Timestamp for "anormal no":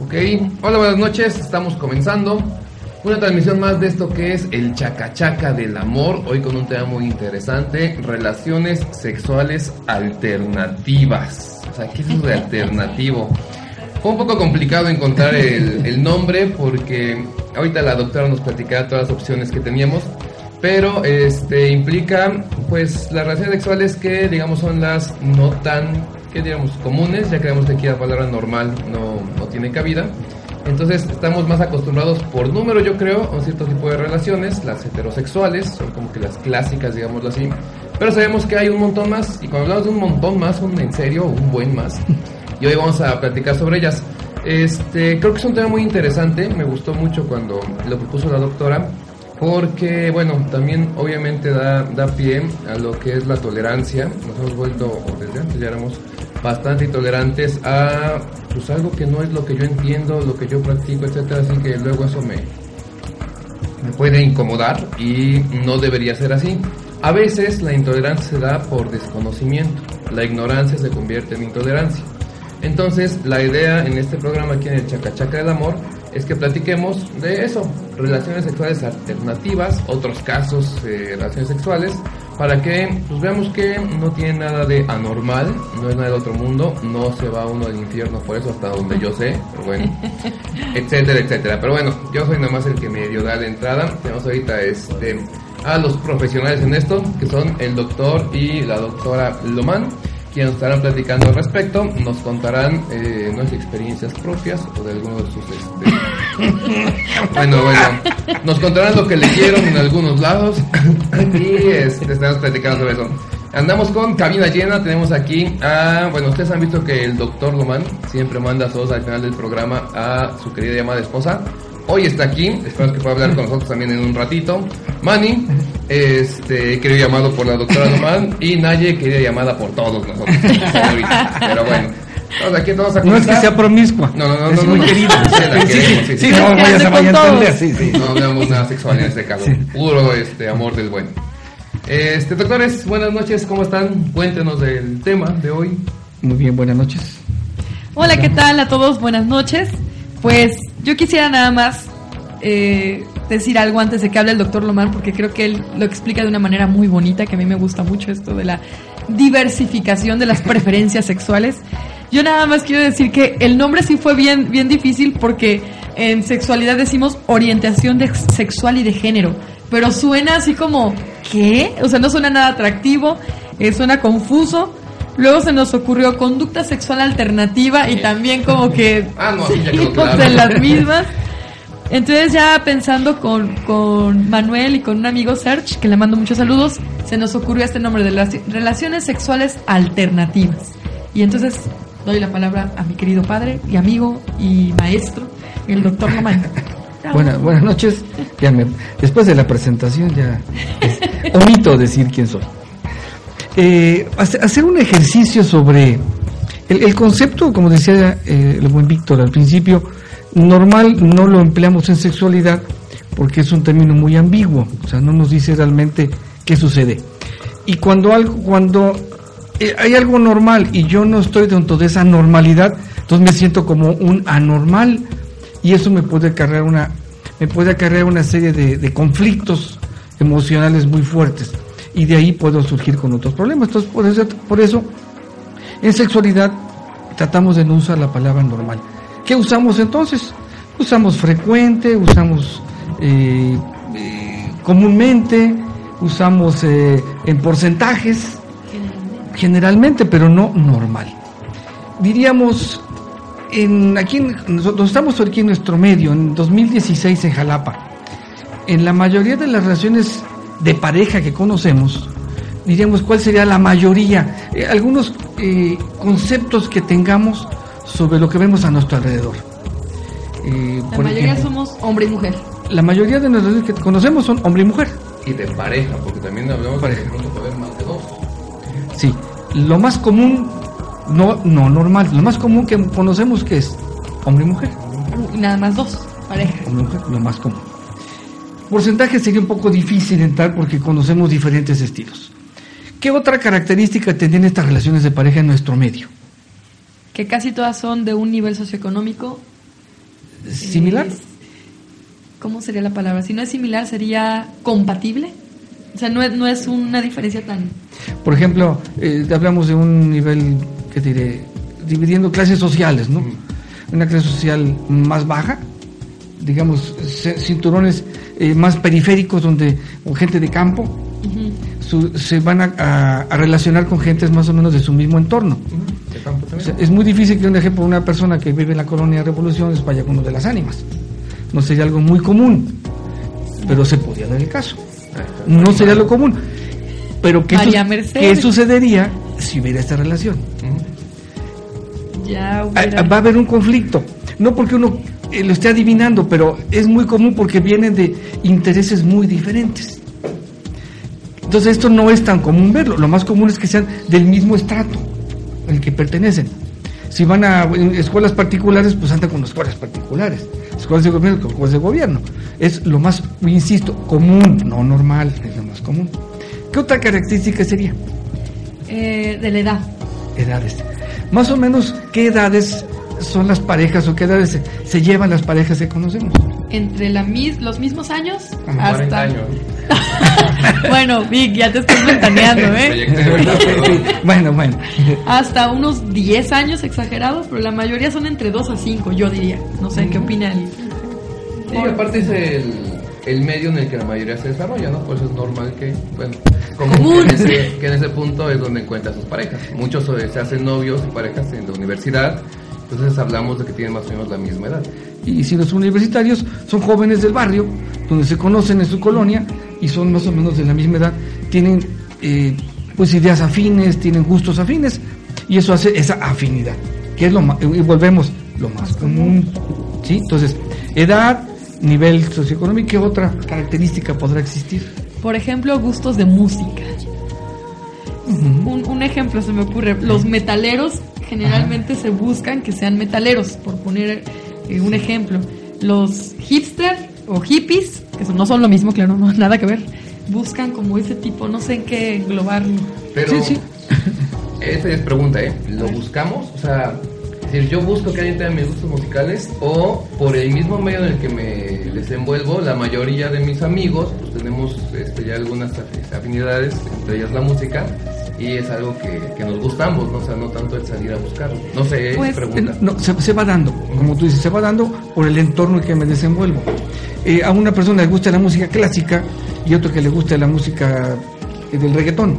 84.88-85.88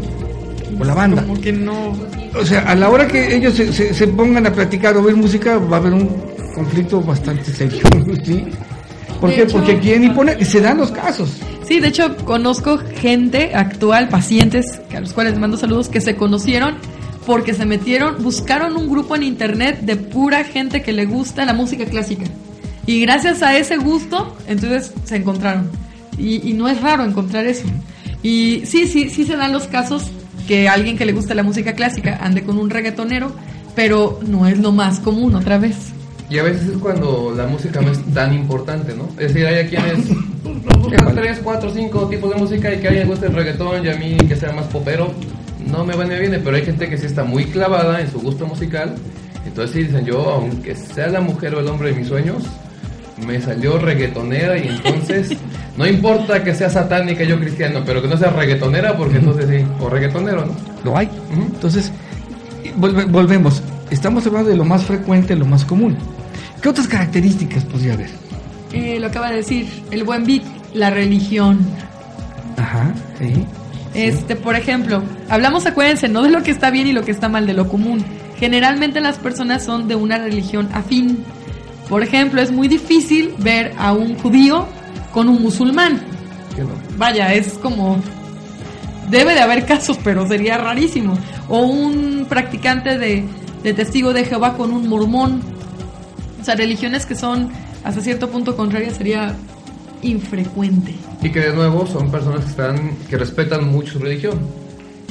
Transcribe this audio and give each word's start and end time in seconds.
o 0.80 0.84
la 0.84 0.94
banda. 0.94 1.22
Como 1.24 1.40
que 1.42 1.52
no. 1.52 1.94
O 2.40 2.46
sea, 2.46 2.62
a 2.62 2.76
la 2.76 2.90
hora 2.90 3.08
que 3.08 3.36
ellos 3.36 3.56
se, 3.56 3.74
se- 3.74 3.94
se 3.94 4.08
pongan 4.08 4.46
a 4.46 4.54
platicar 4.54 4.96
o 4.98 5.02
ver 5.04 5.16
música, 5.16 5.58
va 5.58 5.78
a 5.78 5.80
haber 5.80 5.94
un 5.94 6.10
conflicto 6.56 7.02
bastante 7.02 7.52
serio. 7.52 7.80
¿sí? 8.24 8.46
¿Por 9.20 9.30
De 9.32 9.36
qué? 9.36 9.42
hecho- 9.44 9.58
Porque 9.58 9.80
quieren 9.80 10.14
y 10.40 10.46
se 10.46 10.62
dan 10.62 10.78
los 10.78 10.92
casos. 10.92 11.32
Sí, 11.68 11.82
de 11.82 11.90
hecho 11.90 12.16
conozco 12.18 12.78
gente 12.78 13.52
actual, 13.54 14.08
pacientes, 14.08 14.80
a 14.96 15.02
los 15.02 15.12
cuales 15.12 15.34
les 15.34 15.42
mando 15.42 15.58
saludos, 15.58 15.90
que 15.90 16.00
se 16.00 16.16
conocieron 16.16 16.76
porque 17.26 17.54
se 17.54 17.66
metieron, 17.66 18.24
buscaron 18.24 18.78
un 18.78 18.90
grupo 18.90 19.18
en 19.18 19.24
internet 19.24 19.82
de 19.82 19.98
pura 19.98 20.46
gente 20.46 20.82
que 20.82 20.94
le 20.94 21.06
gusta 21.06 21.44
la 21.44 21.52
música 21.52 21.84
clásica. 21.84 22.24
Y 22.86 23.02
gracias 23.02 23.44
a 23.44 23.58
ese 23.58 23.76
gusto, 23.76 24.38
entonces 24.48 24.94
se 25.04 25.18
encontraron. 25.18 25.70
Y, 26.18 26.50
y 26.50 26.54
no 26.54 26.70
es 26.70 26.80
raro 26.80 27.04
encontrar 27.04 27.46
eso. 27.46 27.68
Y 28.24 28.62
sí, 28.66 28.88
sí, 28.88 29.10
sí 29.10 29.26
se 29.26 29.36
dan 29.36 29.52
los 29.52 29.68
casos 29.68 30.06
que 30.48 30.70
alguien 30.70 30.98
que 30.98 31.06
le 31.06 31.12
gusta 31.12 31.36
la 31.36 31.44
música 31.44 31.74
clásica 31.74 32.18
ande 32.22 32.44
con 32.44 32.58
un 32.58 32.70
reggaetonero, 32.70 33.36
pero 33.76 34.22
no 34.26 34.48
es 34.48 34.58
lo 34.58 34.72
más 34.72 35.02
común 35.02 35.36
otra 35.36 35.58
vez. 35.58 35.76
Y 36.30 36.40
a 36.40 36.44
veces 36.44 36.68
es 36.70 36.78
cuando 36.78 37.34
la 37.36 37.46
música 37.48 37.80
no 37.82 37.90
es 37.92 38.04
tan 38.14 38.34
importante, 38.34 38.94
¿no? 38.94 39.08
Es 39.18 39.34
decir, 39.34 39.46
hay 39.46 39.60
a 39.66 39.68
quienes 39.70 40.10
buscan 40.80 41.16
tres, 41.16 41.40
cuatro, 41.44 41.72
cinco 41.74 42.08
tipos 42.10 42.30
de 42.32 42.36
música 42.36 42.74
y 42.74 42.80
que 42.80 42.88
a 42.88 42.90
alguien 42.90 43.08
guste 43.08 43.28
el 43.28 43.34
reggaetón 43.34 43.86
y 43.86 43.90
a 43.90 43.96
mí 43.96 44.18
que 44.28 44.36
sea 44.36 44.52
más 44.52 44.66
popero, 44.66 45.14
no 45.72 45.86
me 45.86 45.96
va 45.96 46.04
ni 46.04 46.10
me 46.12 46.20
viene, 46.20 46.40
pero 46.40 46.58
hay 46.58 46.64
gente 46.66 46.90
que 46.90 46.98
sí 46.98 47.06
está 47.06 47.24
muy 47.24 47.46
clavada 47.46 48.02
en 48.02 48.12
su 48.12 48.20
gusto 48.20 48.46
musical. 48.46 48.96
Entonces 49.46 49.74
sí 49.74 49.84
dicen, 49.84 50.06
yo, 50.06 50.20
aunque 50.30 50.76
sea 50.76 51.08
la 51.08 51.22
mujer 51.22 51.56
o 51.56 51.62
el 51.62 51.68
hombre 51.68 51.92
de 51.94 51.96
mis 52.00 52.08
sueños, 52.10 52.44
me 53.26 53.42
salió 53.42 53.80
reggaetonera 53.80 54.58
y 54.58 54.68
entonces 54.68 55.30
no 55.78 55.88
importa 55.88 56.44
que 56.44 56.54
sea 56.54 56.70
satánica 56.70 57.24
y 57.24 57.28
yo 57.28 57.40
cristiano, 57.40 57.82
pero 57.86 58.02
que 58.02 58.10
no 58.10 58.18
sea 58.18 58.32
reggaetonera 58.32 58.98
porque 58.98 59.18
entonces 59.20 59.46
sí, 59.50 59.66
o 59.80 59.90
reggaetonero, 59.90 60.46
¿no? 60.46 60.54
Lo 60.84 60.98
hay. 60.98 61.10
Entonces, 61.32 61.90
volve- 62.78 63.10
volvemos. 63.10 63.64
Estamos 63.90 64.28
hablando 64.28 64.50
de 64.50 64.58
lo 64.58 64.66
más 64.66 64.84
frecuente, 64.84 65.34
lo 65.38 65.46
más 65.46 65.64
común. 65.64 65.96
¿Qué 66.62 66.70
otras 66.70 66.88
características 66.88 67.64
podría 67.66 67.94
haber? 67.94 68.10
Eh, 68.74 69.00
lo 69.00 69.08
acaba 69.08 69.30
de 69.30 69.38
decir 69.38 69.68
el 69.92 70.04
buen 70.04 70.26
Vic, 70.26 70.44
la 70.74 70.90
religión. 70.90 71.60
Ajá, 72.58 72.94
sí. 73.20 73.46
Este, 73.94 74.36
por 74.36 74.56
ejemplo, 74.56 75.04
hablamos, 75.30 75.66
acuérdense, 75.66 76.08
no 76.08 76.22
de 76.24 76.30
lo 76.30 76.44
que 76.44 76.52
está 76.52 76.70
bien 76.70 76.88
y 76.88 76.94
lo 76.94 77.04
que 77.04 77.12
está 77.12 77.30
mal, 77.30 77.48
de 77.48 77.54
lo 77.54 77.68
común. 77.68 78.04
Generalmente 78.38 79.02
las 79.02 79.18
personas 79.18 79.64
son 79.64 79.88
de 79.88 79.96
una 79.96 80.18
religión 80.18 80.70
afín. 80.74 81.24
Por 81.90 82.04
ejemplo, 82.04 82.42
es 82.42 82.52
muy 82.52 82.68
difícil 82.68 83.34
ver 83.40 83.74
a 83.78 83.94
un 83.94 84.16
judío 84.16 84.68
con 85.12 85.30
un 85.30 85.42
musulmán. 85.42 86.02
¿Qué 86.56 86.62
no? 86.62 86.70
Vaya, 86.98 87.34
es 87.34 87.58
como... 87.58 88.00
Debe 89.10 89.34
de 89.34 89.40
haber 89.40 89.66
casos, 89.66 89.98
pero 90.04 90.28
sería 90.28 90.58
rarísimo. 90.58 91.18
O 91.48 91.62
un 91.62 92.26
practicante 92.28 92.98
de, 92.98 93.24
de 93.64 93.74
testigo 93.74 94.12
de 94.14 94.26
Jehová 94.26 94.58
con 94.58 94.72
un 94.72 94.88
mormón. 94.88 95.42
O 96.40 96.44
sea, 96.44 96.56
religiones 96.56 97.06
que 97.06 97.16
son 97.16 97.50
hasta 97.84 98.02
cierto 98.02 98.30
punto 98.30 98.56
contrarias 98.56 98.98
sería 98.98 99.36
infrecuente. 100.02 100.94
Y 101.22 101.32
que 101.32 101.40
de 101.40 101.54
nuevo 101.54 101.86
son 101.88 102.12
personas 102.12 102.44
que 102.44 102.52
están 102.52 102.98
que 103.10 103.18
respetan 103.18 103.68
mucho 103.70 103.94
su 103.94 104.00
religión. 104.00 104.40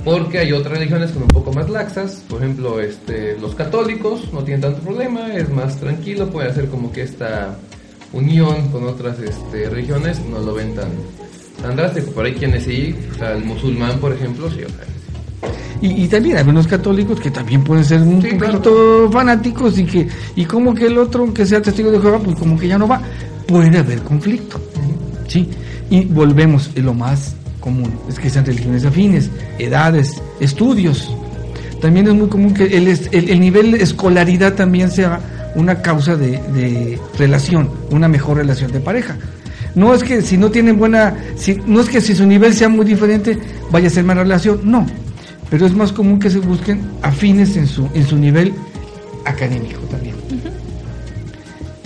Porque 0.04 0.38
hay 0.38 0.52
otras 0.52 0.74
religiones 0.78 1.08
que 1.08 1.14
son 1.14 1.22
un 1.24 1.28
poco 1.28 1.52
más 1.52 1.68
laxas, 1.68 2.22
por 2.28 2.40
ejemplo, 2.40 2.80
este, 2.80 3.36
los 3.40 3.56
católicos 3.56 4.32
no 4.32 4.44
tienen 4.44 4.60
tanto 4.60 4.80
problema, 4.80 5.34
es 5.34 5.50
más 5.50 5.80
tranquilo, 5.80 6.30
puede 6.30 6.48
hacer 6.48 6.68
como 6.68 6.92
que 6.92 7.02
esta 7.02 7.58
unión 8.12 8.68
con 8.68 8.84
otras 8.84 9.18
este, 9.18 9.68
religiones 9.68 10.20
no 10.24 10.38
lo 10.38 10.54
ven 10.54 10.76
tan, 10.76 10.90
tan 11.60 11.74
drástico. 11.74 12.12
Pero 12.14 12.26
hay 12.26 12.34
quienes 12.34 12.64
sí, 12.64 12.94
o 13.12 13.18
sea, 13.18 13.32
el 13.32 13.44
musulmán, 13.44 13.98
por 13.98 14.12
ejemplo, 14.12 14.48
sí, 14.48 14.62
o 14.62 14.68
sea, 14.68 14.84
Y, 15.86 16.08
también 16.08 16.38
hay 16.38 16.48
unos 16.48 16.66
católicos 16.66 17.20
que 17.20 17.30
también 17.30 17.62
pueden 17.62 17.84
ser 17.84 18.00
un 18.00 18.20
poquito 18.20 19.08
fanáticos 19.12 19.78
y 19.78 19.84
que 19.84 20.08
y 20.34 20.44
como 20.44 20.74
que 20.74 20.86
el 20.86 20.98
otro, 20.98 21.22
aunque 21.22 21.46
sea 21.46 21.62
testigo 21.62 21.90
de 21.90 22.00
Jehová, 22.00 22.18
pues 22.18 22.36
como 22.36 22.58
que 22.58 22.68
ya 22.68 22.78
no 22.78 22.88
va. 22.88 23.00
Puede 23.46 23.78
haber 23.78 24.00
conflicto. 24.02 24.60
¿sí? 25.28 25.48
Y 25.90 26.04
volvemos, 26.06 26.70
lo 26.76 26.94
más 26.94 27.36
común 27.60 27.92
es 28.08 28.18
que 28.18 28.30
sean 28.30 28.44
religiones 28.44 28.84
afines, 28.84 29.30
edades, 29.58 30.20
estudios. 30.40 31.14
También 31.80 32.08
es 32.08 32.14
muy 32.14 32.28
común 32.28 32.54
que 32.54 32.64
el, 32.64 32.88
el, 32.88 33.40
nivel 33.40 33.72
de 33.72 33.82
escolaridad 33.82 34.54
también 34.54 34.90
sea 34.90 35.20
una 35.54 35.82
causa 35.82 36.16
de, 36.16 36.40
de, 36.52 36.98
relación, 37.18 37.70
una 37.90 38.08
mejor 38.08 38.38
relación 38.38 38.72
de 38.72 38.80
pareja. 38.80 39.16
No 39.74 39.94
es 39.94 40.02
que 40.02 40.22
si 40.22 40.38
no 40.38 40.50
tienen 40.50 40.78
buena, 40.78 41.14
si, 41.36 41.60
no 41.66 41.80
es 41.80 41.88
que 41.88 42.00
si 42.00 42.14
su 42.14 42.26
nivel 42.26 42.54
sea 42.54 42.68
muy 42.68 42.86
diferente 42.86 43.38
vaya 43.70 43.88
a 43.88 43.90
ser 43.90 44.04
mala 44.04 44.22
relación, 44.22 44.60
no. 44.64 44.86
Pero 45.50 45.66
es 45.66 45.74
más 45.74 45.92
común 45.92 46.18
que 46.18 46.30
se 46.30 46.38
busquen 46.38 46.82
afines 47.02 47.56
en 47.56 47.66
su, 47.66 47.88
en 47.94 48.06
su 48.06 48.16
nivel 48.16 48.52
académico 49.24 49.80
también. 49.90 50.16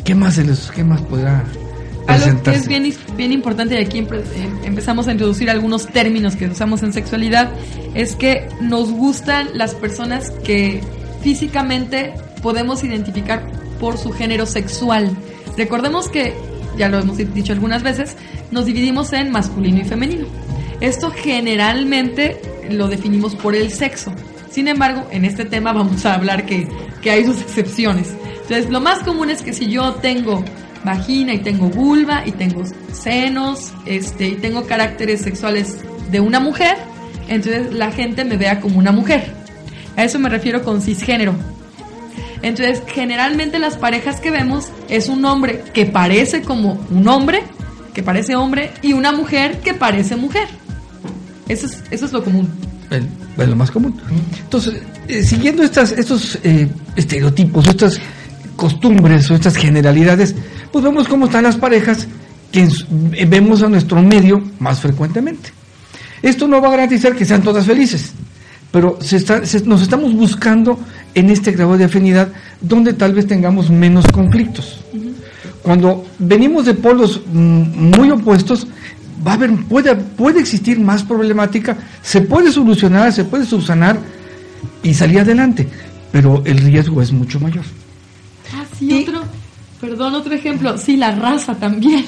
¿Qué 0.05 0.15
más 0.15 0.35
se 0.35 0.45
les, 0.45 0.71
qué 0.71 0.83
más 0.83 1.01
podrá 1.03 1.45
algo 2.07 2.43
que 2.43 2.51
es 2.51 2.67
bien, 2.67 2.93
bien 3.17 3.33
importante 3.33 3.75
y 3.75 3.85
aquí 3.85 3.99
eh, 3.99 4.49
empezamos 4.65 5.09
a 5.09 5.13
introducir 5.13 5.51
algunos 5.51 5.87
términos 5.87 6.37
que 6.37 6.47
usamos 6.47 6.83
en 6.83 6.93
sexualidad, 6.93 7.51
es 7.95 8.17
que 8.17 8.49
nos 8.61 8.91
gustan 8.91 9.49
las 9.55 9.75
personas 9.75 10.31
que 10.45 10.81
físicamente 11.23 12.15
podemos 12.43 12.83
identificar 12.85 13.47
por 13.79 13.99
su 13.99 14.11
género 14.13 14.47
sexual. 14.47 15.11
Recordemos 15.57 16.09
que, 16.09 16.35
ya 16.77 16.89
lo 16.89 16.99
hemos 16.99 17.17
dicho 17.17 17.53
algunas 17.53 17.83
veces, 17.83 18.17
nos 18.51 18.67
dividimos 18.67 19.13
en 19.13 19.31
masculino 19.31 19.81
y 19.81 19.85
femenino. 19.85 20.27
Esto 20.81 21.11
generalmente 21.11 22.41
lo 22.71 22.89
definimos 22.89 23.35
por 23.35 23.55
el 23.55 23.71
sexo. 23.71 24.13
Sin 24.51 24.69
embargo, 24.69 25.07
en 25.11 25.25
este 25.25 25.45
tema 25.45 25.73
vamos 25.73 26.05
a 26.07 26.15
hablar 26.15 26.47
que, 26.47 26.69
que 27.03 27.11
hay 27.11 27.25
sus 27.25 27.41
excepciones. 27.43 28.15
Entonces, 28.43 28.71
lo 28.71 28.81
más 28.81 29.01
común 29.01 29.31
es 29.31 29.43
que 29.43 29.53
si 29.53 29.69
yo 29.69 29.95
tengo 29.95 30.45
vagina 30.85 31.35
y 31.35 31.39
tengo 31.39 31.69
vulva 31.69 32.23
y 32.27 32.33
tengo 32.33 32.65
senos, 32.93 33.73
este, 33.87 34.29
y 34.29 34.35
tengo 34.37 34.67
caracteres 34.67 35.21
sexuales 35.21 35.79
de 36.11 36.21
una 36.21 36.41
mujer, 36.41 36.77
entonces 37.29 37.73
la 37.73 37.93
gente 37.93 38.25
me 38.25 38.37
vea 38.37 38.61
como 38.61 38.79
una 38.79 38.93
mujer. 38.93 39.33
A 39.97 40.05
eso 40.05 40.19
me 40.19 40.29
refiero 40.29 40.63
con 40.63 40.83
cisgénero. 40.83 41.35
Entonces, 42.43 42.83
generalmente 42.87 43.59
las 43.59 43.77
parejas 43.77 44.21
que 44.21 44.31
vemos 44.31 44.73
es 44.89 45.09
un 45.09 45.25
hombre 45.25 45.63
que 45.75 45.87
parece 45.87 46.43
como 46.43 46.85
un 46.91 47.07
hombre, 47.07 47.43
que 47.93 48.03
parece 48.03 48.35
hombre, 48.35 48.73
y 48.83 48.95
una 48.95 49.13
mujer 49.13 49.61
que 49.61 49.75
parece 49.75 50.17
mujer. 50.17 50.49
Eso 51.51 51.67
es, 51.67 51.83
eso 51.91 52.07
es 52.07 52.13
lo 52.13 52.23
común. 52.23 52.49
Es 53.37 53.49
lo 53.49 53.57
más 53.57 53.73
común. 53.73 54.01
Entonces, 54.41 54.75
eh, 55.09 55.25
siguiendo 55.25 55.65
estas, 55.65 55.91
estos 55.91 56.39
eh, 56.45 56.69
estereotipos, 56.95 57.67
estas 57.67 57.99
costumbres 58.55 59.29
o 59.33 59.35
estas 59.35 59.57
generalidades, 59.57 60.37
pues 60.71 60.85
vemos 60.85 61.09
cómo 61.09 61.27
están 61.27 61.43
las 61.43 61.57
parejas 61.57 62.07
que 62.53 62.69
vemos 63.27 63.63
a 63.63 63.69
nuestro 63.69 64.01
medio 64.01 64.41
más 64.61 64.79
frecuentemente. 64.79 65.51
Esto 66.23 66.47
no 66.47 66.61
va 66.61 66.69
a 66.69 66.73
garantizar 66.73 67.17
que 67.17 67.25
sean 67.25 67.43
todas 67.43 67.67
felices, 67.67 68.13
pero 68.71 68.99
se 69.01 69.17
está, 69.17 69.43
nos 69.65 69.83
estamos 69.83 70.15
buscando 70.15 70.79
en 71.15 71.31
este 71.31 71.51
grado 71.51 71.77
de 71.77 71.85
afinidad 71.85 72.29
donde 72.61 72.93
tal 72.93 73.13
vez 73.13 73.27
tengamos 73.27 73.71
menos 73.71 74.05
conflictos. 74.13 74.85
Cuando 75.63 76.07
venimos 76.19 76.65
de 76.65 76.75
polos 76.75 77.21
mm, 77.33 77.97
muy 77.97 78.11
opuestos, 78.11 78.67
va 79.27 79.33
a 79.33 79.35
haber, 79.35 79.55
puede, 79.65 79.95
puede 79.95 80.41
existir 80.41 80.79
más 80.81 81.03
problemática, 81.03 81.77
se 82.03 82.21
puede 82.21 82.53
solucionar, 82.53 83.13
se 83.13 83.25
puede 83.25 83.45
subsanar 83.45 83.99
y 84.83 84.95
salir 84.95 85.21
adelante, 85.21 85.69
pero 86.13 86.43
el 86.45 86.59
riesgo 86.59 87.03
es 87.03 87.13
mucho 87.13 87.41
mayor. 87.41 87.65
Ah, 88.55 88.65
sí, 88.79 89.07
otro, 89.07 89.23
perdón, 89.81 90.15
otro 90.15 90.35
ejemplo, 90.35 90.77
sí, 90.79 90.97
la 90.97 91.15
raza 91.15 91.55
también. 91.55 92.07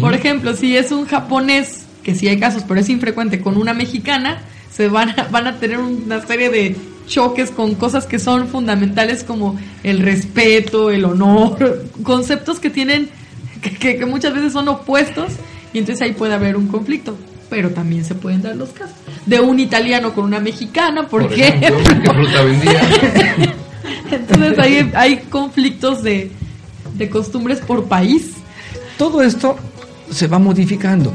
Por 0.00 0.12
ejemplo, 0.12 0.54
si 0.54 0.76
es 0.76 0.92
un 0.92 1.06
japonés, 1.06 1.84
que 2.02 2.14
sí 2.14 2.28
hay 2.28 2.38
casos, 2.38 2.64
pero 2.66 2.80
es 2.80 2.88
infrecuente, 2.90 3.40
con 3.40 3.56
una 3.56 3.72
mexicana, 3.72 4.42
se 4.70 4.88
van 4.88 5.18
a, 5.18 5.24
van 5.30 5.46
a 5.46 5.58
tener 5.58 5.78
una 5.78 6.24
serie 6.26 6.50
de 6.50 6.76
choques 7.06 7.50
con 7.50 7.74
cosas 7.74 8.06
que 8.06 8.18
son 8.18 8.48
fundamentales 8.48 9.24
como 9.24 9.58
el 9.82 10.00
respeto, 10.00 10.90
el 10.90 11.04
honor, 11.04 11.86
conceptos 12.02 12.60
que 12.60 12.70
tienen, 12.70 13.08
que, 13.80 14.04
muchas 14.06 14.34
veces 14.34 14.52
son 14.52 14.68
opuestos, 14.68 15.32
y 15.72 15.78
entonces 15.78 16.02
ahí 16.02 16.12
puede 16.12 16.34
haber 16.34 16.56
un 16.56 16.68
conflicto 16.68 17.16
pero 17.48 17.70
también 17.70 18.04
se 18.04 18.14
pueden 18.14 18.42
dar 18.42 18.56
los 18.56 18.70
casos. 18.70 18.96
De 19.26 19.40
un 19.40 19.58
italiano 19.58 20.12
con 20.12 20.24
una 20.24 20.40
mexicana, 20.40 21.06
¿por, 21.06 21.28
qué? 21.28 21.58
¿Qué 21.60 22.10
fruta 22.10 22.42
vendía? 22.42 22.80
Entonces 24.10 24.58
hay, 24.58 24.90
hay 24.94 25.16
conflictos 25.28 26.02
de, 26.02 26.30
costumbres 27.10 27.60
por 27.60 27.84
país. 27.84 28.32
Todo 28.96 29.22
esto 29.22 29.56
se 30.10 30.26
va 30.26 30.38
modificando. 30.38 31.12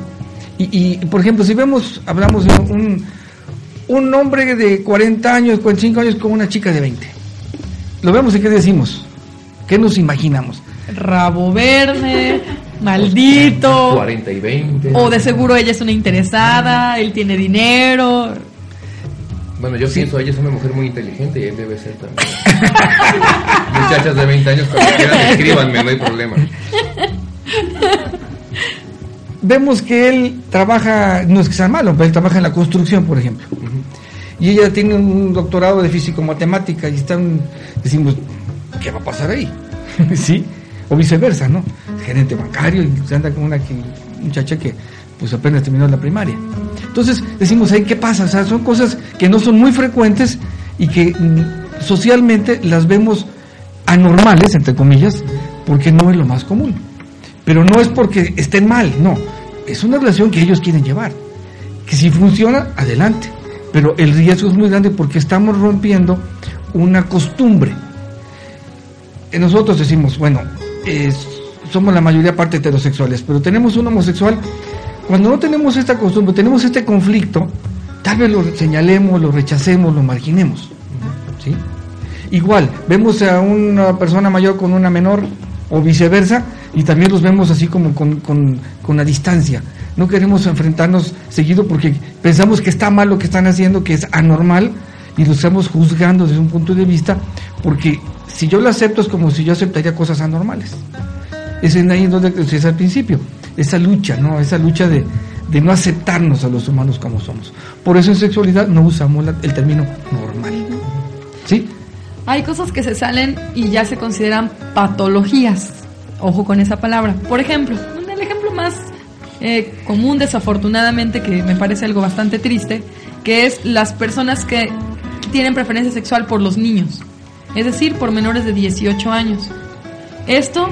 Y, 0.58 0.98
por 1.08 1.20
ejemplo, 1.20 1.44
si 1.44 1.54
vemos, 1.56 2.00
hablamos 2.06 2.46
de 2.46 2.54
un, 2.72 3.06
un 3.88 4.14
hombre 4.14 4.56
de 4.56 4.82
40 4.82 5.36
años, 5.36 5.60
45 5.60 6.00
años 6.00 6.16
con 6.16 6.32
una 6.32 6.48
chica 6.48 6.72
de 6.72 6.80
20. 6.80 7.08
Lo 8.02 8.14
vemos 8.14 8.36
y 8.36 8.40
¿qué 8.40 8.50
decimos? 8.50 9.06
¿Qué 9.68 9.78
nos 9.78 9.98
imaginamos? 9.98 10.62
Rabo 10.96 11.52
verde, 11.52 12.42
maldito. 12.84 13.96
40 13.96 14.32
y 14.32 14.40
20. 14.40 14.92
O 14.94 15.10
de 15.10 15.20
seguro 15.20 15.56
ella 15.56 15.72
es 15.72 15.82
una 15.82 15.92
interesada, 15.92 17.00
él 17.00 17.12
tiene 17.14 17.38
dinero. 17.38 18.34
Bueno, 19.60 19.78
yo 19.78 19.90
pienso, 19.90 20.20
ella 20.20 20.32
es 20.32 20.38
una 20.38 20.50
mujer 20.50 20.74
muy 20.74 20.88
inteligente 20.88 21.40
y 21.40 21.44
él 21.44 21.56
debe 21.56 21.78
ser 21.78 21.94
también. 21.94 22.28
Muchachas 23.82 24.16
de 24.16 24.26
20 24.26 24.50
años, 24.50 24.68
cuando 24.70 24.96
quieran, 24.98 25.20
escríbanme, 25.22 25.84
no 25.84 25.90
hay 25.90 25.96
problema. 25.96 26.36
Vemos 29.42 29.82
que 29.82 30.10
él 30.10 30.42
trabaja, 30.50 31.24
no 31.26 31.40
es 31.40 31.48
que 31.48 31.56
sea 31.56 31.70
malo, 31.70 31.94
pero 31.94 32.06
él 32.06 32.12
trabaja 32.12 32.38
en 32.38 32.44
la 32.44 32.52
construcción, 32.52 33.06
por 33.06 33.18
ejemplo. 33.18 33.48
Y 34.40 34.50
ella 34.50 34.72
tiene 34.74 34.96
un 34.96 35.32
doctorado 35.32 35.82
de 35.82 35.88
físico-matemática 35.88 36.90
y 36.90 36.96
están, 36.96 37.40
decimos, 37.82 38.16
¿qué 38.82 38.92
va 38.92 39.00
a 39.00 39.04
pasar 39.04 39.32
ahí? 39.32 39.50
¿Sí? 40.16 40.44
O 40.90 40.96
viceversa, 40.96 41.48
¿no? 41.48 41.64
Gerente 42.06 42.36
bancario 42.36 42.84
y 42.84 43.14
anda 43.14 43.32
con 43.32 43.44
una 43.44 43.58
muchacha 44.22 44.58
que 44.58 44.74
pues 45.20 45.34
apenas 45.34 45.64
terminó 45.64 45.88
la 45.88 45.98
primaria. 45.98 46.36
Entonces 46.86 47.24
decimos, 47.40 47.72
ahí 47.72 47.84
¿qué 47.84 47.96
pasa? 47.96 48.26
O 48.26 48.28
sea, 48.28 48.44
son 48.46 48.64
cosas 48.64 48.98
que 49.18 49.30
no 49.30 49.40
son 49.40 49.58
muy 49.58 49.72
frecuentes 49.72 50.38
y 50.78 50.88
que 50.88 51.14
mm, 51.14 51.82
socialmente 51.82 52.60
las 52.64 52.88
vemos 52.88 53.26
anormales, 53.86 54.56
entre 54.56 54.76
comillas, 54.76 55.24
porque 55.66 55.92
no 55.92 56.12
es 56.12 56.18
lo 56.18 56.26
más 56.26 56.44
común. 56.44 56.76
Pero 57.46 57.64
no 57.64 57.80
es 57.80 57.88
porque 57.90 58.34
estén 58.38 58.68
mal, 58.68 58.92
no. 59.02 59.18
Es 59.68 59.84
una 59.84 59.98
relación 59.98 60.32
que 60.32 60.42
ellos 60.42 60.60
quieren 60.60 60.84
llevar. 60.84 61.12
Que 61.86 61.96
si 61.96 62.10
funciona, 62.10 62.70
adelante. 62.76 63.30
Pero 63.72 63.96
el 63.98 64.14
riesgo 64.14 64.50
es 64.50 64.56
muy 64.56 64.70
grande 64.70 64.90
porque 64.90 65.20
estamos 65.20 65.58
rompiendo 65.58 66.20
una 66.74 67.04
costumbre. 67.04 67.74
Y 69.32 69.40
nosotros 69.40 69.80
decimos, 69.80 70.18
bueno, 70.18 70.42
somos 71.72 71.94
la 71.94 72.02
mayoría 72.02 72.36
parte 72.36 72.58
heterosexuales, 72.58 73.22
pero 73.22 73.42
tenemos 73.42 73.78
un 73.78 73.88
homosexual 73.88 74.38
cuando 75.08 75.30
no 75.30 75.40
tenemos 75.40 75.76
esta 75.76 75.98
costumbre, 75.98 76.34
tenemos 76.34 76.64
este 76.64 76.86
conflicto, 76.86 77.48
tal 78.02 78.18
vez 78.18 78.32
lo 78.32 78.44
señalemos, 78.56 79.22
lo 79.22 79.32
rechacemos, 79.32 79.94
lo 79.94 80.02
marginemos. 80.02 80.70
Igual, 82.32 82.70
vemos 82.88 83.22
a 83.22 83.42
una 83.42 83.98
persona 83.98 84.30
mayor 84.30 84.58
con 84.58 84.74
una 84.74 84.90
menor 84.90 85.24
o 85.70 85.82
viceversa 85.82 86.44
y 86.74 86.84
también 86.84 87.12
los 87.12 87.22
vemos 87.22 87.52
así 87.52 87.68
como 87.68 87.94
con, 87.94 88.22
con, 88.22 88.60
con 88.82 88.98
la 88.98 89.04
distancia. 89.04 89.62
No 89.98 90.08
queremos 90.08 90.46
enfrentarnos 90.48 91.14
seguido 91.30 91.68
porque 91.68 91.94
pensamos 92.22 92.62
que 92.62 92.70
está 92.70 92.90
mal 92.90 93.10
lo 93.10 93.20
que 93.20 93.26
están 93.26 93.46
haciendo, 93.46 93.84
que 93.84 93.94
es 93.94 94.08
anormal 94.12 94.72
y 95.18 95.26
lo 95.26 95.34
estamos 95.34 95.68
juzgando 95.68 96.26
desde 96.26 96.40
un 96.40 96.48
punto 96.48 96.74
de 96.74 96.86
vista 96.86 97.18
porque 97.62 98.00
si 98.28 98.48
yo 98.48 98.60
lo 98.60 98.70
acepto 98.70 99.02
es 99.02 99.08
como 99.08 99.32
si 99.32 99.44
yo 99.44 99.54
aceptaría 99.54 99.96
cosas 99.96 100.22
anormales. 100.22 100.72
Es 101.62 101.76
en 101.76 101.92
ahí 101.92 102.08
donde 102.08 102.34
es 102.42 102.66
al 102.66 102.76
principio 102.76 103.20
esa 103.56 103.78
lucha, 103.78 104.18
¿no? 104.18 104.40
Esa 104.40 104.58
lucha 104.58 104.88
de, 104.88 105.06
no 105.62 105.72
aceptarnos 105.72 106.44
a 106.44 106.50
los 106.50 106.68
humanos 106.68 107.00
como 107.00 107.20
somos. 107.20 107.54
Por 107.84 107.98
eso 107.98 108.12
en 108.12 108.18
sexualidad 108.18 108.68
no 108.68 108.82
usamos 108.82 109.26
el 109.42 109.54
término 109.54 109.86
normal. 110.12 110.54
¿Sí? 111.46 111.70
Hay 112.26 112.44
cosas 112.44 112.72
que 112.72 112.84
se 112.84 112.96
salen 112.96 113.38
y 113.54 113.70
ya 113.70 113.86
se 113.86 113.98
consideran 113.98 114.50
patologías. 114.74 115.84
Ojo 116.20 116.44
con 116.44 116.60
esa 116.60 116.78
palabra. 116.78 117.14
Por 117.30 117.40
ejemplo, 117.40 117.78
el 118.12 118.22
ejemplo 118.22 118.52
más 118.52 118.74
eh, 119.42 119.74
común, 119.86 120.18
desafortunadamente, 120.18 121.22
que 121.22 121.44
me 121.44 121.56
parece 121.56 121.86
algo 121.86 122.02
bastante 122.02 122.40
triste, 122.40 122.82
que 123.24 123.46
es 123.46 123.66
las 123.66 123.94
personas 123.94 124.46
que 124.46 124.72
tienen 125.34 125.56
preferencia 125.56 125.92
sexual 125.92 126.28
por 126.28 126.40
los 126.40 126.58
niños, 126.58 127.02
es 127.56 127.66
decir, 127.66 127.96
por 127.96 128.12
menores 128.12 128.46
de 128.46 128.54
18 128.54 129.12
años. 129.12 129.50
Esto 130.28 130.70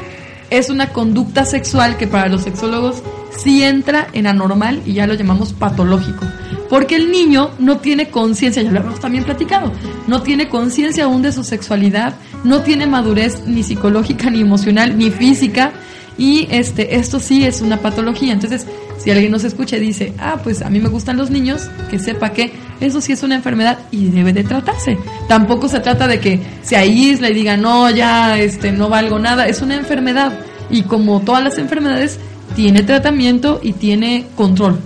es 0.52 0.70
una 0.70 0.90
conducta 0.94 1.46
sexual 1.46 1.98
que 1.98 2.06
para 2.06 2.30
los 2.30 2.44
sexólogos 2.44 3.02
sí 3.36 3.64
entra 3.64 4.08
en 4.14 4.28
anormal 4.28 4.84
y 4.86 4.94
ya 4.94 5.08
lo 5.08 5.16
llamamos 5.16 5.54
patológico. 5.54 6.26
Porque 6.70 6.96
el 6.96 7.12
niño 7.12 7.50
no 7.58 7.80
tiene 7.80 8.10
conciencia, 8.10 8.62
ya 8.62 8.72
lo 8.72 8.82
hemos 8.82 9.00
también 9.00 9.24
platicado, 9.24 9.72
no 10.08 10.22
tiene 10.22 10.48
conciencia 10.48 11.06
aún 11.06 11.24
de 11.24 11.32
su 11.32 11.44
sexualidad, 11.44 12.14
no 12.44 12.62
tiene 12.62 12.86
madurez 12.86 13.42
ni 13.48 13.64
psicológica, 13.64 14.30
ni 14.30 14.42
emocional, 14.42 14.96
ni 14.96 15.10
física. 15.10 15.72
Y 16.20 16.48
este, 16.52 16.98
esto 16.98 17.20
sí 17.20 17.46
es 17.46 17.62
una 17.62 17.78
patología. 17.78 18.32
Entonces, 18.32 18.68
si 19.00 19.10
alguien 19.10 19.32
nos 19.32 19.44
escucha 19.44 19.78
y 19.78 19.80
dice, 19.80 20.14
ah, 20.20 20.40
pues 20.44 20.62
a 20.62 20.70
mí 20.70 20.80
me 20.80 20.90
gustan 20.90 21.18
los 21.18 21.32
niños, 21.32 21.68
que 21.90 21.98
sepa 21.98 22.32
que 22.32 22.54
eso 22.82 23.00
sí 23.00 23.14
es 23.14 23.24
una 23.24 23.36
enfermedad 23.36 23.80
y 23.92 24.10
debe 24.10 24.34
de 24.34 24.44
tratarse. 24.44 24.98
Tampoco 25.28 25.70
se 25.70 25.80
trata 25.80 26.08
de 26.08 26.20
que 26.20 26.40
se 26.64 26.76
aísle 26.76 27.32
y 27.32 27.34
diga, 27.34 27.56
no, 27.56 27.90
ya, 27.90 28.38
este, 28.38 28.72
no 28.72 28.90
valgo 28.90 29.20
nada. 29.20 29.48
Es 29.48 29.62
una 29.62 29.76
enfermedad. 29.76 30.34
Y 30.70 30.84
como 30.84 31.22
todas 31.22 31.44
las 31.44 31.58
enfermedades, 31.58 32.20
tiene 32.56 32.84
tratamiento 32.84 33.60
y 33.64 33.74
tiene 33.74 34.26
control 34.36 34.80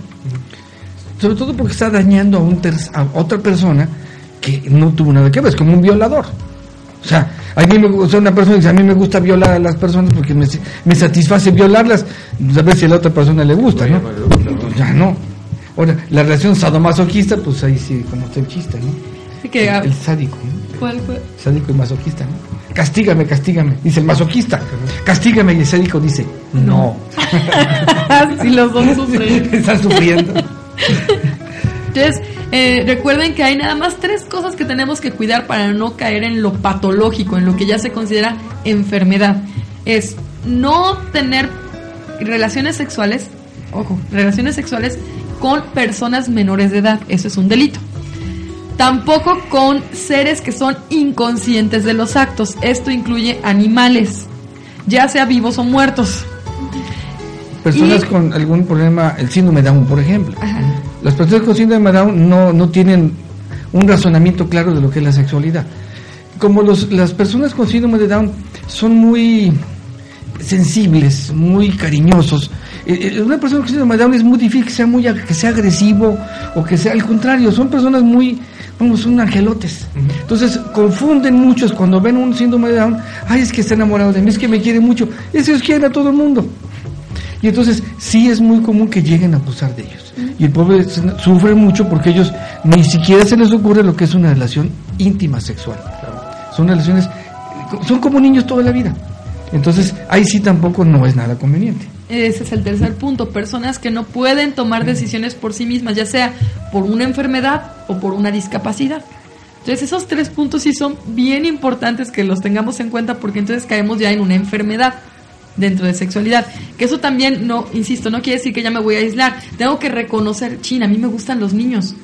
sobre 1.20 1.34
todo 1.34 1.54
porque 1.54 1.72
está 1.72 1.90
dañando 1.90 2.38
a, 2.38 2.40
un 2.40 2.60
a 2.92 3.06
otra 3.14 3.38
persona 3.38 3.88
que 4.40 4.62
no 4.70 4.90
tuvo 4.90 5.12
nada 5.12 5.30
que 5.30 5.40
ver, 5.40 5.50
es 5.50 5.56
como 5.56 5.72
un 5.72 5.80
violador. 5.80 6.24
O 7.02 7.08
sea, 7.08 7.30
a 7.54 7.62
mí 7.66 7.78
me 7.78 7.88
gusta 7.88 8.18
una 8.18 8.34
persona 8.34 8.56
dice, 8.56 8.68
a 8.68 8.72
mí 8.72 8.82
me 8.82 8.94
gusta 8.94 9.20
violar 9.20 9.50
a 9.50 9.58
las 9.58 9.76
personas 9.76 10.12
porque 10.12 10.34
me, 10.34 10.46
me 10.84 10.94
satisface 10.94 11.50
violarlas, 11.52 12.04
a 12.56 12.62
ver 12.62 12.76
si 12.76 12.84
a 12.84 12.88
la 12.88 12.96
otra 12.96 13.10
persona 13.12 13.44
le 13.44 13.54
gusta, 13.54 13.86
¿no? 13.86 14.00
Pues 14.00 14.76
ya 14.76 14.92
no. 14.92 15.16
Ahora, 15.76 15.96
la 16.10 16.22
relación 16.22 16.56
sadomasoquista, 16.56 17.36
pues 17.36 17.62
ahí 17.64 17.78
sí, 17.78 18.04
como 18.08 18.26
está 18.26 18.40
el 18.40 18.48
chiste, 18.48 18.78
¿no? 18.80 19.16
que, 19.48 19.68
el, 19.68 19.94
sádico, 19.94 20.36
¿no? 20.36 20.78
¿Cuál 20.78 21.00
fue? 21.00 21.20
Sádico 21.42 21.72
y 21.72 21.74
masoquista, 21.74 22.24
¿no? 22.24 22.74
Castígame, 22.74 23.24
castígame, 23.26 23.76
dice 23.82 24.00
el 24.00 24.06
masoquista. 24.06 24.60
Castígame 25.04 25.54
y 25.54 25.60
el 25.60 25.66
sádico 25.66 25.98
dice, 25.98 26.26
no. 26.52 26.96
si 28.42 28.48
los 28.50 28.72
dos 28.72 28.96
sufren. 28.96 29.48
Están 29.54 29.82
sufriendo. 29.82 30.34
Entonces, 31.88 32.20
eh, 32.52 32.84
recuerden 32.86 33.34
que 33.34 33.42
hay 33.42 33.56
nada 33.56 33.74
más 33.74 33.96
tres 33.96 34.24
cosas 34.24 34.56
que 34.56 34.66
tenemos 34.66 35.00
que 35.00 35.10
cuidar 35.10 35.46
para 35.46 35.72
no 35.72 35.96
caer 35.96 36.24
en 36.24 36.42
lo 36.42 36.52
patológico, 36.52 37.38
en 37.38 37.46
lo 37.46 37.56
que 37.56 37.66
ya 37.66 37.78
se 37.78 37.90
considera 37.90 38.36
enfermedad. 38.64 39.42
Es 39.86 40.16
no 40.44 40.98
tener 41.12 41.48
relaciones 42.20 42.76
sexuales, 42.76 43.28
ojo, 43.72 43.98
relaciones 44.12 44.54
sexuales 44.54 44.98
con 45.40 45.62
personas 45.74 46.28
menores 46.28 46.70
de 46.70 46.78
edad. 46.78 47.00
Eso 47.08 47.28
es 47.28 47.36
un 47.36 47.48
delito. 47.48 47.78
Tampoco 48.76 49.38
con 49.48 49.82
seres 49.92 50.40
que 50.40 50.52
son 50.52 50.76
inconscientes 50.90 51.84
de 51.84 51.94
los 51.94 52.16
actos. 52.16 52.56
Esto 52.60 52.90
incluye 52.90 53.40
animales, 53.42 54.26
ya 54.86 55.08
sea 55.08 55.24
vivos 55.24 55.58
o 55.58 55.64
muertos. 55.64 56.24
Personas 57.64 58.04
con 58.04 58.32
algún 58.32 58.64
problema, 58.64 59.14
el 59.18 59.30
síndrome 59.30 59.62
de 59.62 59.70
Down, 59.70 59.86
por 59.86 59.98
ejemplo. 59.98 60.34
Las 61.02 61.14
personas 61.14 61.46
con 61.46 61.56
síndrome 61.56 61.90
de 61.90 61.98
Down 61.98 62.28
no, 62.28 62.52
no 62.52 62.68
tienen 62.68 63.12
un 63.72 63.88
razonamiento 63.88 64.48
claro 64.48 64.74
de 64.74 64.80
lo 64.80 64.90
que 64.90 64.98
es 64.98 65.04
la 65.04 65.12
sexualidad. 65.12 65.66
Como 66.38 66.62
los, 66.62 66.92
las 66.92 67.12
personas 67.12 67.54
con 67.54 67.66
síndrome 67.66 67.98
de 67.98 68.08
Down 68.08 68.30
son 68.68 68.94
muy 68.94 69.52
sensibles, 70.38 71.32
muy 71.32 71.70
cariñosos, 71.70 72.50
una 73.22 73.38
persona 73.38 73.60
con 73.60 73.68
síndrome 73.68 73.96
de 73.96 74.02
Down 74.04 74.14
es 74.14 74.22
muy 74.22 74.38
difícil 74.38 74.64
que 74.64 74.70
sea 74.70 74.86
muy 74.86 75.02
que 75.02 75.34
sea 75.34 75.50
agresivo 75.50 76.16
o 76.54 76.62
que 76.62 76.78
sea 76.78 76.92
al 76.92 77.04
contrario, 77.04 77.50
son 77.50 77.68
personas 77.68 78.02
muy 78.02 78.38
vamos, 78.78 79.00
son 79.00 79.18
angelotes. 79.20 79.86
Entonces 80.20 80.58
confunden 80.72 81.34
muchos 81.34 81.72
cuando 81.72 82.00
ven 82.00 82.16
un 82.16 82.34
síndrome 82.34 82.68
de 82.68 82.76
Down, 82.76 82.96
ay, 83.28 83.40
es 83.40 83.52
que 83.52 83.60
está 83.60 83.74
enamorado 83.74 84.12
de 84.12 84.22
mí, 84.22 84.30
es 84.30 84.38
que 84.38 84.48
me 84.48 84.60
quiere 84.60 84.80
mucho, 84.80 85.08
esos 85.32 85.62
quieren 85.62 85.86
a 85.86 85.90
todo 85.90 86.10
el 86.10 86.16
mundo. 86.16 86.46
Y 87.42 87.48
entonces 87.48 87.82
sí 87.98 88.28
es 88.28 88.40
muy 88.40 88.60
común 88.60 88.88
que 88.88 89.02
lleguen 89.02 89.34
a 89.34 89.36
abusar 89.36 89.74
de 89.76 89.82
ellos. 89.82 90.14
Y 90.38 90.44
el 90.44 90.50
pobre 90.50 90.84
sufre 91.22 91.54
mucho 91.54 91.88
porque 91.88 92.10
ellos 92.10 92.32
ni 92.64 92.82
siquiera 92.84 93.24
se 93.24 93.36
les 93.36 93.52
ocurre 93.52 93.82
lo 93.82 93.94
que 93.94 94.04
es 94.04 94.14
una 94.14 94.32
relación 94.32 94.70
íntima 94.98 95.40
sexual. 95.40 95.78
Son 96.56 96.68
relaciones, 96.68 97.08
son 97.86 97.98
como 97.98 98.20
niños 98.20 98.46
toda 98.46 98.62
la 98.62 98.72
vida. 98.72 98.94
Entonces 99.52 99.94
ahí 100.08 100.24
sí 100.24 100.40
tampoco 100.40 100.84
no 100.84 101.06
es 101.06 101.14
nada 101.14 101.36
conveniente. 101.36 101.86
Ese 102.08 102.44
es 102.44 102.52
el 102.52 102.62
tercer 102.62 102.94
punto, 102.94 103.30
personas 103.30 103.78
que 103.78 103.90
no 103.90 104.04
pueden 104.04 104.52
tomar 104.52 104.84
decisiones 104.84 105.34
por 105.34 105.52
sí 105.52 105.66
mismas, 105.66 105.96
ya 105.96 106.06
sea 106.06 106.32
por 106.70 106.84
una 106.84 107.04
enfermedad 107.04 107.72
o 107.88 107.98
por 107.98 108.12
una 108.14 108.30
discapacidad. 108.30 109.04
Entonces 109.60 109.82
esos 109.82 110.06
tres 110.06 110.28
puntos 110.28 110.62
sí 110.62 110.72
son 110.72 110.96
bien 111.06 111.44
importantes 111.44 112.12
que 112.12 112.22
los 112.22 112.40
tengamos 112.40 112.78
en 112.78 112.90
cuenta 112.90 113.18
porque 113.18 113.40
entonces 113.40 113.66
caemos 113.66 113.98
ya 113.98 114.12
en 114.12 114.20
una 114.20 114.36
enfermedad 114.36 114.94
dentro 115.56 115.86
de 115.86 115.94
sexualidad. 115.94 116.46
Que 116.78 116.84
eso 116.84 117.00
también, 117.00 117.48
no, 117.48 117.66
insisto, 117.72 118.08
no 118.08 118.22
quiere 118.22 118.38
decir 118.38 118.52
que 118.52 118.62
ya 118.62 118.70
me 118.70 118.78
voy 118.78 118.94
a 118.94 118.98
aislar. 118.98 119.40
Tengo 119.58 119.80
que 119.80 119.88
reconocer, 119.88 120.60
China, 120.60 120.86
a 120.86 120.88
mí 120.88 120.98
me 120.98 121.08
gustan 121.08 121.40
los 121.40 121.52
niños. 121.52 121.96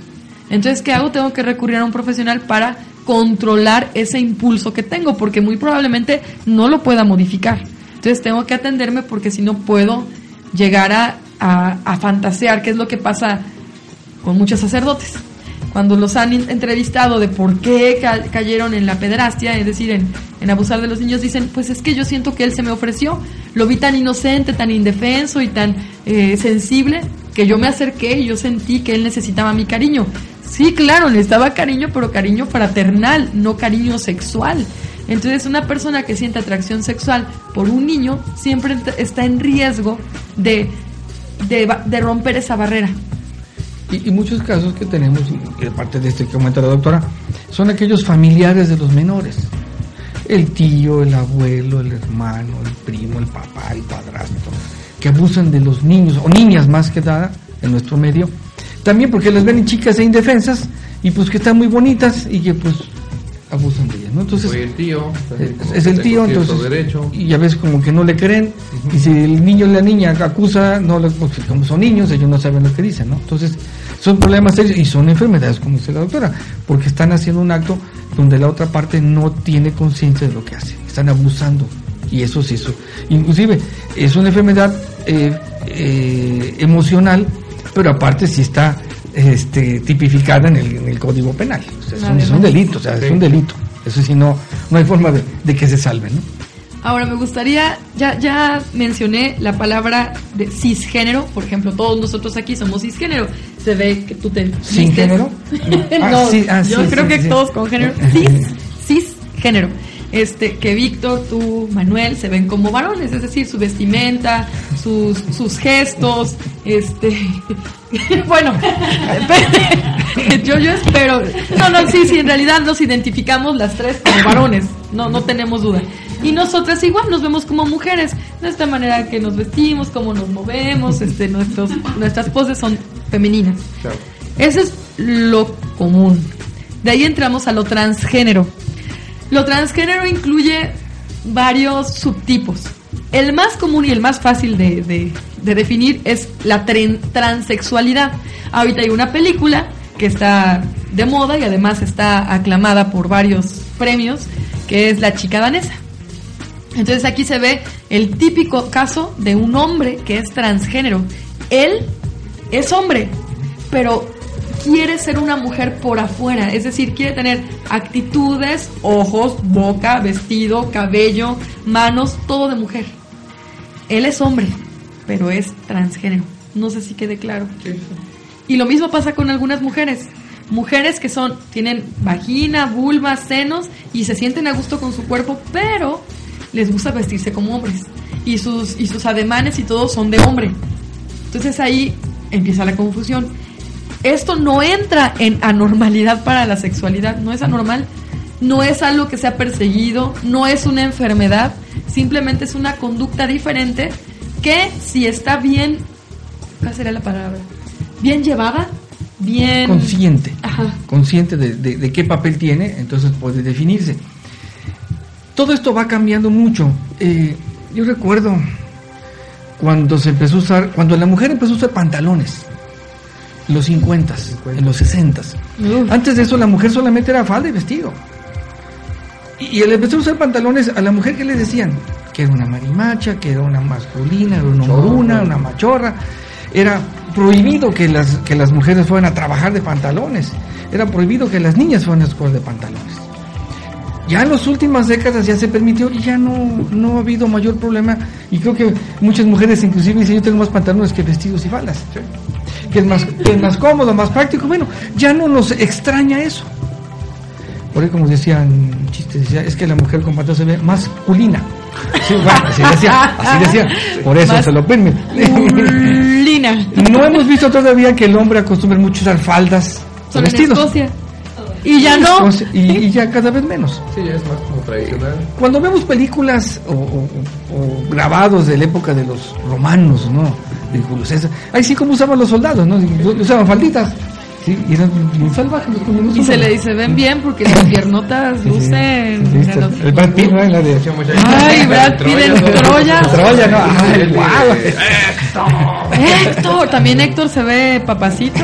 Entonces, 0.51 0.83
¿qué 0.83 0.93
hago? 0.93 1.13
Tengo 1.13 1.33
que 1.33 1.43
recurrir 1.45 1.77
a 1.77 1.85
un 1.85 1.93
profesional 1.93 2.41
para 2.41 2.79
controlar 3.05 3.91
ese 3.95 4.19
impulso 4.19 4.73
que 4.73 4.83
tengo, 4.83 5.17
porque 5.17 5.41
muy 5.41 5.57
probablemente 5.57 6.21
no 6.47 6.69
lo 6.69 6.83
pueda 6.83 7.05
modificar. 7.05 7.63
Entonces, 8.03 8.21
tengo 8.21 8.45
que 8.47 8.55
atenderme 8.55 9.05
porque 9.05 9.31
si 9.31 9.43
no 9.43 9.59
puedo 9.59 10.05
llegar 10.53 10.91
a, 10.91 11.19
a, 11.39 11.97
fantasear, 11.99 12.61
que 12.61 12.71
es 12.71 12.77
lo 12.77 12.89
que 12.89 12.97
pasa 12.97 13.43
con 14.25 14.37
muchos 14.37 14.59
sacerdotes 14.59 15.15
cuando 15.73 15.95
los 15.95 16.17
han 16.17 16.33
entrevistado 16.33 17.21
de 17.21 17.29
por 17.29 17.61
qué 17.61 18.03
cayeron 18.33 18.75
en 18.75 18.87
la 18.87 18.99
pedrastia, 18.99 19.57
es 19.57 19.65
decir, 19.65 19.91
en, 19.93 20.51
abusar 20.51 20.81
de 20.81 20.89
los 20.89 20.99
niños, 20.99 21.21
dicen, 21.21 21.49
pues 21.55 21.71
es 21.71 21.81
que 21.81 21.95
yo 21.95 22.05
siento 22.05 22.35
que 22.35 22.43
él 22.43 22.53
se 22.53 22.65
me 22.65 22.73
ofreció, 22.73 23.21
lo 23.55 23.69
vi 23.69 23.77
tan 23.77 23.95
inocente, 23.95 24.53
tan 24.53 24.73
indefenso 24.73 25.41
y 25.41 25.47
tan 25.47 25.77
eh, 26.05 26.37
sensible, 26.37 27.03
que 27.33 27.47
yo 27.47 27.57
me 27.57 27.69
acerqué 27.69 28.19
y 28.19 28.27
yo 28.27 28.37
sentí 28.37 28.81
que 28.81 28.97
él 28.97 29.05
necesitaba 29.05 29.53
mi 29.53 29.65
cariño. 29.65 30.07
Sí, 30.45 30.75
claro, 30.75 31.09
necesitaba 31.09 31.55
cariño, 31.55 31.89
pero 31.95 32.11
cariño 32.11 32.47
fraternal, 32.47 33.31
no 33.33 33.57
cariño 33.57 33.99
sexual. 33.99 34.67
Entonces, 35.09 35.47
una 35.47 35.67
persona 35.67 36.05
que 36.05 36.17
siente 36.17 36.39
atracción 36.39 36.83
sexual 36.83 37.27
por 37.55 37.69
un 37.69 37.87
niño 37.87 38.21
siempre 38.37 38.77
está 38.99 39.25
en 39.25 39.41
riesgo 39.41 39.99
de, 40.37 40.71
de 41.49 42.01
romper 42.01 42.37
esa 42.37 42.57
barrera. 42.57 42.89
Y, 43.93 44.11
muchos 44.11 44.43
casos 44.43 44.73
que 44.73 44.87
tenemos, 44.87 45.21
y 45.61 45.67
aparte 45.67 46.01
de 46.01 46.09
este 46.09 46.25
que 46.25 46.33
comenta 46.33 46.63
la 46.63 46.69
doctora, 46.69 47.03
son 47.51 47.69
aquellos 47.69 48.05
familiares 48.05 48.71
de 48.71 48.79
los 48.79 48.91
menores. 48.91 49.37
El 50.27 50.51
tío, 50.53 51.03
el 51.03 51.13
abuelo, 51.13 51.81
el 51.81 51.93
hermano, 51.93 52.57
el 52.65 52.73
primo, 52.87 53.19
el 53.19 53.27
papá, 53.27 53.73
el 53.73 53.83
padrastro, 53.83 54.51
que 54.99 55.09
abusan 55.09 55.51
de 55.51 55.61
los 55.61 55.83
niños, 55.83 56.19
o 56.25 56.29
niñas 56.29 56.69
más 56.69 56.91
que 56.91 57.03
nada, 57.03 57.33
en 57.61 57.73
nuestro 57.73 57.99
medio. 57.99 58.31
También 58.83 59.11
porque 59.11 59.31
les 59.31 59.45
ven 59.45 59.67
chicas 59.67 59.99
e 59.99 60.05
indefensas, 60.05 60.67
y 61.03 61.11
pues 61.11 61.29
que 61.29 61.37
están 61.37 61.59
muy 61.59 61.67
bonitas, 61.67 62.27
y 62.31 62.41
que 62.41 62.55
pues 62.55 62.77
abusan 63.53 63.87
de 63.89 63.99
ellas, 63.99 64.15
¿no? 64.15 64.23
Entonces, 64.23 64.53
el 64.55 64.73
tío, 64.73 65.13
es, 65.75 65.87
el 65.87 66.01
tío, 66.01 66.25
entonces, 66.25 66.63
derecho. 66.63 67.11
y 67.13 67.27
ya 67.27 67.37
ves 67.37 67.55
como 67.55 67.83
que 67.83 67.93
no 67.93 68.03
le 68.03 68.17
creen, 68.17 68.53
y 68.93 68.99
si 68.99 69.11
el 69.11 69.45
niño 69.45 69.67
o 69.67 69.69
la 69.69 69.83
niña 69.83 70.17
acusa, 70.19 70.81
no, 70.81 70.99
pues, 71.01 71.33
como 71.47 71.63
son 71.63 71.81
niños, 71.81 72.11
ellos 72.11 72.29
no 72.31 72.41
saben 72.41 72.63
lo 72.63 72.75
que 72.75 72.81
dicen, 72.81 73.11
¿no? 73.11 73.17
Entonces, 73.17 73.53
son 74.01 74.19
problemas 74.19 74.55
serios 74.55 74.79
y 74.79 74.85
son 74.87 75.11
enfermedades, 75.11 75.61
como 75.61 75.77
dice 75.77 75.93
la 75.93 76.01
doctora, 76.01 76.33
porque 76.67 76.89
están 76.89 77.13
haciendo 77.13 77.43
un 77.43 77.51
acto 77.51 77.79
donde 78.17 78.39
la 78.39 78.49
otra 78.49 78.67
parte 78.67 79.01
no 79.01 79.31
tiene 79.31 79.73
conciencia 79.73 80.27
de 80.27 80.35
lo 80.35 80.45
que 80.45 80.57
hace, 80.57 80.75
están 80.87 81.11
abusando. 81.11 81.67
Y 82.11 82.23
eso 82.23 82.43
sí, 82.43 82.55
eso. 82.55 82.75
Inclusive 83.11 83.59
es 83.97 84.17
una 84.17 84.29
enfermedad 84.29 84.75
eh, 85.07 85.39
eh, 85.67 86.57
emocional, 86.59 87.27
pero 87.75 87.91
aparte 87.91 88.27
sí 88.27 88.41
está 88.43 88.77
este, 89.15 89.81
tipificada 89.81 90.49
en 90.49 90.57
el, 90.57 90.99
Código 90.99 91.33
Penal. 91.33 91.61
es, 92.19 92.31
un, 92.31 92.41
delito, 92.41 92.79
o 92.79 92.83
sea, 92.83 92.97
es 92.97 93.11
un 93.11 93.19
delito. 93.19 93.55
Eso 93.85 94.01
sí, 94.03 94.15
no, 94.15 94.39
no 94.71 94.79
hay 94.79 94.85
forma 94.85 95.11
de, 95.11 95.23
de 95.45 95.57
que 95.57 95.67
se 95.67 95.77
salve, 95.77 96.11
¿no? 96.11 96.21
Ahora 96.85 97.07
me 97.07 97.15
gustaría, 97.15 97.79
ya, 97.97 98.19
ya 98.19 98.61
mencioné 98.73 99.37
la 99.39 99.57
palabra 99.57 100.15
de 100.35 100.49
cisgénero, 100.49 101.27
por 101.27 101.45
ejemplo, 101.45 101.73
todos 101.73 102.01
nosotros 102.01 102.37
aquí 102.37 102.57
somos 102.57 102.83
cisgénero. 102.83 103.29
Se 103.63 103.77
ve 103.77 104.05
que 104.05 104.17
tú 104.17 104.29
te... 104.31 104.51
¿Sin 104.63 104.93
género? 104.93 105.31
no, 106.01 106.29
ah, 106.49 106.63
yo 106.63 106.85
creo 106.91 107.07
que 107.07 107.19
todos 107.21 107.53
con 107.53 107.69
género. 107.69 107.95
Cis, 108.87 109.07
cisgénero. 109.35 109.69
Este, 110.13 110.59
que 110.59 110.75
Víctor, 110.75 111.25
tú, 111.29 111.69
Manuel, 111.73 112.17
se 112.19 112.29
ven 112.29 112.47
como 112.47 112.71
varones, 112.71 113.13
es 113.13 113.23
decir, 113.23 113.47
su 113.47 113.59
vestimenta, 113.59 114.47
sus, 114.81 115.19
sus 115.35 115.59
gestos, 115.59 116.37
este, 116.67 117.17
bueno, 118.27 118.53
yo, 120.45 120.59
yo 120.59 120.73
espero, 120.73 121.23
no, 121.57 121.71
no, 121.71 121.91
sí, 121.91 122.07
sí, 122.07 122.19
en 122.19 122.27
realidad 122.27 122.61
nos 122.61 122.83
identificamos 122.83 123.57
las 123.57 123.75
tres 123.75 124.03
como 124.05 124.23
varones, 124.25 124.67
no, 124.93 125.09
no 125.09 125.23
tenemos 125.23 125.63
duda. 125.63 125.81
Y 126.23 126.31
nosotras 126.31 126.83
igual 126.85 127.11
nos 127.11 127.23
vemos 127.23 127.45
como 127.45 127.65
mujeres, 127.65 128.13
de 128.41 128.49
esta 128.49 128.67
manera 128.67 129.09
que 129.09 129.19
nos 129.19 129.35
vestimos, 129.35 129.89
cómo 129.89 130.15
nos 130.15 130.29
movemos, 130.29 131.01
este, 131.01 131.27
nuestros, 131.27 131.71
nuestras 131.97 132.29
poses 132.31 132.59
son 132.59 132.79
femeninas. 133.11 133.57
Eso 134.39 134.61
es 134.61 134.73
lo 134.99 135.55
común. 135.77 136.23
De 136.85 136.91
ahí 136.91 137.05
entramos 137.05 137.49
a 137.49 137.53
lo 137.53 137.65
transgénero. 137.65 138.47
Lo 139.33 139.45
transgénero 139.47 140.07
incluye 140.07 140.71
varios 141.25 141.95
subtipos. 141.95 142.61
El 143.13 143.33
más 143.33 143.55
común 143.55 143.87
y 143.87 143.91
el 143.91 144.01
más 144.01 144.21
fácil 144.21 144.59
de, 144.59 144.83
de- 144.83 145.11
de 145.43 145.55
definir 145.55 146.03
es 146.05 146.29
la 146.45 146.65
transexualidad. 146.67 148.13
Ahorita 148.53 148.83
hay 148.83 148.91
una 148.91 149.11
película 149.11 149.69
que 149.97 150.05
está 150.07 150.63
de 150.93 151.07
moda 151.07 151.39
y 151.39 151.45
además 151.45 151.81
está 151.81 152.33
aclamada 152.33 152.91
por 152.91 153.09
varios 153.09 153.47
premios, 153.79 154.21
que 154.69 154.91
es 154.91 155.01
La 155.01 155.15
chica 155.15 155.41
danesa. 155.41 155.73
Entonces 156.77 157.05
aquí 157.07 157.25
se 157.25 157.39
ve 157.39 157.63
el 157.89 158.17
típico 158.19 158.71
caso 158.71 159.15
de 159.19 159.35
un 159.35 159.55
hombre 159.57 159.97
que 160.05 160.19
es 160.19 160.29
transgénero. 160.31 161.03
Él 161.49 161.87
es 162.51 162.71
hombre, 162.73 163.09
pero 163.71 164.07
quiere 164.53 164.99
ser 164.99 165.19
una 165.19 165.37
mujer 165.37 165.77
por 165.81 165.99
afuera, 165.99 166.53
es 166.53 166.65
decir, 166.65 166.95
quiere 166.95 167.13
tener 167.13 167.43
actitudes, 167.69 168.71
ojos, 168.83 169.37
boca, 169.43 170.01
vestido, 170.01 170.71
cabello, 170.71 171.37
manos, 171.67 172.17
todo 172.27 172.49
de 172.49 172.57
mujer. 172.57 172.85
Él 173.89 174.07
es 174.07 174.21
hombre, 174.21 174.47
pero 175.07 175.31
es 175.31 175.53
transgénero. 175.67 176.25
No 176.55 176.71
sé 176.71 176.81
si 176.81 176.95
quede 176.95 177.19
claro. 177.19 177.47
Y 178.49 178.57
lo 178.57 178.67
mismo 178.67 178.91
pasa 178.91 179.15
con 179.15 179.31
algunas 179.31 179.63
mujeres. 179.63 180.09
Mujeres 180.51 181.01
que 181.01 181.09
son, 181.09 181.39
tienen 181.53 181.85
vagina, 182.03 182.67
vulva, 182.67 183.17
senos 183.17 183.69
y 183.93 184.05
se 184.05 184.15
sienten 184.15 184.47
a 184.47 184.53
gusto 184.53 184.79
con 184.79 184.93
su 184.93 185.05
cuerpo, 185.05 185.41
pero 185.53 186.03
les 186.53 186.71
gusta 186.71 186.91
vestirse 186.91 187.33
como 187.33 187.57
hombres. 187.57 187.83
Y 188.25 188.39
sus, 188.39 188.79
y 188.79 188.87
sus 188.87 189.07
ademanes 189.07 189.59
y 189.59 189.63
todo 189.63 189.89
son 189.89 190.11
de 190.11 190.19
hombre. 190.21 190.53
Entonces 191.27 191.59
ahí 191.61 191.95
empieza 192.31 192.65
la 192.65 192.77
confusión. 192.77 193.33
Esto 194.03 194.37
no 194.37 194.63
entra 194.63 195.15
en 195.19 195.39
anormalidad 195.43 196.25
para 196.25 196.45
la 196.47 196.57
sexualidad, 196.57 197.19
no 197.19 197.33
es 197.33 197.43
anormal, 197.43 197.87
no 198.41 198.63
es 198.63 198.83
algo 198.83 199.09
que 199.09 199.17
sea 199.17 199.37
perseguido, 199.37 200.15
no 200.25 200.47
es 200.47 200.67
una 200.67 200.83
enfermedad, 200.83 201.53
simplemente 201.87 202.45
es 202.45 202.55
una 202.57 202.77
conducta 202.77 203.27
diferente 203.27 203.91
que 204.43 204.71
si 204.85 205.07
está 205.07 205.37
bien, 205.37 205.79
¿cuál 206.61 206.75
sería 206.75 206.91
la 206.93 207.01
palabra? 207.01 207.39
Bien 208.01 208.25
llevada, 208.25 208.67
bien... 209.21 209.69
Consciente. 209.69 210.35
Ajá. 210.43 210.75
Consciente 210.87 211.37
de, 211.37 211.55
de- 211.55 211.77
de 211.77 211.93
qué 211.93 212.03
papel 212.03 212.37
tiene, 212.39 212.75
entonces 212.79 213.13
puede 213.21 213.43
definirse. 213.45 213.97
Todo 215.37 215.53
esto 215.53 215.73
va 215.73 215.87
cambiando 215.87 216.29
mucho. 216.29 216.69
Eh, 216.99 217.37
yo 217.73 217.85
recuerdo 217.85 218.37
cuando 219.61 219.97
se 219.97 220.09
empezó 220.11 220.37
a 220.37 220.39
usar, 220.41 220.71
cuando 220.73 220.97
la 220.97 221.07
mujer 221.07 221.31
empezó 221.31 221.53
a 221.53 221.57
usar 221.57 221.71
pantalones, 221.71 222.45
los 223.55 223.67
50, 223.67 224.15
en 224.57 224.65
los 224.65 224.77
60. 224.77 225.21
Uf. 225.21 225.91
Antes 225.91 226.17
de 226.17 226.23
eso 226.23 226.37
la 226.37 226.47
mujer 226.47 226.71
solamente 226.71 227.11
era 227.11 227.25
falda 227.25 227.49
y 227.49 227.53
vestido. 227.53 227.93
Y, 229.39 229.59
y 229.59 229.63
al 229.63 229.73
empezar 229.73 229.99
a 229.99 230.03
usar 230.03 230.17
pantalones, 230.17 230.71
a 230.75 230.81
la 230.81 230.93
mujer 230.93 231.17
que 231.17 231.25
le 231.25 231.35
decían 231.35 231.73
que 232.13 232.23
era 232.23 232.33
una 232.33 232.47
marimacha, 232.47 233.19
que 233.19 233.33
era 233.33 233.41
una 233.41 233.61
masculina, 233.61 234.37
era 234.37 234.45
una 234.49 234.67
moruna, 234.67 235.23
una 235.23 235.39
machorra. 235.39 235.95
Era 236.53 236.81
prohibido 237.15 237.71
que 237.71 237.89
las, 237.89 238.19
que 238.19 238.35
las 238.35 238.53
mujeres 238.53 238.87
fueran 238.87 239.11
a 239.11 239.15
trabajar 239.15 239.53
de 239.53 239.63
pantalones. 239.63 240.33
Era 240.71 240.87
prohibido 240.87 241.31
que 241.31 241.41
las 241.41 241.57
niñas 241.57 241.85
fueran 241.85 242.03
a 242.03 242.07
escuela 242.07 242.35
de 242.35 242.41
pantalones. 242.41 242.95
Ya 244.09 244.23
en 244.23 244.31
las 244.31 244.47
últimas 244.47 244.89
décadas 244.89 245.27
ya 245.27 245.37
se 245.37 245.49
permitió 245.49 245.91
y 245.91 245.99
ya 246.01 246.19
no, 246.19 246.67
no 246.71 246.97
ha 246.97 247.01
habido 247.01 247.27
mayor 247.29 247.57
problema. 247.57 247.97
Y 248.31 248.39
creo 248.39 248.55
que 248.55 248.75
muchas 249.01 249.27
mujeres 249.27 249.63
inclusive 249.63 250.01
dicen 250.01 250.17
yo 250.17 250.23
tengo 250.23 250.39
más 250.39 250.49
pantalones 250.49 250.93
que 250.93 251.03
vestidos 251.03 251.47
y 251.47 251.49
faldas. 251.49 251.83
Que 252.73 252.79
es 252.79 252.87
más, 252.87 253.05
que 253.05 253.33
es 253.33 253.41
más 253.41 253.57
cómodo, 253.59 253.93
más 253.95 254.09
práctico. 254.11 254.47
Bueno, 254.47 254.67
ya 254.97 255.13
no 255.13 255.29
nos 255.29 255.51
extraña 255.53 256.21
eso. 256.21 256.45
Por 257.75 257.83
ahí 257.83 257.89
como 257.89 258.07
decían 258.07 258.71
chistes, 258.91 259.23
decía, 259.23 259.43
es 259.43 259.57
que 259.57 259.67
la 259.67 259.75
mujer 259.75 260.01
con 260.03 260.15
pantalones 260.15 260.39
se 260.39 260.45
ve 260.45 260.59
masculina. 260.59 261.43
Sí, 262.07 262.15
bueno, 262.15 262.31
así 262.47 262.63
decía, 262.63 263.05
así 263.19 263.45
decía. 263.45 263.69
Por 264.05 264.17
eso 264.19 264.33
Más- 264.35 264.45
se 264.45 264.53
lo 264.53 264.67
permite. 264.67 264.99
Lina. 266.25 266.67
No 266.91 267.05
hemos 267.05 267.27
visto 267.27 267.51
todavía 267.51 267.95
que 267.95 268.05
el 268.07 268.17
hombre 268.17 268.41
acostumbre 268.41 268.79
mucho 268.79 269.01
a 269.01 269.15
usar 269.15 269.19
faldas 269.19 269.81
o 270.09 270.13
Solo 270.13 270.27
en 270.27 270.33
vestidos. 270.33 270.59
Escocia. 270.59 270.89
Y 271.65 271.81
ya 271.81 271.97
no. 271.97 272.17
Entonces, 272.19 272.49
y, 272.53 272.59
y 272.61 272.91
ya 272.91 273.09
cada 273.11 273.31
vez 273.31 273.45
menos. 273.45 273.81
Sí, 273.95 274.03
ya 274.05 274.15
es 274.15 274.23
más 274.27 274.37
como 274.49 274.61
tradicional. 274.63 275.15
Cuando 275.39 275.61
vemos 275.61 275.81
películas 275.83 276.61
o, 276.67 276.73
o- 276.73 277.09
o 277.55 277.89
grabados 277.91 278.49
de 278.49 278.59
la 278.59 278.65
época 278.65 278.93
de 278.93 279.05
los 279.07 279.35
romanos, 279.49 280.11
¿no? 280.11 280.35
De 280.73 280.81
Julio 280.81 281.05
César, 281.05 281.31
ahí 281.53 281.63
sí 281.63 281.75
como 281.75 281.93
usaban 281.93 282.19
los 282.19 282.29
soldados, 282.31 282.67
¿no? 282.67 282.77
Usaban 283.21 283.47
falditas. 283.47 283.93
Sí, 284.45 284.59
y 284.69 284.75
eran 284.75 284.91
bien 285.17 285.33
salvajes 285.33 285.69
los. 285.87 286.17
Y 286.17 286.25
se 286.25 286.37
le 286.37 286.49
dice, 286.49 286.75
ven 286.75 286.97
bien 286.97 287.21
porque 287.23 287.45
las 287.45 287.63
piernotas 287.65 288.45
lucen. 288.45 289.25
Sí, 289.31 289.45
sí, 289.53 289.61
los- 289.61 289.81
El 289.81 289.93
Brad 289.93 290.11
Pitt, 290.11 290.31
¿no? 290.33 290.43
En 290.43 290.53
la 290.53 290.61
de... 290.61 290.77
Ay, 291.25 291.67
Brad 291.69 291.97
Pitt 291.99 292.19
en 292.19 292.35
Troya. 292.53 293.03
Troya, 293.03 293.47
¿no? 293.47 293.59
Ay, 293.59 294.13
guau. 294.13 294.57
Héctor, 295.93 296.69
también 296.71 297.01
Héctor 297.01 297.29
se 297.29 297.43
ve 297.43 297.83
papacito. 297.87 298.41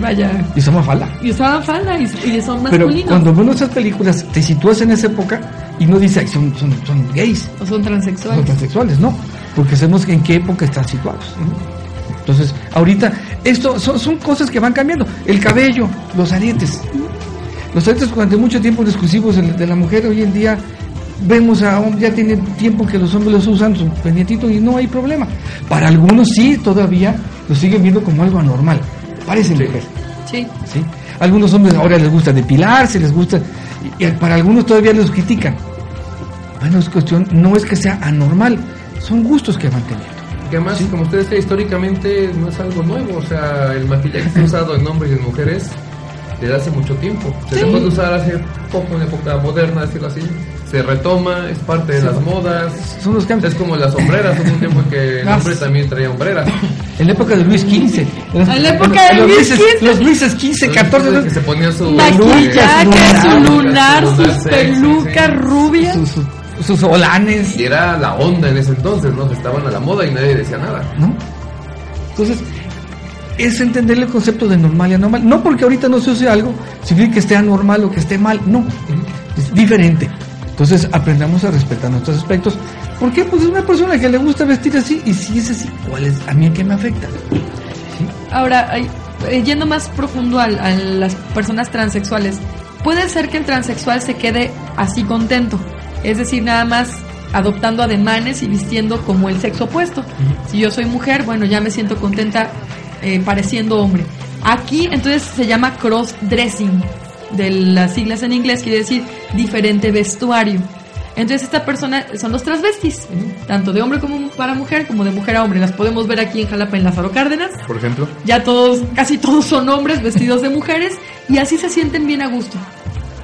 Vaya. 0.00 0.30
Y 0.56 0.58
usaba 0.60 0.82
falda. 0.82 1.08
Y 1.22 1.30
usaban 1.30 1.62
falda 1.62 1.98
y, 1.98 2.02
y 2.04 2.40
son 2.42 2.62
Pero 2.70 2.86
masculinos. 2.86 3.08
cuando 3.08 3.34
vemos 3.34 3.56
esas 3.56 3.68
películas, 3.70 4.24
te 4.32 4.42
sitúas 4.42 4.80
en 4.80 4.90
esa 4.92 5.06
época 5.06 5.40
y 5.78 5.86
no 5.86 5.98
dice, 5.98 6.20
"Ay, 6.20 6.26
son, 6.28 6.52
son, 6.58 6.72
son 6.86 7.06
gays. 7.14 7.48
O 7.56 7.58
son 7.58 7.68
son 7.68 7.82
transexuales. 7.82 8.44
transexuales, 8.44 8.98
no, 8.98 9.14
porque 9.54 9.76
sabemos 9.76 10.06
en 10.08 10.22
qué 10.22 10.36
época 10.36 10.64
están 10.64 10.86
situados. 10.86 11.24
¿no? 11.38 11.78
Entonces, 12.20 12.54
ahorita, 12.74 13.10
esto 13.42 13.78
son, 13.80 13.98
son 13.98 14.16
cosas 14.16 14.50
que 14.50 14.60
van 14.60 14.74
cambiando. 14.74 15.06
El 15.24 15.40
cabello, 15.40 15.88
los 16.14 16.30
aretes. 16.30 16.82
Los 17.74 17.88
aretes 17.88 18.10
durante 18.10 18.36
mucho 18.36 18.60
tiempo 18.60 18.82
exclusivos 18.82 19.36
de 19.36 19.66
la, 19.66 19.74
mujer, 19.74 20.06
hoy 20.06 20.22
en 20.22 20.32
día 20.32 20.58
vemos 21.26 21.62
a 21.62 21.82
ya 21.98 22.12
tiene 22.12 22.36
tiempo 22.58 22.86
que 22.86 22.98
los 22.98 23.14
hombres 23.14 23.32
los 23.32 23.46
usan 23.46 23.74
su 23.74 23.88
pendientito 24.02 24.48
y 24.50 24.60
no 24.60 24.76
hay 24.76 24.86
problema. 24.86 25.26
Para 25.68 25.88
algunos 25.88 26.28
sí, 26.28 26.58
todavía 26.58 27.16
lo 27.48 27.54
siguen 27.54 27.82
viendo 27.82 28.02
como 28.02 28.22
algo 28.22 28.38
anormal. 28.38 28.78
Parece 29.26 29.54
mujer. 29.54 29.82
Sí. 30.30 30.46
¿sí? 30.70 30.84
Algunos 31.20 31.54
hombres 31.54 31.74
ahora 31.76 31.96
les 31.98 32.10
gusta 32.10 32.32
depilarse, 32.32 33.00
les 33.00 33.12
gusta, 33.12 33.40
y, 33.98 34.04
y 34.04 34.10
para 34.12 34.34
algunos 34.34 34.66
todavía 34.66 34.92
los 34.92 35.10
critican. 35.10 35.56
Bueno, 36.60 36.78
es 36.78 36.88
cuestión, 36.88 37.26
no 37.32 37.56
es 37.56 37.64
que 37.64 37.76
sea 37.76 37.98
anormal, 38.02 38.58
son 39.08 39.24
gustos 39.24 39.56
que 39.56 39.68
van 39.68 39.82
teniendo. 39.82 40.18
Que 40.50 40.56
además, 40.56 40.80
como 40.90 41.02
usted 41.02 41.18
decía, 41.18 41.38
históricamente 41.38 42.30
no 42.38 42.48
es 42.48 42.60
algo 42.60 42.82
nuevo. 42.82 43.18
O 43.18 43.22
sea, 43.22 43.72
el 43.74 43.86
maquillaje 43.86 44.30
se 44.30 44.40
ha 44.40 44.44
usado 44.44 44.76
en 44.76 44.86
hombres 44.86 45.12
y 45.12 45.14
en 45.14 45.22
mujeres 45.22 45.70
desde 46.40 46.54
hace 46.54 46.70
mucho 46.70 46.94
tiempo. 46.96 47.34
Se 47.48 47.56
dejó 47.56 47.80
de 47.80 47.86
usar 47.86 48.14
hace 48.14 48.38
poco, 48.70 48.94
en 48.96 49.02
época 49.02 49.36
moderna, 49.38 49.82
decirlo 49.82 50.08
así. 50.08 50.20
Se 50.70 50.82
retoma, 50.82 51.48
es 51.50 51.58
parte 51.60 51.94
de 51.94 52.02
las 52.02 52.20
modas. 52.20 52.72
Son 53.02 53.14
los 53.14 53.24
cambios. 53.24 53.52
Es 53.52 53.58
como 53.58 53.76
las 53.76 53.92
sombreras, 53.92 54.38
hubo 54.38 54.52
un 54.52 54.58
tiempo 54.58 54.80
en 54.80 54.90
que 54.90 55.20
el 55.20 55.28
hombre 55.28 55.54
sí. 55.54 55.60
también 55.60 55.88
traía 55.88 56.10
hombreras. 56.10 56.48
En 56.98 57.06
la 57.06 57.12
época 57.12 57.36
de 57.36 57.44
Luis 57.44 57.60
XV. 57.60 58.04
En 58.34 58.62
la 58.64 58.70
época 58.70 59.08
de 59.08 59.20
los 59.20 59.28
Luis 59.28 59.48
XV. 59.50 59.82
Los 59.82 60.00
Luises 60.00 60.32
XV, 60.32 60.72
14. 60.74 61.22
que 61.22 61.30
se 61.30 61.40
ponía 61.42 61.70
su 61.70 61.92
Maquillaje, 61.92 63.20
su 63.22 63.52
lunar, 63.52 64.04
su 64.04 64.24
sus 64.24 64.34
pelucas 64.42 65.26
sí. 65.26 65.32
rubias. 65.36 65.96
Sus, 66.64 66.82
olanes. 66.82 67.56
Y 67.56 67.64
era 67.64 67.96
la 67.98 68.14
onda 68.14 68.48
en 68.48 68.56
ese 68.56 68.70
entonces, 68.70 69.12
¿no? 69.14 69.30
Estaban 69.30 69.66
a 69.66 69.70
la 69.70 69.80
moda 69.80 70.06
y 70.06 70.10
nadie 70.12 70.36
decía 70.36 70.58
nada. 70.58 70.82
¿no? 70.98 71.14
Entonces, 72.10 72.38
es 73.38 73.60
entender 73.60 73.98
el 73.98 74.06
concepto 74.08 74.48
de 74.48 74.56
normal 74.56 74.90
y 74.90 74.94
anormal. 74.94 75.28
No 75.28 75.42
porque 75.42 75.64
ahorita 75.64 75.88
no 75.88 76.00
se 76.00 76.10
use 76.10 76.28
algo, 76.28 76.52
significa 76.82 77.14
que 77.14 77.20
esté 77.20 77.36
anormal 77.36 77.84
o 77.84 77.90
que 77.90 78.00
esté 78.00 78.18
mal, 78.18 78.40
no. 78.46 78.64
Es 79.36 79.54
diferente. 79.54 80.08
Entonces, 80.50 80.88
aprendamos 80.90 81.44
a 81.44 81.52
respetar 81.52 81.90
nuestros 81.90 82.16
aspectos. 82.18 82.58
¿Por 82.98 83.12
qué? 83.12 83.24
Pues 83.24 83.42
es 83.42 83.48
una 83.48 83.62
persona 83.62 83.96
que 83.96 84.08
le 84.08 84.18
gusta 84.18 84.44
vestir 84.44 84.76
así, 84.76 85.00
y 85.04 85.14
si 85.14 85.38
es 85.38 85.50
así, 85.50 85.70
¿cuál 85.88 86.04
es? 86.04 86.16
¿A 86.26 86.34
mí 86.34 86.50
qué 86.50 86.64
me 86.64 86.74
afecta? 86.74 87.06
¿Sí? 87.30 88.06
Ahora, 88.32 88.76
eh, 88.76 89.42
yendo 89.44 89.66
más 89.66 89.88
profundo 89.90 90.40
al- 90.40 90.58
a, 90.58 90.70
las 90.72 91.14
personas 91.32 91.70
transexuales, 91.70 92.38
puede 92.82 93.08
ser 93.08 93.28
que 93.28 93.36
el 93.36 93.44
transexual 93.44 94.02
se 94.02 94.14
quede 94.14 94.50
así 94.76 95.04
contento, 95.04 95.60
es 96.02 96.18
decir, 96.18 96.42
nada 96.42 96.64
más 96.64 96.90
adoptando 97.32 97.82
ademanes 97.82 98.42
y 98.42 98.46
vistiendo 98.46 99.02
como 99.02 99.28
el 99.28 99.40
sexo 99.40 99.64
opuesto. 99.64 100.04
Si 100.50 100.58
yo 100.58 100.70
soy 100.70 100.86
mujer, 100.86 101.24
bueno, 101.24 101.44
ya 101.44 101.60
me 101.60 101.70
siento 101.70 101.96
contenta 101.96 102.50
eh, 103.02 103.20
pareciendo 103.24 103.80
hombre. 103.80 104.04
Aquí 104.42 104.88
entonces 104.90 105.22
se 105.22 105.46
llama 105.46 105.76
cross-dressing, 105.76 106.82
de 107.32 107.50
las 107.50 107.94
siglas 107.94 108.22
en 108.22 108.32
inglés, 108.32 108.62
quiere 108.62 108.78
decir 108.78 109.02
diferente 109.34 109.90
vestuario. 109.90 110.60
Entonces 111.16 111.42
esta 111.42 111.64
persona 111.64 112.06
son 112.16 112.30
los 112.30 112.44
transvestis, 112.44 113.08
tanto 113.48 113.72
de 113.72 113.82
hombre 113.82 113.98
como 113.98 114.28
para 114.30 114.54
mujer, 114.54 114.86
como 114.86 115.04
de 115.04 115.10
mujer 115.10 115.36
a 115.36 115.42
hombre. 115.42 115.58
Las 115.58 115.72
podemos 115.72 116.06
ver 116.06 116.20
aquí 116.20 116.42
en 116.42 116.48
Jalapa, 116.48 116.76
en 116.76 116.84
Lázaro 116.84 117.10
Cárdenas 117.10 117.50
Por 117.66 117.76
ejemplo. 117.76 118.08
ya 118.24 118.44
todos, 118.44 118.82
casi 118.94 119.18
todos 119.18 119.44
son 119.44 119.68
hombres 119.68 120.00
vestidos 120.00 120.42
de 120.42 120.48
mujeres 120.48 120.96
y 121.28 121.38
así 121.38 121.58
se 121.58 121.68
sienten 121.68 122.06
bien 122.06 122.22
a 122.22 122.28
gusto. 122.28 122.56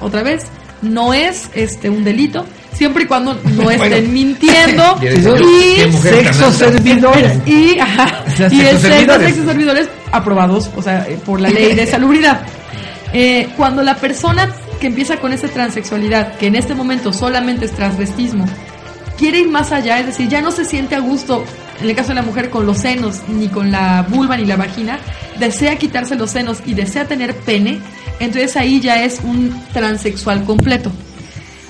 Otra 0.01 0.23
vez, 0.23 0.43
no 0.81 1.13
es 1.13 1.49
este 1.53 1.89
un 1.89 2.03
delito, 2.03 2.45
siempre 2.75 3.03
y 3.03 3.07
cuando 3.07 3.33
no 3.33 3.71
estén 3.71 4.13
mintiendo 4.13 4.97
¿Qué 5.01 5.13
y, 5.13 5.91
mujer 5.91 6.25
Sexo 6.25 6.51
servidores. 6.51 7.39
y, 7.45 7.79
ajá, 7.79 8.23
y 8.51 8.61
el 8.61 8.77
sexo 8.79 9.45
servidores. 9.45 9.89
aprobados, 10.11 10.69
o 10.75 10.81
sea, 10.81 11.05
eh, 11.07 11.17
por 11.25 11.41
la 11.41 11.49
ley 11.49 11.73
de 11.73 11.87
salubridad. 11.87 12.41
Eh, 13.13 13.49
cuando 13.55 13.81
la 13.81 13.95
persona 13.95 14.53
que 14.79 14.87
empieza 14.87 15.17
con 15.17 15.31
esta 15.31 15.47
transexualidad, 15.47 16.37
que 16.37 16.47
en 16.47 16.55
este 16.55 16.75
momento 16.75 17.13
solamente 17.13 17.65
es 17.65 17.71
transvestismo, 17.71 18.45
quiere 19.17 19.39
ir 19.39 19.49
más 19.49 19.71
allá, 19.71 19.99
es 19.99 20.07
decir, 20.07 20.27
ya 20.27 20.41
no 20.41 20.51
se 20.51 20.65
siente 20.65 20.95
a 20.95 20.99
gusto, 20.99 21.45
en 21.81 21.89
el 21.89 21.95
caso 21.95 22.09
de 22.09 22.15
la 22.15 22.21
mujer, 22.23 22.49
con 22.49 22.65
los 22.65 22.79
senos, 22.79 23.21
ni 23.29 23.47
con 23.47 23.71
la 23.71 24.05
vulva 24.09 24.35
ni 24.35 24.45
la 24.45 24.57
vagina, 24.57 24.99
desea 25.39 25.77
quitarse 25.77 26.15
los 26.15 26.31
senos 26.31 26.59
y 26.65 26.73
desea 26.73 27.07
tener 27.07 27.33
pene, 27.35 27.79
entonces 28.19 28.57
ahí 28.57 28.81
ya 28.81 29.03
es 29.03 29.21
un 29.23 29.63
transexual 29.71 30.43
completo. 30.43 30.91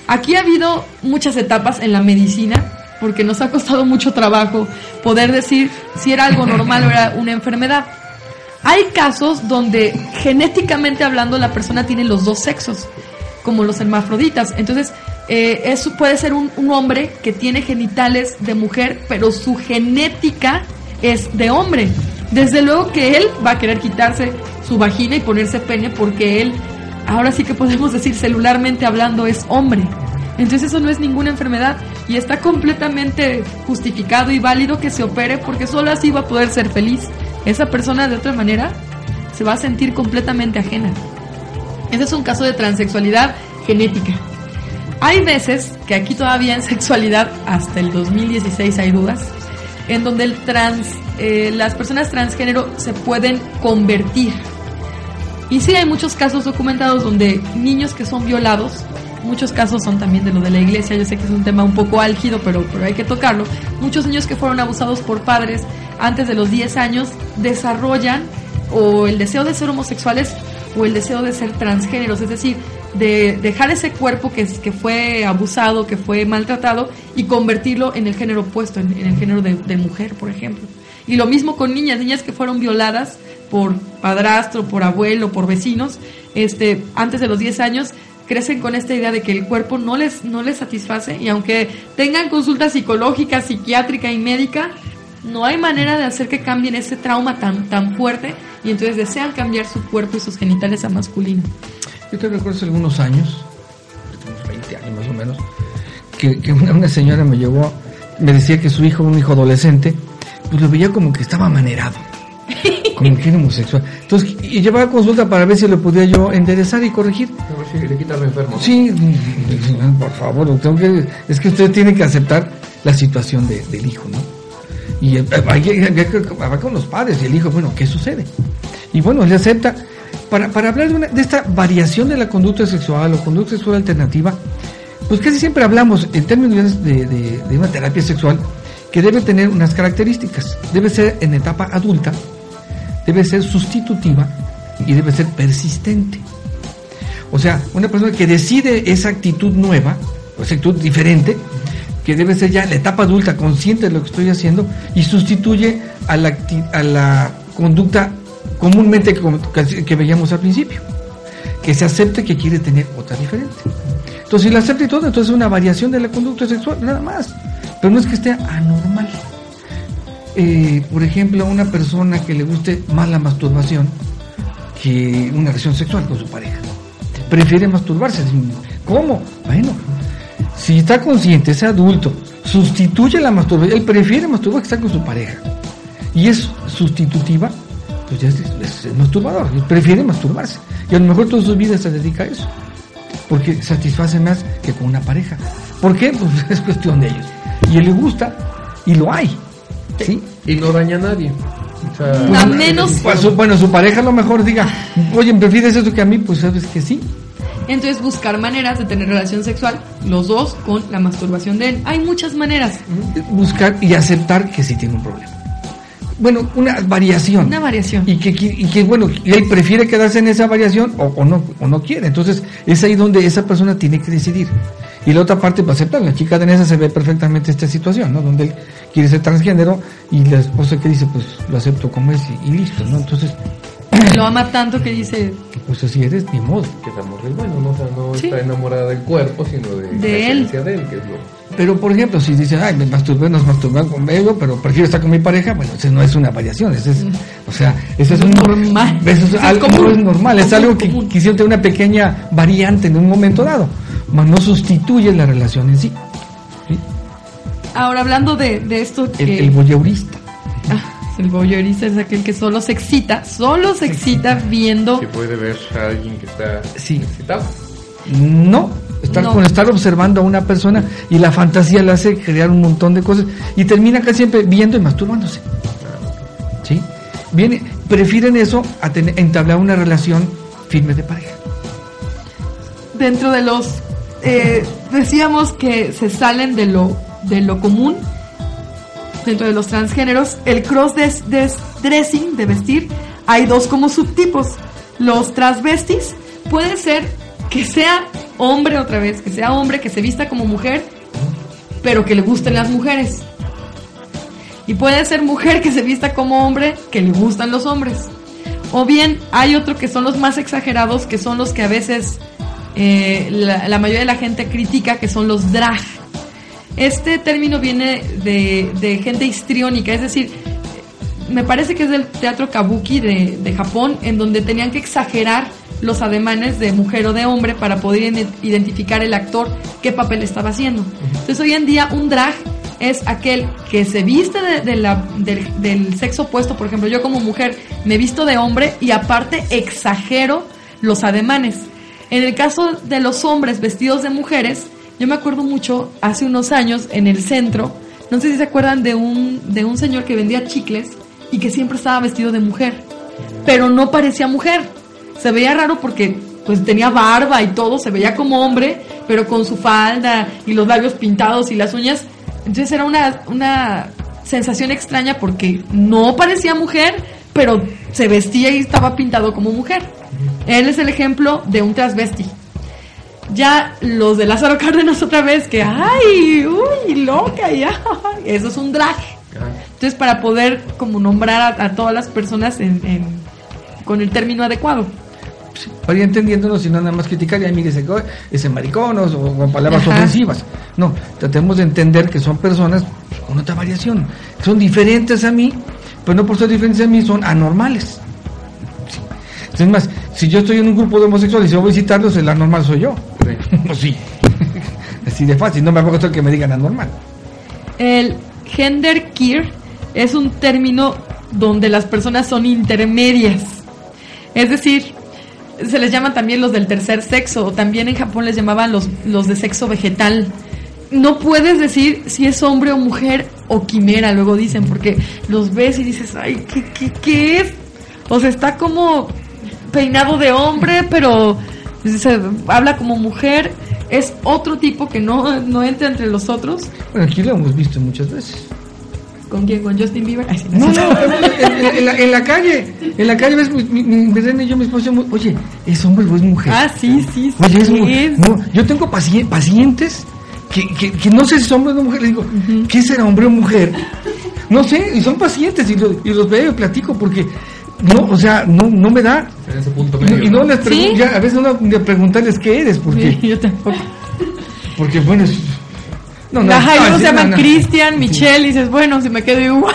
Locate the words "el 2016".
47.80-48.78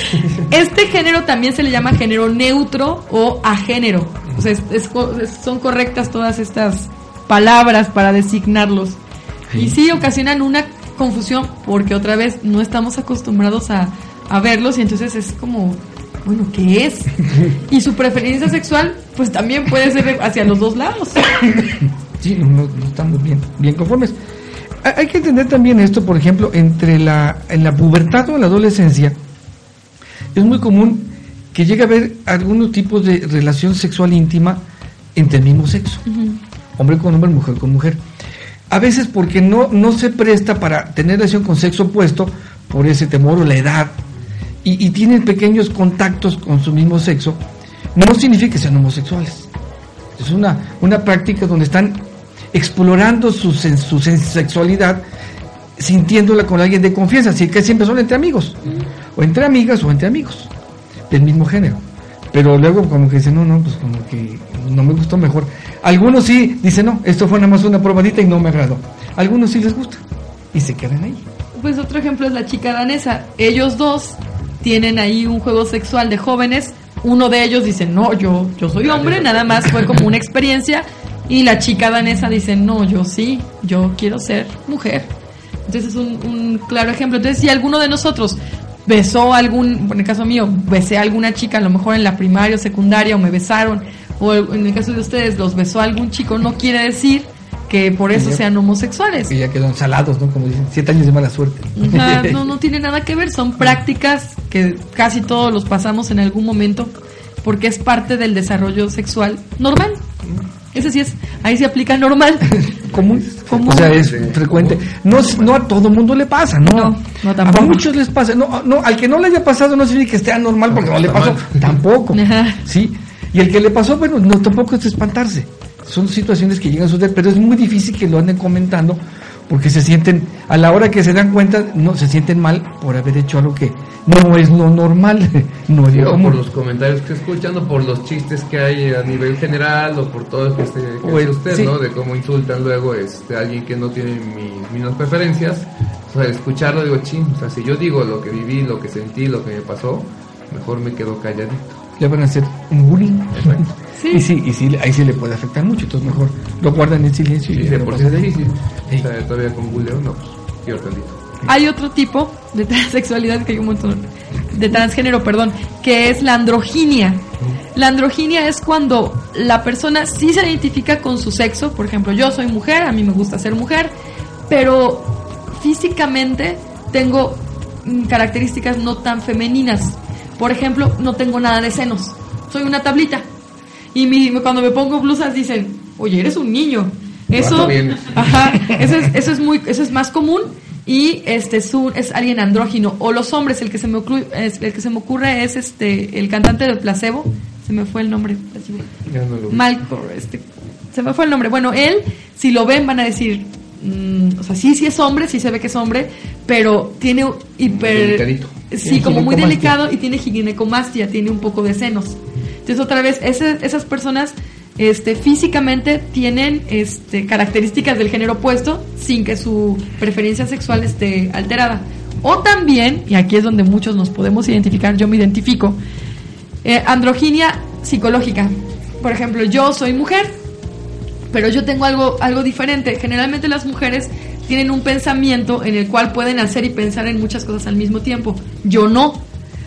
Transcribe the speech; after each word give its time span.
este 0.50 0.86
género 0.88 1.22
también 1.24 1.54
se 1.54 1.62
le 1.62 1.70
llama 1.70 1.92
género 1.92 2.28
neutro 2.28 3.04
o 3.10 3.40
agénero. 3.44 4.08
O 4.36 4.40
sea, 4.40 4.54
son 5.44 5.58
correctas 5.60 6.10
todas 6.10 6.38
estas 6.38 6.88
palabras 7.28 7.88
para 7.88 8.12
designarlos. 8.12 8.90
Y 9.54 9.68
sí 9.68 9.90
ocasionan 9.90 10.42
una 10.42 10.64
confusión 10.96 11.46
porque 11.66 11.94
otra 11.94 12.16
vez 12.16 12.42
no 12.42 12.60
estamos 12.60 12.98
acostumbrados 12.98 13.70
a, 13.70 13.88
a 14.30 14.40
verlos 14.40 14.78
y 14.78 14.82
entonces 14.82 15.14
es 15.14 15.32
como, 15.32 15.76
bueno, 16.24 16.46
¿qué 16.52 16.86
es? 16.86 17.00
Y 17.70 17.80
su 17.80 17.94
preferencia 17.94 18.48
sexual, 18.48 18.94
pues 19.16 19.30
también 19.32 19.64
puede 19.66 19.90
ser 19.90 20.18
hacia 20.20 20.44
los 20.44 20.58
dos 20.58 20.76
lados. 20.76 21.10
Sí, 22.20 22.36
no, 22.36 22.46
no 22.46 22.86
estamos 22.86 23.20
bien, 23.20 23.40
bien 23.58 23.74
conformes 23.74 24.14
hay 24.84 25.06
que 25.06 25.18
entender 25.18 25.48
también 25.48 25.80
esto, 25.80 26.04
por 26.04 26.16
ejemplo, 26.16 26.50
entre 26.52 26.98
la, 26.98 27.38
en 27.48 27.64
la 27.64 27.74
pubertad 27.74 28.28
o 28.30 28.34
en 28.34 28.40
la 28.40 28.46
adolescencia, 28.46 29.12
es 30.34 30.44
muy 30.44 30.58
común 30.58 31.04
que 31.52 31.64
llegue 31.64 31.82
a 31.82 31.86
haber 31.86 32.14
algunos 32.26 32.72
tipos 32.72 33.04
de 33.04 33.18
relación 33.18 33.74
sexual 33.74 34.12
íntima 34.12 34.58
entre 35.14 35.38
el 35.38 35.44
mismo 35.44 35.66
sexo, 35.66 36.00
hombre 36.78 36.98
con 36.98 37.14
hombre, 37.14 37.30
mujer 37.30 37.54
con 37.56 37.72
mujer. 37.72 37.96
A 38.70 38.78
veces 38.78 39.06
porque 39.06 39.42
no, 39.42 39.68
no 39.70 39.92
se 39.92 40.08
presta 40.08 40.58
para 40.58 40.94
tener 40.94 41.18
relación 41.18 41.44
con 41.44 41.56
sexo 41.56 41.84
opuesto 41.84 42.26
por 42.68 42.86
ese 42.86 43.06
temor 43.06 43.38
o 43.38 43.44
la 43.44 43.54
edad, 43.54 43.88
y, 44.64 44.90
tienen 44.90 45.24
pequeños 45.24 45.70
contactos 45.70 46.36
con 46.36 46.62
su 46.62 46.72
mismo 46.72 46.98
sexo, 46.98 47.34
no 47.96 48.14
significa 48.14 48.52
que 48.52 48.58
sean 48.58 48.76
homosexuales. 48.76 49.48
Es 50.20 50.30
una, 50.30 50.56
una 50.80 51.04
práctica 51.04 51.46
donde 51.46 51.64
están 51.64 51.92
explorando 52.52 53.32
su, 53.32 53.52
su 53.52 53.98
sexualidad, 54.00 55.02
sintiéndola 55.78 56.46
con 56.46 56.60
alguien 56.60 56.80
de 56.80 56.92
confianza, 56.92 57.30
así 57.30 57.48
que 57.48 57.62
siempre 57.62 57.86
son 57.86 57.98
entre 57.98 58.14
amigos, 58.14 58.54
o 59.16 59.22
entre 59.22 59.44
amigas 59.44 59.82
o 59.82 59.90
entre 59.90 60.06
amigos 60.06 60.48
del 61.10 61.22
mismo 61.22 61.44
género. 61.44 61.76
Pero 62.32 62.56
luego 62.56 62.88
como 62.88 63.08
que 63.08 63.16
dicen, 63.16 63.34
no, 63.34 63.44
no, 63.44 63.60
pues 63.60 63.76
como 63.76 63.98
que 64.06 64.38
no 64.70 64.82
me 64.82 64.94
gustó 64.94 65.16
mejor. 65.16 65.44
Algunos 65.82 66.24
sí 66.24 66.58
dicen, 66.62 66.86
no, 66.86 67.00
esto 67.04 67.28
fue 67.28 67.38
nada 67.38 67.50
más 67.50 67.64
una 67.64 67.82
probadita 67.82 68.22
y 68.22 68.26
no 68.26 68.40
me 68.40 68.48
agradó. 68.48 68.78
Algunos 69.16 69.50
sí 69.50 69.60
les 69.60 69.74
gusta 69.74 69.98
y 70.54 70.60
se 70.60 70.74
quedan 70.74 71.04
ahí. 71.04 71.14
Pues 71.60 71.78
otro 71.78 71.98
ejemplo 71.98 72.26
es 72.26 72.32
la 72.32 72.46
chica 72.46 72.72
danesa. 72.72 73.26
Ellos 73.36 73.76
dos 73.76 74.16
tienen 74.62 74.98
ahí 74.98 75.26
un 75.26 75.40
juego 75.40 75.64
sexual 75.64 76.08
de 76.10 76.18
jóvenes. 76.18 76.72
Uno 77.04 77.28
de 77.28 77.44
ellos 77.44 77.64
dice, 77.64 77.86
no, 77.86 78.12
yo, 78.12 78.48
yo 78.58 78.68
soy 78.68 78.88
hombre, 78.88 79.20
nada 79.20 79.44
más 79.44 79.70
fue 79.70 79.84
como 79.84 80.06
una 80.06 80.16
experiencia. 80.22 80.84
Y 81.28 81.42
la 81.42 81.58
chica 81.58 81.90
danesa 81.90 82.28
dice, 82.28 82.56
no, 82.56 82.84
yo 82.84 83.04
sí, 83.04 83.40
yo 83.62 83.92
quiero 83.96 84.18
ser 84.18 84.46
mujer. 84.66 85.04
Entonces 85.66 85.86
es 85.86 85.96
un, 85.96 86.60
claro 86.68 86.90
ejemplo. 86.90 87.16
Entonces 87.16 87.40
si 87.40 87.48
alguno 87.48 87.78
de 87.78 87.88
nosotros 87.88 88.36
besó 88.86 89.32
a 89.32 89.38
algún, 89.38 89.88
en 89.90 90.00
el 90.00 90.04
caso 90.04 90.24
mío, 90.24 90.48
besé 90.68 90.98
a 90.98 91.02
alguna 91.02 91.32
chica, 91.32 91.58
a 91.58 91.60
lo 91.60 91.70
mejor 91.70 91.94
en 91.94 92.04
la 92.04 92.16
primaria 92.16 92.56
o 92.56 92.58
secundaria, 92.58 93.16
o 93.16 93.18
me 93.18 93.30
besaron, 93.30 93.82
o 94.20 94.34
en 94.34 94.66
el 94.66 94.74
caso 94.74 94.92
de 94.92 95.00
ustedes 95.00 95.38
los 95.38 95.54
besó 95.54 95.80
a 95.80 95.84
algún 95.84 96.10
chico, 96.10 96.38
no 96.38 96.54
quiere 96.54 96.80
decir 96.84 97.24
que 97.72 97.90
por 97.90 98.12
eso 98.12 98.30
sean 98.30 98.54
homosexuales. 98.54 99.32
Y 99.32 99.38
ya 99.38 99.48
quedan 99.48 99.74
salados, 99.74 100.20
¿no? 100.20 100.26
Como 100.26 100.46
dicen, 100.46 100.66
siete 100.70 100.92
años 100.92 101.06
de 101.06 101.12
mala 101.12 101.30
suerte. 101.30 101.58
no, 102.30 102.44
no 102.44 102.58
tiene 102.58 102.78
nada 102.78 103.00
que 103.00 103.14
ver, 103.14 103.32
son 103.32 103.56
prácticas 103.56 104.34
que 104.50 104.76
casi 104.94 105.22
todos 105.22 105.50
los 105.50 105.64
pasamos 105.64 106.10
en 106.10 106.20
algún 106.20 106.44
momento 106.44 106.86
porque 107.42 107.68
es 107.68 107.78
parte 107.78 108.18
del 108.18 108.34
desarrollo 108.34 108.90
sexual 108.90 109.38
normal. 109.58 109.94
Ese 110.74 110.90
sí 110.90 111.00
es, 111.00 111.14
ahí 111.42 111.56
se 111.56 111.64
aplica 111.64 111.96
normal. 111.96 112.38
común. 112.92 113.24
Común. 113.48 113.70
O 113.70 113.72
sea, 113.72 113.88
es 113.90 114.14
frecuente. 114.34 114.78
No, 115.04 115.20
no 115.40 115.54
a 115.54 115.66
todo 115.66 115.88
mundo 115.88 116.14
le 116.14 116.26
pasa, 116.26 116.58
¿no? 116.58 116.76
No, 116.76 117.02
no, 117.24 117.30
A 117.30 117.34
tampoco. 117.34 117.64
muchos 117.68 117.96
les 117.96 118.10
pasa. 118.10 118.34
No, 118.34 118.62
no, 118.64 118.82
al 118.84 118.98
que 118.98 119.08
no 119.08 119.18
le 119.18 119.28
haya 119.28 119.42
pasado 119.42 119.74
no 119.76 119.86
significa 119.86 120.10
que 120.10 120.16
esté 120.18 120.32
anormal 120.32 120.74
porque 120.74 120.90
no 120.90 120.98
le 120.98 121.08
pasó. 121.08 121.32
mal. 121.32 121.42
Tampoco. 121.58 122.14
Ajá. 122.22 122.54
Sí. 122.66 122.92
Y 123.32 123.40
el 123.40 123.50
que 123.50 123.60
le 123.60 123.70
pasó, 123.70 123.96
bueno, 123.96 124.18
no 124.18 124.38
tampoco 124.42 124.74
es 124.74 124.82
de 124.82 124.88
espantarse. 124.90 125.46
Son 125.92 126.08
situaciones 126.08 126.58
que 126.58 126.70
llegan 126.70 126.86
a 126.86 126.88
suceder, 126.88 127.12
pero 127.14 127.28
es 127.28 127.36
muy 127.36 127.54
difícil 127.54 127.94
que 127.94 128.08
lo 128.08 128.16
anden 128.16 128.38
comentando 128.38 128.96
porque 129.46 129.68
se 129.68 129.82
sienten, 129.82 130.26
a 130.48 130.56
la 130.56 130.72
hora 130.72 130.90
que 130.90 131.04
se 131.04 131.12
dan 131.12 131.34
cuenta, 131.34 131.62
no 131.74 131.94
se 131.94 132.08
sienten 132.08 132.40
mal 132.40 132.62
por 132.80 132.96
haber 132.96 133.18
hecho 133.18 133.36
algo 133.36 133.54
que 133.54 133.70
no 134.06 134.38
es 134.38 134.48
lo 134.48 134.70
normal, 134.70 135.18
no 135.68 135.90
Sí, 135.90 136.00
o 136.00 136.18
por 136.18 136.34
los 136.34 136.48
comentarios 136.48 137.02
que 137.02 137.12
escuchan, 137.12 137.58
o 137.58 137.68
por 137.68 137.84
los 137.84 138.02
chistes 138.06 138.42
que 138.44 138.58
hay 138.58 138.94
a 138.94 139.02
nivel 139.02 139.36
general, 139.36 139.98
o 139.98 140.08
por 140.08 140.24
todo 140.24 140.48
lo 140.48 140.56
que, 140.56 140.64
se, 140.64 140.80
que 140.80 141.12
O 141.12 141.18
hace 141.18 141.28
usted, 141.28 141.56
sí. 141.56 141.64
¿no? 141.64 141.76
De 141.76 141.90
cómo 141.90 142.16
insultan 142.16 142.64
luego 142.64 142.94
este, 142.94 143.36
a 143.36 143.40
alguien 143.40 143.66
que 143.66 143.76
no 143.76 143.90
tiene 143.90 144.12
mis 144.12 144.70
mismas 144.72 144.94
preferencias. 144.94 145.66
O 146.08 146.18
sea, 146.18 146.24
escucharlo 146.30 146.84
digo, 146.84 146.96
ching, 147.02 147.26
o 147.36 147.38
sea, 147.38 147.50
si 147.50 147.62
yo 147.62 147.76
digo 147.76 148.02
lo 148.02 148.22
que 148.22 148.30
viví, 148.30 148.62
lo 148.62 148.80
que 148.80 148.88
sentí, 148.88 149.26
lo 149.26 149.44
que 149.44 149.56
me 149.56 149.60
pasó, 149.60 150.02
mejor 150.54 150.80
me 150.80 150.94
quedo 150.94 151.20
calladito. 151.20 151.81
Le 152.02 152.08
van 152.08 152.22
a 152.22 152.24
hacer 152.24 152.42
un 152.70 152.90
bullying. 152.90 153.18
Sí. 154.02 154.08
Y 154.16 154.20
sí, 154.20 154.42
y 154.44 154.52
sí, 154.52 154.76
ahí 154.82 154.92
sí 154.92 155.04
le 155.04 155.14
puede 155.14 155.34
afectar 155.34 155.62
mucho, 155.62 155.84
entonces 155.84 156.10
mejor 156.10 156.28
lo 156.60 156.72
guardan 156.72 157.04
en 157.04 157.14
silencio. 157.14 157.54
Y 157.54 157.58
y 157.60 157.68
de 157.68 157.78
no 157.78 157.84
por 157.84 157.94
pasa 157.94 158.10
sí 158.10 158.16
es 158.16 158.22
difícil. 158.22 158.46
Sí. 158.90 159.00
Todavía 159.28 159.54
con 159.54 159.70
buleo, 159.70 160.00
no, 160.00 160.12
pues. 160.12 160.80
Hay 161.46 161.68
otro 161.68 161.90
tipo 161.92 162.28
de 162.54 162.64
transexualidad 162.66 163.44
que 163.44 163.52
hay 163.52 163.58
un 163.58 163.66
montón, 163.66 164.00
de 164.52 164.68
transgénero, 164.68 165.22
perdón, 165.22 165.52
que 165.82 166.10
es 166.10 166.22
la 166.22 166.34
androginia. 166.34 167.14
La 167.76 167.88
androginia 167.88 168.48
es 168.48 168.60
cuando 168.60 169.14
la 169.34 169.62
persona 169.62 170.04
sí 170.06 170.32
se 170.32 170.48
identifica 170.48 170.98
con 170.98 171.18
su 171.18 171.30
sexo, 171.30 171.72
por 171.72 171.86
ejemplo, 171.86 172.12
yo 172.12 172.30
soy 172.30 172.46
mujer, 172.46 172.82
a 172.82 172.92
mí 172.92 173.02
me 173.02 173.12
gusta 173.12 173.38
ser 173.38 173.54
mujer, 173.54 173.88
pero 174.48 175.04
físicamente 175.62 176.58
tengo 176.92 177.36
mm, 177.84 178.02
características 178.04 178.78
no 178.78 178.98
tan 178.98 179.22
femeninas. 179.22 179.96
Por 180.38 180.50
ejemplo, 180.50 180.92
no 180.98 181.14
tengo 181.14 181.38
nada 181.40 181.60
de 181.60 181.70
senos, 181.70 182.10
soy 182.52 182.62
una 182.62 182.82
tablita. 182.82 183.20
Y 183.94 184.06
mi- 184.06 184.30
cuando 184.40 184.62
me 184.62 184.70
pongo 184.70 185.00
blusas 185.00 185.34
dicen, 185.34 185.68
oye, 185.98 186.20
eres 186.20 186.36
un 186.36 186.52
niño. 186.52 186.90
Eso. 187.28 187.56
Ajá, 188.14 188.52
eso 188.78 188.96
es, 188.96 189.14
eso 189.14 189.32
es 189.32 189.40
muy, 189.40 189.60
eso 189.66 189.82
es 189.82 189.90
más 189.90 190.10
común 190.10 190.40
y 190.84 191.22
este 191.26 191.58
es, 191.58 191.72
un- 191.74 191.92
es 191.94 192.12
alguien 192.12 192.40
andrógino 192.40 192.96
o 192.98 193.12
los 193.12 193.32
hombres 193.32 193.62
el 193.62 193.70
que 193.70 193.78
se 193.78 193.86
me 193.86 193.98
ocurre, 193.98 194.26
es, 194.34 194.60
el 194.60 194.72
que 194.72 194.80
se 194.80 194.90
me 194.90 194.96
ocurre 194.98 195.44
es 195.44 195.54
este 195.56 196.18
el 196.18 196.28
cantante 196.28 196.64
de 196.66 196.74
placebo 196.76 197.24
se 197.66 197.72
me 197.72 197.84
fue 197.84 198.00
el 198.02 198.10
nombre 198.10 198.34
no. 198.34 199.48
Malcolm 199.52 200.02
este 200.16 200.40
se 200.92 201.02
me 201.02 201.14
fue 201.14 201.26
el 201.26 201.30
nombre 201.30 201.48
bueno 201.48 201.72
él 201.72 201.98
si 202.36 202.50
lo 202.50 202.66
ven 202.66 202.84
van 202.84 202.98
a 202.98 203.04
decir 203.04 203.46
mm, 203.82 204.38
o 204.38 204.42
sea 204.42 204.54
sí 204.56 204.74
sí 204.74 204.86
es 204.86 204.98
hombre 205.00 205.28
sí 205.28 205.40
se 205.40 205.50
ve 205.50 205.60
que 205.60 205.66
es 205.66 205.76
hombre 205.76 206.08
pero 206.46 206.92
tiene 206.98 207.26
hiper 207.58 208.18
Delicadito. 208.18 208.48
sí 208.76 209.00
como 209.00 209.20
muy 209.22 209.34
delicado 209.36 209.90
y 209.92 209.96
tiene 209.96 210.18
ginecomastia 210.18 211.08
tiene 211.08 211.30
un 211.30 211.38
poco 211.38 211.62
de 211.62 211.74
senos 211.74 212.16
entonces 212.60 212.80
otra 212.80 213.02
vez 213.02 213.18
ese- 213.22 213.58
esas 213.62 213.84
personas 213.84 214.34
este, 214.78 215.14
físicamente 215.16 215.98
tienen 216.12 216.62
este, 216.70 217.26
características 217.26 217.98
del 217.98 218.08
género 218.08 218.32
opuesto 218.34 218.82
sin 218.98 219.22
que 219.24 219.36
su 219.36 219.76
preferencia 220.00 220.46
sexual 220.46 220.82
esté 220.82 221.28
alterada. 221.34 221.82
O 222.22 222.38
también, 222.38 223.02
y 223.06 223.14
aquí 223.14 223.36
es 223.36 223.42
donde 223.44 223.64
muchos 223.64 223.96
nos 223.96 224.08
podemos 224.08 224.48
identificar, 224.48 224.96
yo 224.96 225.06
me 225.08 225.16
identifico, 225.18 225.74
eh, 226.64 226.82
androginia 226.86 227.58
psicológica. 227.82 228.48
Por 229.02 229.12
ejemplo, 229.12 229.44
yo 229.44 229.74
soy 229.74 229.92
mujer, 229.92 230.32
pero 231.32 231.48
yo 231.48 231.64
tengo 231.64 231.84
algo, 231.84 232.16
algo 232.20 232.42
diferente. 232.42 232.98
Generalmente 233.00 233.48
las 233.48 233.64
mujeres 233.66 234.08
tienen 234.46 234.70
un 234.70 234.80
pensamiento 234.82 235.64
en 235.64 235.76
el 235.76 235.88
cual 235.88 236.12
pueden 236.12 236.38
hacer 236.38 236.64
y 236.64 236.70
pensar 236.70 237.06
en 237.06 237.20
muchas 237.20 237.44
cosas 237.44 237.66
al 237.66 237.76
mismo 237.76 238.00
tiempo. 238.00 238.34
Yo 238.64 238.88
no. 238.88 239.20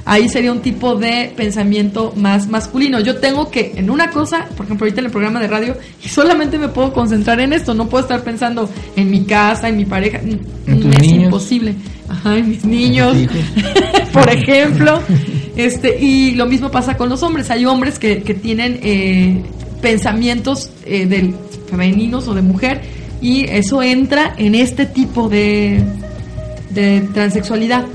Ahí 0.08 0.30
sería 0.30 0.52
un 0.52 0.60
tipo 0.62 0.94
de 0.96 1.34
pensamiento 1.36 2.14
más 2.16 2.48
masculino. 2.48 3.00
Yo 3.00 3.16
tengo 3.16 3.50
que, 3.50 3.74
en 3.76 3.90
una 3.90 4.12
cosa, 4.12 4.46
por 4.56 4.68
ejemplo, 4.68 4.86
ahorita 4.86 5.00
en 5.00 5.06
el 5.08 5.12
programa 5.12 5.40
de 5.40 5.48
radio, 5.48 5.76
solamente 6.08 6.60
me 6.60 6.68
puedo 6.68 6.94
concentrar 6.94 7.40
en 7.40 7.54
esto. 7.54 7.74
No 7.74 7.90
puedo 7.90 8.04
estar 8.04 8.24
pensando 8.24 8.70
en 8.96 9.10
mi 9.10 9.24
casa, 9.24 9.68
en 9.68 9.78
mi 9.78 9.86
pareja. 9.86 10.20
En 10.20 10.40
Mm, 10.68 10.80
tus 10.82 10.94
es 10.96 11.02
niños. 11.02 11.24
imposible. 11.24 11.74
Ajá, 12.08 12.38
en 12.38 12.50
mis 12.50 12.64
niños. 12.66 13.16
En 13.18 13.30
por 14.14 14.30
ejemplo. 14.30 15.02
Este, 15.56 15.98
y 16.04 16.32
lo 16.32 16.48
mismo 16.48 16.70
pasa 16.70 16.98
con 16.98 17.08
los 17.08 17.24
hombres. 17.24 17.50
Hay 17.50 17.66
hombres 17.66 17.98
que, 17.98 18.24
que 18.24 18.34
tienen 18.34 18.78
eh, 18.84 19.42
pensamientos 19.82 20.70
eh, 20.86 21.06
del 21.06 21.34
femeninos 21.70 22.28
o 22.28 22.34
de 22.34 22.42
mujer 22.42 22.82
y 23.22 23.46
eso 23.50 23.82
entra 23.82 24.34
en 24.38 24.56
este 24.56 24.86
tipo 24.86 25.30
de, 25.30 25.84
de 26.72 27.02
transexualidad. 27.14 27.86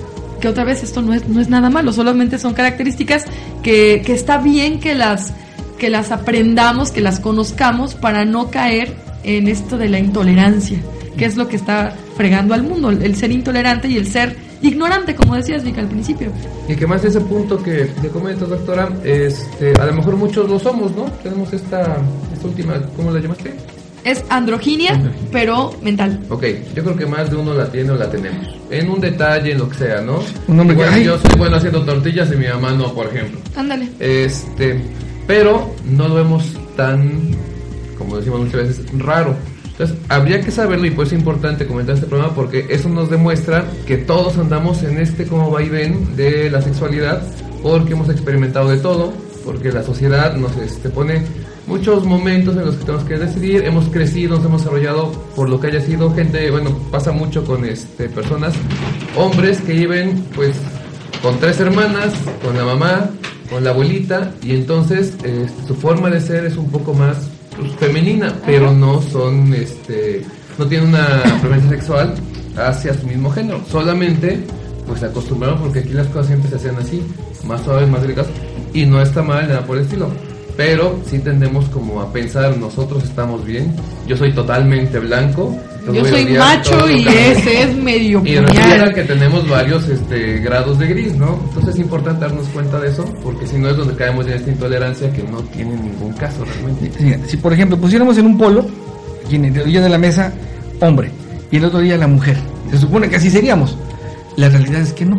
Que 0.41 0.49
otra 0.49 0.65
vez 0.65 0.83
esto 0.83 1.03
no 1.03 1.13
es, 1.13 1.29
no 1.29 1.41
es 1.41 1.49
nada 1.51 1.69
malo, 1.69 1.93
solamente 1.93 2.39
son 2.39 2.55
características 2.55 3.27
que, 3.63 4.03
que 4.05 4.15
está 4.15 4.39
bien 4.39 4.81
que 4.81 4.95
las, 4.95 5.35
que 5.79 5.91
las 5.91 6.11
aprendamos, 6.13 6.91
que 6.91 7.01
las 7.01 7.21
conozcamos 7.21 7.95
para 7.95 8.25
no 8.25 8.51
caer 8.51 8.95
en 9.23 9.49
esto 9.49 9.77
de 9.77 9.89
la 9.89 9.99
intolerancia, 9.99 10.79
que 11.17 11.27
es 11.27 11.37
lo 11.37 11.49
que 11.49 11.57
está 11.57 11.95
fregando 12.17 12.55
al 12.55 12.63
mundo, 12.63 12.91
el, 12.91 13.17
ser 13.17 13.33
intolerante 13.33 13.89
y 13.89 13.97
el 13.97 14.07
ser 14.07 14.37
ignorante, 14.63 15.15
como 15.15 15.35
decías, 15.35 15.65
Vika, 15.65 15.81
al 15.81 15.89
principio. 15.89 16.31
Y 16.69 16.77
que 16.77 16.87
más 16.87 17.05
ese 17.05 17.21
punto 17.21 17.63
que 17.63 17.91
le 18.03 18.09
comentas, 18.09 18.49
doctora, 18.49 18.91
este, 19.05 19.73
a 19.81 19.87
lo 19.87 19.95
mejor 19.95 20.17
muchos 20.17 20.49
lo 20.49 20.59
somos, 20.59 20.95
¿no? 20.95 21.05
Tenemos 21.23 21.53
esta, 21.53 21.99
esta 22.41 22.49
última, 22.49 22.75
¿cómo 22.97 23.11
la 23.11 23.21
llamaste? 23.21 23.55
Es 24.03 24.25
androginia, 24.31 24.93
Androginia. 24.95 25.29
pero 25.31 25.75
mental. 25.83 26.21
Ok, 26.31 26.45
yo 26.75 26.83
creo 26.83 26.97
que 26.97 27.05
más 27.05 27.31
de 27.31 27.37
uno 27.37 27.53
la 27.53 27.71
tiene 27.71 27.91
o 27.91 27.97
la 27.97 28.11
tenemos. 28.11 28.47
En 28.71 28.89
un 28.89 28.99
detalle, 28.99 29.53
en 29.53 29.59
lo 29.59 29.69
que 29.69 29.77
sea, 29.77 30.01
¿no? 30.01 30.21
Un 30.49 30.59
hombre 30.61 30.75
que- 30.77 30.83
Igual 30.85 31.03
yo 31.03 31.19
soy 31.19 31.39
bueno 31.39 31.57
haciendo 31.57 31.83
tortillas 31.85 32.33
y 32.33 32.37
mi 32.37 32.47
mamá 32.47 32.73
no, 32.73 32.95
por 32.95 33.07
ejemplo. 33.09 33.39
Ándale. 33.57 33.91
Este, 34.01 34.81
pero 35.27 35.75
no 35.85 36.09
lo 36.09 36.15
vemos 36.15 36.45
tan, 36.77 37.11
como 37.99 38.17
decimos 38.17 38.41
muchas 38.41 38.69
veces, 38.69 38.81
raro. 38.97 39.37
Entonces, 39.67 39.97
habría 40.09 40.41
que 40.41 40.51
saberlo 40.51 40.87
y 40.87 40.91
pues 40.93 41.09
es 41.13 41.19
importante 41.19 41.67
comentar 41.67 41.95
este 41.95 42.07
programa 42.07 42.35
porque 42.35 42.67
eso 42.71 42.89
nos 42.89 43.11
demuestra 43.11 43.67
que 43.87 43.99
todos 43.99 44.39
andamos 44.39 44.83
en 44.83 44.99
este 44.99 45.27
como 45.27 45.51
va 45.51 45.63
y 45.63 45.69
ven 45.69 46.17
de 46.17 46.51
la 46.51 46.63
sexualidad 46.63 47.23
porque 47.63 47.93
hemos 47.93 48.09
experimentado 48.09 48.71
de 48.71 48.79
todo, 48.79 49.13
porque 49.45 49.73
la 49.73 49.83
sociedad 49.83 50.35
nos 50.37 50.55
este, 50.59 50.89
pone 50.91 51.23
muchos 51.71 52.05
momentos 52.05 52.57
en 52.57 52.65
los 52.67 52.75
que 52.75 52.85
tenemos 52.85 53.05
que 53.07 53.17
decidir, 53.17 53.65
hemos 53.65 53.89
crecido, 53.89 54.37
nos 54.37 54.45
hemos 54.45 54.63
desarrollado 54.63 55.13
por 55.37 55.49
lo 55.49 55.61
que 55.61 55.69
haya 55.69 55.81
sido. 55.81 56.13
Gente, 56.13 56.51
bueno, 56.51 56.77
pasa 56.91 57.13
mucho 57.13 57.45
con 57.45 57.65
este 57.65 58.09
personas, 58.09 58.55
hombres 59.17 59.61
que 59.61 59.73
viven 59.73 60.25
pues 60.35 60.57
con 61.23 61.39
tres 61.39 61.61
hermanas, 61.61 62.13
con 62.45 62.57
la 62.57 62.65
mamá, 62.65 63.11
con 63.49 63.63
la 63.63 63.71
abuelita, 63.71 64.33
y 64.43 64.53
entonces 64.53 65.15
este, 65.23 65.49
su 65.69 65.77
forma 65.77 66.11
de 66.11 66.21
ser 66.21 66.45
es 66.45 66.57
un 66.57 66.69
poco 66.71 66.93
más 66.93 67.17
pues, 67.57 67.73
femenina, 67.75 68.35
pero 68.45 68.73
no 68.73 69.01
son, 69.01 69.55
este, 69.55 70.25
no 70.59 70.67
tienen 70.67 70.89
una 70.89 71.23
preferencia 71.41 71.71
sexual 71.71 72.15
hacia 72.57 72.95
su 72.95 73.07
mismo 73.07 73.31
género, 73.31 73.61
solamente 73.71 74.41
pues 74.89 75.01
se 75.01 75.07
acostumbraron 75.07 75.61
porque 75.61 75.79
aquí 75.81 75.91
las 75.91 76.09
cosas 76.09 76.27
siempre 76.27 76.51
se 76.51 76.57
hacían 76.57 76.77
así, 76.77 77.01
más 77.45 77.63
suaves, 77.63 77.89
más 77.89 78.03
delicadas, 78.03 78.31
y 78.75 78.87
no 78.87 79.01
está 79.01 79.23
mal 79.23 79.47
nada 79.47 79.65
por 79.65 79.77
el 79.77 79.85
estilo. 79.85 80.11
Pero 80.57 81.01
sí 81.09 81.19
tendemos 81.19 81.67
como 81.67 82.01
a 82.01 82.13
pensar, 82.13 82.57
nosotros 82.59 83.05
estamos 83.05 83.45
bien, 83.45 83.75
yo 84.07 84.17
soy 84.17 84.33
totalmente 84.33 84.99
blanco. 84.99 85.57
Yo 85.93 86.05
soy 86.05 86.27
macho 86.27 86.89
y 86.91 87.03
los 87.05 87.15
días". 87.15 87.39
ese 87.39 87.63
es 87.63 87.77
medio 87.77 88.21
Y 88.25 88.37
resulta 88.37 88.63
puñal. 88.63 88.95
que 88.95 89.03
tenemos 89.05 89.49
varios 89.49 89.89
este, 89.89 90.39
grados 90.41 90.79
de 90.79 90.87
gris, 90.89 91.15
¿no? 91.17 91.41
Entonces 91.49 91.75
es 91.75 91.81
importante 91.81 92.21
darnos 92.27 92.47
cuenta 92.49 92.79
de 92.79 92.91
eso, 92.91 93.05
porque 93.23 93.47
si 93.47 93.57
no 93.57 93.71
es 93.71 93.77
donde 93.79 93.95
caemos 93.95 94.27
en 94.27 94.35
esta 94.35 94.51
intolerancia 94.51 95.11
que 95.11 95.23
no 95.23 95.39
tiene 95.45 95.73
ningún 95.77 96.13
caso 96.13 96.45
realmente. 96.45 96.91
Sí, 96.99 97.15
Si 97.31 97.37
por 97.39 97.55
ejemplo 97.55 97.79
pusiéramos 97.79 98.19
en 98.19 98.27
un 98.27 98.37
polo, 98.37 98.67
y 99.31 99.37
en 99.37 99.45
el 99.47 99.65
día 99.65 99.81
de 99.81 99.89
la 99.89 99.99
mesa, 99.99 100.33
hombre, 100.81 101.11
y 101.51 101.57
el 101.57 101.65
otro 101.65 101.79
día 101.79 101.97
la 101.97 102.07
mujer, 102.09 102.37
se 102.71 102.79
supone 102.79 103.09
que 103.09 103.17
así 103.17 103.31
seríamos. 103.31 103.77
La 104.37 104.49
realidad 104.49 104.83
es 104.83 104.93
que 104.93 105.07
no. 105.07 105.19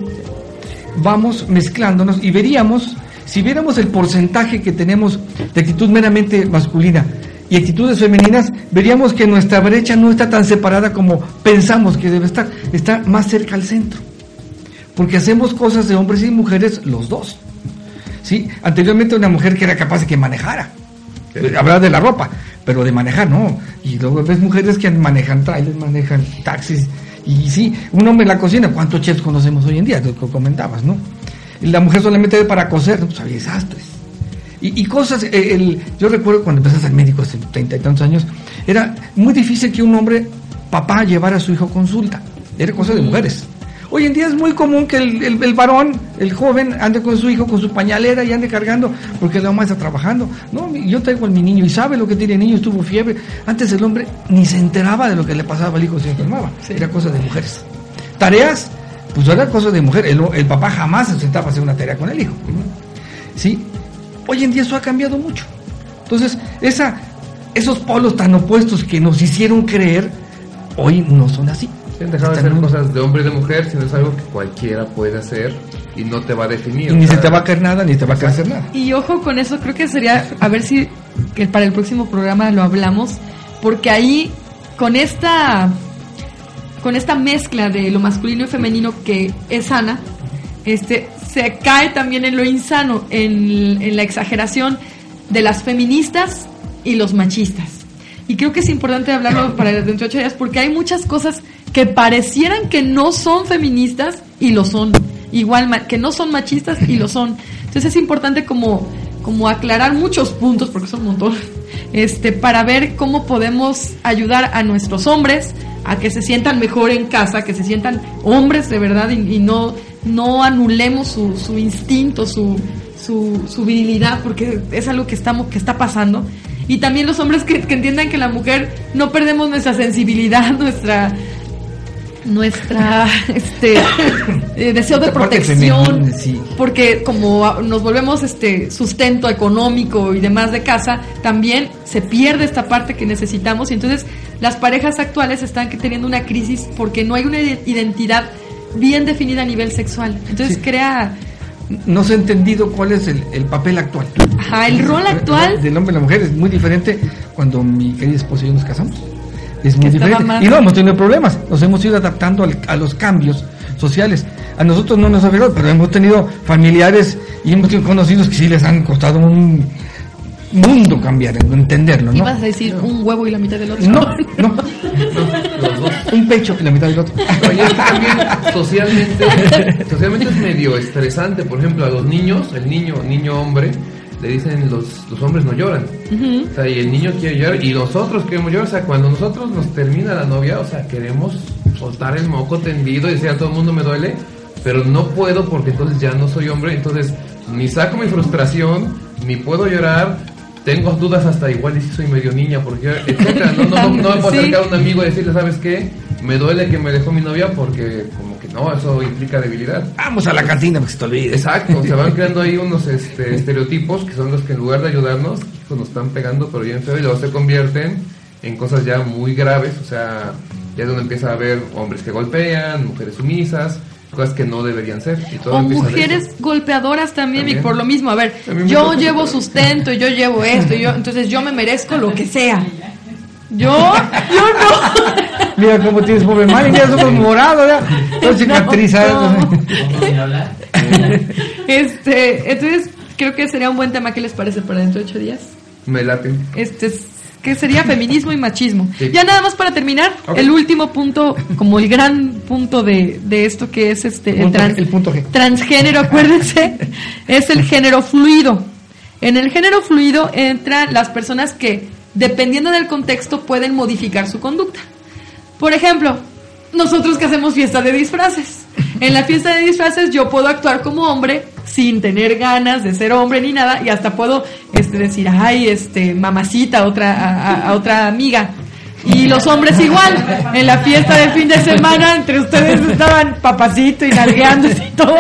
Vamos 0.98 1.48
mezclándonos 1.50 2.24
y 2.24 2.32
veríamos, 2.32 2.96
si 3.32 3.42
viéramos 3.42 3.78
el 3.78 3.88
porcentaje 3.88 4.62
que 4.62 4.74
tenemos 4.74 5.18
de 5.54 5.62
actitud 5.62 5.88
meramente 5.88 6.46
masculina 6.46 7.06
y 7.50 7.56
actitudes 7.56 7.98
femeninas, 7.98 8.52
veríamos 8.72 9.14
que 9.14 9.26
nuestra 9.26 9.62
brecha 9.62 9.96
no 9.96 10.12
está 10.12 10.30
tan 10.30 10.44
separada 10.44 10.92
como 10.92 11.18
pensamos 11.42 11.96
que 11.96 12.12
debe 12.12 12.26
estar, 12.26 12.50
está 12.74 13.00
más 13.06 13.30
cerca 13.30 13.56
al 13.56 13.64
centro. 13.64 14.02
Porque 14.98 15.16
hacemos 15.16 15.54
cosas 15.54 15.88
de 15.88 15.96
hombres 15.96 16.24
y 16.24 16.30
mujeres 16.30 16.86
los 16.86 17.08
dos. 17.08 17.38
¿Sí? 18.22 18.50
Anteriormente 18.64 19.16
una 19.16 19.30
mujer 19.30 19.58
que 19.58 19.64
era 19.64 19.78
capaz 19.78 20.00
de 20.00 20.08
que 20.08 20.18
manejara. 20.18 20.70
Hablar 21.58 21.80
de 21.80 21.90
la 21.90 22.02
ropa, 22.02 22.30
pero 22.66 22.84
de 22.84 22.92
manejar 22.92 23.30
no. 23.30 23.58
Y 23.86 23.98
luego 23.98 24.24
ves 24.24 24.40
mujeres 24.40 24.78
que 24.78 24.92
manejan 24.92 25.46
trailers, 25.46 25.78
manejan 25.78 26.26
taxis. 26.44 26.86
Y 27.26 27.50
sí, 27.50 27.74
un 27.94 28.06
hombre 28.06 28.26
en 28.26 28.28
la 28.28 28.38
cocina, 28.38 28.68
¿cuántos 28.68 29.00
chefs 29.00 29.22
conocemos 29.22 29.64
hoy 29.64 29.78
en 29.78 29.86
día? 29.86 30.02
Lo 30.02 30.14
que 30.14 30.28
comentabas, 30.28 30.84
¿no? 30.84 30.98
La 31.62 31.80
mujer 31.80 32.01
solamente 32.01 32.43
para 32.45 32.68
coser, 32.68 32.99
pues 32.99 33.20
hay 33.20 33.34
desastres. 33.34 33.84
Y, 34.64 34.86
cosas, 34.86 35.24
eh, 35.24 35.55
el, 35.55 35.82
yo 35.99 36.07
recuerdo 36.07 36.43
cuando 36.43 36.59
empecé 36.59 36.78
a 36.78 36.82
ser 36.82 36.91
médico 36.91 37.24
hace 37.24 37.39
treinta 37.51 37.76
y 37.76 37.80
tantos 37.80 38.03
años, 38.03 38.28
era 38.68 38.93
muy 39.16 39.34
difícil 39.34 39.72
que 39.72 39.82
un 39.82 39.95
hombre, 39.95 40.28
papá, 40.70 41.03
llevara 41.03 41.38
a 41.38 41.39
su 41.39 41.51
hijo 41.51 41.66
a 41.66 41.70
consulta. 41.70 42.22
Era 42.59 42.72
cosa 42.72 42.93
de 42.93 43.01
mujeres. 43.01 43.43
Hoy 43.93 44.05
en 44.05 44.14
día 44.14 44.28
es 44.28 44.36
muy 44.36 44.53
común 44.53 44.88
que 44.88 44.97
el, 44.97 45.43
el, 45.43 45.53
varón, 45.53 45.99
el 46.18 46.32
joven, 46.32 46.78
ande 46.80 47.01
con 47.01 47.18
su 47.18 47.30
hijo, 47.30 47.45
con 47.45 47.59
su 47.59 47.72
pañalera 47.72 48.24
y 48.24 48.32
ande 48.32 48.47
cargando 48.47 48.89
porque 49.20 49.41
la 49.41 49.49
mamá 49.49 49.64
está 49.64 49.76
trabajando. 49.76 50.30
No, 50.53 50.74
yo 50.74 51.01
tengo 51.01 51.26
a 51.26 51.30
mi 51.30 51.41
niño 51.41 51.66
y 51.66 51.70
sabe 51.70 51.97
lo 51.97 52.07
que 52.07 52.16
tiene 52.16 52.36
el 52.36 52.39
niño, 52.39 52.55
estuvo 52.55 52.82
fiebre. 52.84 53.18
Antes 53.45 53.74
el 53.74 53.84
hombre 53.84 54.07
ni 54.30 54.45
se 54.45 54.57
enteraba 54.57 55.09
de 55.09 55.16
lo 55.18 55.26
que 55.26 55.36
le 55.36 55.43
pasaba 55.43 55.78
al 55.78 55.84
hijo 55.84 55.97
si 55.97 56.05
se 56.05 56.12
enfermaba. 56.12 56.49
Era 56.70 56.88
cosa 56.88 57.09
de 57.09 57.20
mujeres. 57.20 57.66
Tareas, 58.18 58.72
pues 59.14 59.28
era 59.28 59.49
cosa 59.49 59.72
de 59.72 59.82
mujer. 59.82 60.05
El, 60.05 60.22
el, 60.34 60.45
papá 60.45 60.70
jamás 60.70 61.07
se 61.07 61.20
sentaba 61.20 61.47
a 61.47 61.49
hacer 61.49 61.64
una 61.64 61.76
tarea 61.76 61.97
con 61.97 62.09
el 62.09 62.20
hijo. 62.20 62.34
¿Sí? 63.36 63.64
Hoy 64.28 64.43
en 64.43 64.51
día 64.51 64.62
eso 64.62 64.76
ha 64.76 64.82
cambiado 64.82 65.18
mucho. 65.18 65.45
Entonces, 66.03 66.38
esa, 66.62 66.97
esos 67.53 67.80
polos 67.80 68.16
tan 68.16 68.34
opuestos 68.36 68.84
que 68.84 68.99
nos 68.99 69.22
hicieron 69.22 69.64
creer, 69.64 70.09
hoy 70.78 71.05
no 71.07 71.28
son 71.30 71.49
así. 71.49 71.70
Se 71.97 72.05
han 72.05 72.12
dejado 72.12 72.34
de 72.34 72.39
hacer 72.39 72.51
cosas 72.53 72.93
de 72.93 72.99
hombre 72.99 73.22
y 73.22 73.26
de 73.26 73.32
mujer, 73.32 73.70
sino 73.70 73.86
es 73.86 73.93
algo 73.93 74.16
que 74.16 74.24
cualquiera 74.24 74.86
puede 74.86 75.20
hacer 75.20 75.53
y 75.95 76.03
no 76.03 76.22
te 76.22 76.34
va 76.34 76.45
a 76.45 76.47
definir. 76.47 76.93
ni 76.93 77.07
se 77.07 77.18
te 77.18 77.30
va 77.30 77.39
a 77.39 77.43
caer 77.43 77.62
nada, 77.62 77.84
ni 77.84 77.95
te 77.95 78.05
va 78.05 78.16
a 78.16 78.28
hacer 78.28 78.47
nada. 78.47 78.64
Y 78.74 78.91
ojo 78.93 79.22
con 79.22 79.38
eso, 79.39 79.59
creo 79.59 79.76
que 79.76 79.88
sería, 79.88 80.28
a 80.39 80.47
ver 80.47 80.64
si 80.64 80.89
que 81.36 81.47
para 81.47 81.66
el 81.66 81.74
próximo 81.74 82.05
programa 82.07 82.49
lo 82.51 82.64
hablamos, 82.64 83.18
porque 83.62 83.89
ahí, 83.89 84.32
con 84.78 84.95
esta, 84.95 85.70
con 86.82 86.96
esta 86.96 87.16
mezcla 87.16 87.70
de 87.70 87.92
lo 87.92 88.00
masculino 88.00 88.46
y 88.46 88.48
femenino 88.48 88.94
que 89.04 89.32
es 89.50 89.68
sana, 89.68 90.00
este, 90.66 91.08
se 91.32 91.58
cae 91.64 91.90
también 91.90 92.26
en 92.26 92.36
lo 92.36 92.44
insano, 92.44 93.06
en, 93.10 93.82
en 93.82 93.96
la 93.96 94.04
exageración 94.04 94.78
de 95.30 95.42
las 95.42 95.64
feministas 95.64 96.48
y 96.84 96.96
los 96.96 97.14
machistas. 97.14 97.82
Y 98.28 98.36
creo 98.36 98.54
que 98.54 98.62
es 98.62 98.70
importante 98.70 99.12
hablarlo 99.12 99.56
para 99.56 99.72
de 99.72 99.92
ocho 99.92 100.18
días 100.18 100.34
porque 100.34 100.60
hay 100.60 100.70
muchas 100.70 101.06
cosas 101.06 101.42
que 101.74 101.86
parecieran 101.86 102.70
que 102.70 102.82
no 102.82 103.12
son 103.12 103.46
feministas 103.46 104.24
y 104.40 104.52
lo 104.52 104.66
son. 104.66 104.92
Igual 105.32 105.88
que 105.88 105.98
no 105.98 106.12
son 106.12 106.32
machistas 106.32 106.78
y 106.88 106.98
lo 106.98 107.08
son. 107.08 107.38
Entonces 107.60 107.86
es 107.86 107.96
importante 107.96 108.46
como, 108.46 108.88
como 109.22 109.48
aclarar 109.48 109.94
muchos 109.94 110.30
puntos, 110.30 110.70
porque 110.70 110.88
son 110.88 111.02
un 111.02 111.08
montón, 111.08 111.36
este, 111.94 112.32
para 112.32 112.64
ver 112.64 112.96
cómo 112.96 113.26
podemos 113.26 113.92
ayudar 114.04 114.52
a 114.54 114.64
nuestros 114.64 115.08
hombres 115.08 115.54
a 115.84 115.98
que 115.98 116.10
se 116.10 116.22
sientan 116.22 116.60
mejor 116.60 116.92
en 116.92 117.08
casa, 117.08 117.44
que 117.44 117.54
se 117.54 117.64
sientan 117.64 118.02
hombres 118.24 118.70
de 118.70 118.80
verdad 118.80 119.10
y, 119.10 119.40
no, 119.40 119.76
no 120.04 120.44
anulemos 120.44 121.08
su, 121.08 121.38
su 121.38 121.58
instinto, 121.58 122.26
su, 122.26 122.60
su, 123.00 123.42
su, 123.48 123.66
virilidad, 123.66 124.20
porque 124.24 124.62
es 124.72 124.88
algo 124.88 125.08
que, 125.08 125.16
estamos, 125.16 125.48
que 125.48 125.58
está 125.58 125.78
pasando. 125.78 126.26
Y 126.68 126.78
también 126.78 127.08
los 127.08 127.20
hombres 127.20 127.44
que, 127.44 127.62
que 127.62 127.74
entiendan 127.74 128.10
que 128.10 128.18
la 128.18 128.30
mujer 128.30 128.70
no 128.94 129.12
perdemos 129.12 129.50
nuestra 129.50 129.74
sensibilidad, 129.74 130.52
nuestra, 130.60 131.14
nuestra 132.26 133.07
este 133.28 133.76
eh, 134.55 134.74
deseo 134.74 134.99
de 134.99 135.11
protección 135.11 136.11
porque 136.57 137.03
como 137.03 137.61
nos 137.61 137.82
volvemos 137.82 138.24
este 138.24 138.69
sustento 138.72 139.30
económico 139.30 140.13
y 140.13 140.19
demás 140.19 140.51
de 140.51 140.63
casa 140.63 141.01
también 141.24 141.69
se 141.86 142.01
pierde 142.01 142.45
esta 142.45 142.67
parte 142.67 142.95
que 142.95 143.05
necesitamos. 143.05 143.72
Y 143.72 143.76
entonces 143.76 144.05
las 144.39 144.55
parejas 144.55 144.99
actuales 144.99 145.43
están 145.43 145.69
teniendo 145.69 146.07
una 146.07 146.26
crisis 146.26 146.67
porque 146.78 147.03
no 147.03 147.15
hay 147.15 147.26
una 147.26 147.41
identidad 147.41 148.30
bien 148.76 149.05
definida 149.05 149.41
a 149.41 149.45
nivel 149.45 149.72
sexual. 149.72 150.17
Entonces 150.30 150.59
crea 150.61 151.15
no 151.86 152.03
se 152.03 152.13
ha 152.13 152.15
entendido 152.17 152.69
cuál 152.72 152.91
es 152.91 153.07
el, 153.07 153.45
papel 153.45 153.78
actual. 153.78 154.05
Ajá, 154.38 154.67
el 154.67 154.86
rol 154.86 155.07
actual. 155.07 155.61
Del 155.61 155.78
hombre 155.78 155.93
y 155.93 155.95
la 155.95 156.01
mujer 156.01 156.22
es 156.24 156.34
muy 156.34 156.49
diferente 156.49 156.99
cuando 157.34 157.63
mi 157.63 157.93
querida 157.93 158.17
esposa 158.17 158.43
y 158.43 158.47
yo 158.47 158.53
nos 158.55 158.65
casamos 158.65 158.95
es 159.64 159.78
muy 159.78 159.89
diferente. 159.89 160.24
Y 160.41 160.47
no 160.47 160.57
hemos 160.57 160.74
tenido 160.74 160.95
problemas, 160.95 161.38
nos 161.49 161.62
hemos 161.62 161.84
ido 161.84 161.97
adaptando 161.97 162.47
a 162.68 162.76
los 162.76 162.95
cambios 162.95 163.43
sociales. 163.78 164.26
A 164.57 164.64
nosotros 164.64 164.99
no 164.99 165.09
nos 165.09 165.24
ha 165.24 165.28
afectado, 165.28 165.53
pero 165.53 165.70
hemos 165.70 165.89
tenido 165.89 166.28
familiares 166.45 167.18
y 167.43 167.53
hemos 167.53 167.70
tenido 167.70 167.88
conocidos 167.88 168.28
que 168.28 168.36
sí 168.36 168.47
les 168.47 168.64
han 168.64 168.84
costado 168.84 169.20
un 169.20 169.66
mundo 170.51 170.99
cambiar, 170.99 171.38
entenderlo, 171.38 172.12
¿no? 172.12 172.18
¿Ibas 172.20 172.41
a 172.41 172.45
decir 172.45 172.76
un 172.76 173.05
huevo 173.05 173.26
y 173.26 173.32
la 173.32 173.38
mitad 173.38 173.57
del 173.57 173.72
otro? 173.72 173.89
No, 173.89 174.01
no, 174.38 174.55
un 176.14 176.28
pecho 176.28 176.55
y 176.59 176.64
la 176.64 176.72
mitad 176.72 176.88
del 176.88 176.99
otro. 176.99 177.14
Oye, 177.49 177.64
también 177.76 178.18
socialmente, 178.53 179.86
socialmente 179.89 180.30
es 180.30 180.36
medio 180.36 180.78
estresante, 180.78 181.43
por 181.43 181.59
ejemplo, 181.59 181.86
a 181.86 181.89
los 181.89 182.05
niños, 182.05 182.47
el 182.53 182.70
niño, 182.70 182.95
niño 183.03 183.41
hombre, 183.41 183.72
le 184.22 184.28
dicen 184.28 184.69
los, 184.69 184.86
los 185.09 185.22
hombres 185.22 185.43
no 185.45 185.53
lloran. 185.53 185.86
O 186.51 186.55
sea, 186.55 186.67
y 186.67 186.80
el 186.80 186.91
niño 186.91 187.11
quiere 187.19 187.38
llorar 187.38 187.63
y 187.63 187.74
nosotros 187.74 188.24
queremos 188.26 188.51
llorar. 188.51 188.67
O 188.67 188.72
sea, 188.72 188.82
cuando 188.82 189.09
nosotros 189.09 189.49
nos 189.49 189.67
termina 189.74 190.13
la 190.13 190.26
novia, 190.26 190.59
o 190.59 190.65
sea, 190.65 190.88
queremos 190.88 191.38
soltar 191.78 192.17
el 192.17 192.28
moco 192.28 192.59
tendido 192.59 193.09
y 193.09 193.13
decir 193.13 193.30
a 193.30 193.38
todo 193.38 193.49
el 193.49 193.55
mundo 193.55 193.74
me 193.74 193.82
duele, 193.82 194.13
pero 194.63 194.84
no 194.84 195.07
puedo 195.09 195.45
porque 195.45 195.72
entonces 195.72 195.99
ya 195.99 196.13
no 196.13 196.28
soy 196.28 196.49
hombre. 196.49 196.76
Entonces, 196.76 197.13
ni 197.51 197.67
saco 197.67 197.97
mi 197.97 198.07
frustración, 198.07 198.93
ni 199.26 199.38
puedo 199.38 199.67
llorar. 199.67 200.19
Tengo 200.63 200.91
dudas 200.91 201.26
hasta 201.26 201.49
igual 201.49 201.78
y 201.78 201.82
si 201.82 201.89
soy 201.89 202.07
medio 202.07 202.32
niña, 202.32 202.61
porque 202.63 202.91
etcétera. 203.07 203.51
No, 203.57 203.63
no, 203.63 203.89
no, 203.89 203.89
me 203.89 204.03
puedo 204.03 204.28
acercar 204.28 204.63
a 204.63 204.67
un 204.67 204.74
amigo 204.76 205.01
y 205.01 205.05
decirle, 205.05 205.34
¿sabes 205.34 205.55
qué? 205.55 205.89
Me 206.22 206.38
duele 206.38 206.69
que 206.69 206.78
me 206.78 206.91
dejó 206.91 207.11
mi 207.11 207.22
novia 207.22 207.51
porque 207.51 208.05
como 208.15 208.31
no, 208.54 208.74
eso 208.74 209.02
implica 209.02 209.39
debilidad. 209.39 209.84
Vamos 209.95 210.28
a 210.28 210.34
la 210.34 210.43
cantina 210.43 210.80
porque 210.80 210.93
se 210.93 210.99
te 210.99 211.06
olvide. 211.06 211.36
Exacto, 211.36 211.82
se 211.84 211.93
van 211.93 212.12
creando 212.12 212.41
ahí 212.41 212.58
unos 212.58 212.88
este, 212.88 213.36
estereotipos 213.36 214.06
que 214.06 214.14
son 214.14 214.32
los 214.32 214.41
que 214.41 214.54
en 214.54 214.60
lugar 214.60 214.82
de 214.82 214.89
ayudarnos, 214.89 215.39
pues 215.68 215.80
nos 215.80 215.89
están 215.89 216.10
pegando, 216.10 216.49
pero 216.49 216.64
bien 216.64 216.84
feo, 216.84 216.97
y 216.97 217.02
luego 217.02 217.18
se 217.18 217.30
convierten 217.30 218.04
en 218.43 218.58
cosas 218.58 218.84
ya 218.86 218.99
muy 218.99 219.36
graves, 219.36 219.74
o 219.82 219.86
sea, 219.86 220.34
ya 220.76 220.84
es 220.84 220.88
donde 220.88 221.04
empieza 221.04 221.30
a 221.30 221.34
haber 221.34 221.62
hombres 221.76 222.02
que 222.02 222.12
golpean, 222.12 222.88
mujeres 222.88 223.16
sumisas, 223.16 223.80
cosas 224.10 224.34
que 224.34 224.43
no 224.43 224.64
deberían 224.64 225.02
ser. 225.02 225.20
o 225.45 225.62
mujeres 225.62 226.32
golpeadoras 226.39 227.14
también, 227.14 227.47
y 227.49 227.56
por 227.56 227.76
lo 227.76 227.86
mismo, 227.86 228.10
a 228.10 228.16
ver, 228.16 228.34
yo 228.66 228.93
llevo 228.93 229.28
sustento, 229.28 229.93
yo 229.93 230.10
llevo 230.10 230.43
esto, 230.43 230.74
yo, 230.74 230.89
entonces 230.89 231.30
yo 231.30 231.41
me 231.41 231.52
merezco 231.52 231.97
lo 231.97 232.14
que 232.14 232.26
sea. 232.26 232.66
Yo, 233.52 233.93
yo 234.32 234.54
no. 234.54 235.52
Mira 235.58 235.80
cómo 235.80 236.02
tienes 236.02 236.24
pobre 236.24 236.45
mal 236.45 236.70
y 236.70 236.72
ya 236.72 236.88
somos 236.88 237.12
morados, 237.14 237.68
ya. 237.68 238.20
Todo 238.22 238.38
cicatrizado. 238.38 239.36
este, 241.68 242.52
entonces, 242.52 242.89
creo 243.18 243.36
que 243.36 243.47
sería 243.47 243.70
un 243.70 243.76
buen 243.76 243.91
tema. 243.91 244.14
¿Qué 244.14 244.22
les 244.22 244.32
parece 244.32 244.62
para 244.62 244.80
dentro 244.80 245.02
de 245.02 245.06
ocho 245.06 245.20
días? 245.20 245.39
Me 245.86 246.04
late. 246.04 246.34
Este, 246.56 246.91
que 247.41 247.56
sería 247.56 247.84
feminismo 247.84 248.32
y 248.32 248.38
machismo. 248.38 248.88
Ya 249.12 249.24
nada 249.24 249.41
más 249.41 249.56
para 249.56 249.74
terminar, 249.74 250.14
el 250.36 250.49
último 250.49 250.93
punto, 250.93 251.36
como 251.58 251.80
el 251.80 251.89
gran 251.89 252.34
punto 252.47 252.84
de, 252.84 253.20
de 253.24 253.45
esto 253.45 253.70
que 253.70 253.91
es 253.91 254.06
este 254.06 254.41
el, 254.41 254.56
el 254.56 254.88
punto 254.88 255.14
G. 255.14 255.26
transgénero, 255.32 255.99
acuérdense, 255.99 256.78
es 257.28 257.49
el 257.49 257.64
género 257.64 258.02
fluido. 258.02 258.64
En 259.20 259.38
el 259.38 259.52
género 259.52 259.82
fluido 259.82 260.32
entran 260.34 260.93
las 260.93 261.10
personas 261.10 261.54
que 261.54 261.89
dependiendo 262.14 262.72
del 262.72 262.88
contexto, 262.88 263.41
pueden 263.41 263.76
modificar 263.76 264.28
su 264.28 264.39
conducta. 264.39 264.80
Por 265.59 265.74
ejemplo, 265.74 266.18
nosotros 266.74 267.18
que 267.18 267.26
hacemos 267.26 267.53
fiesta 267.53 267.82
de 267.82 267.91
disfraces. 267.91 268.66
En 268.99 269.14
la 269.14 269.24
fiesta 269.24 269.55
de 269.55 269.62
disfraces 269.62 270.12
yo 270.12 270.30
puedo 270.30 270.47
actuar 270.47 270.82
como 270.82 271.03
hombre 271.03 271.45
sin 271.66 272.01
tener 272.01 272.38
ganas 272.38 272.84
de 272.84 272.93
ser 272.93 273.12
hombre 273.14 273.41
ni 273.41 273.53
nada 273.53 273.82
y 273.84 273.89
hasta 273.89 274.16
puedo 274.16 274.43
este, 274.74 274.97
decir, 274.97 275.28
ay, 275.30 275.68
este, 275.68 276.14
mamacita 276.14 276.86
otra, 276.86 277.72
otra 277.74 278.07
amiga. 278.07 278.49
Y 279.05 279.28
los 279.28 279.47
hombres 279.47 279.80
igual. 279.80 280.51
En 280.53 280.68
la 280.68 280.78
fiesta 280.80 281.18
de 281.18 281.30
fin 281.30 281.47
de 281.47 281.59
semana 281.59 282.16
entre 282.16 282.39
ustedes 282.39 282.80
estaban 282.82 283.38
papacito 283.41 284.05
y 284.05 284.09
nalgueándose 284.09 284.88
y 284.88 284.91
todo. 284.91 285.16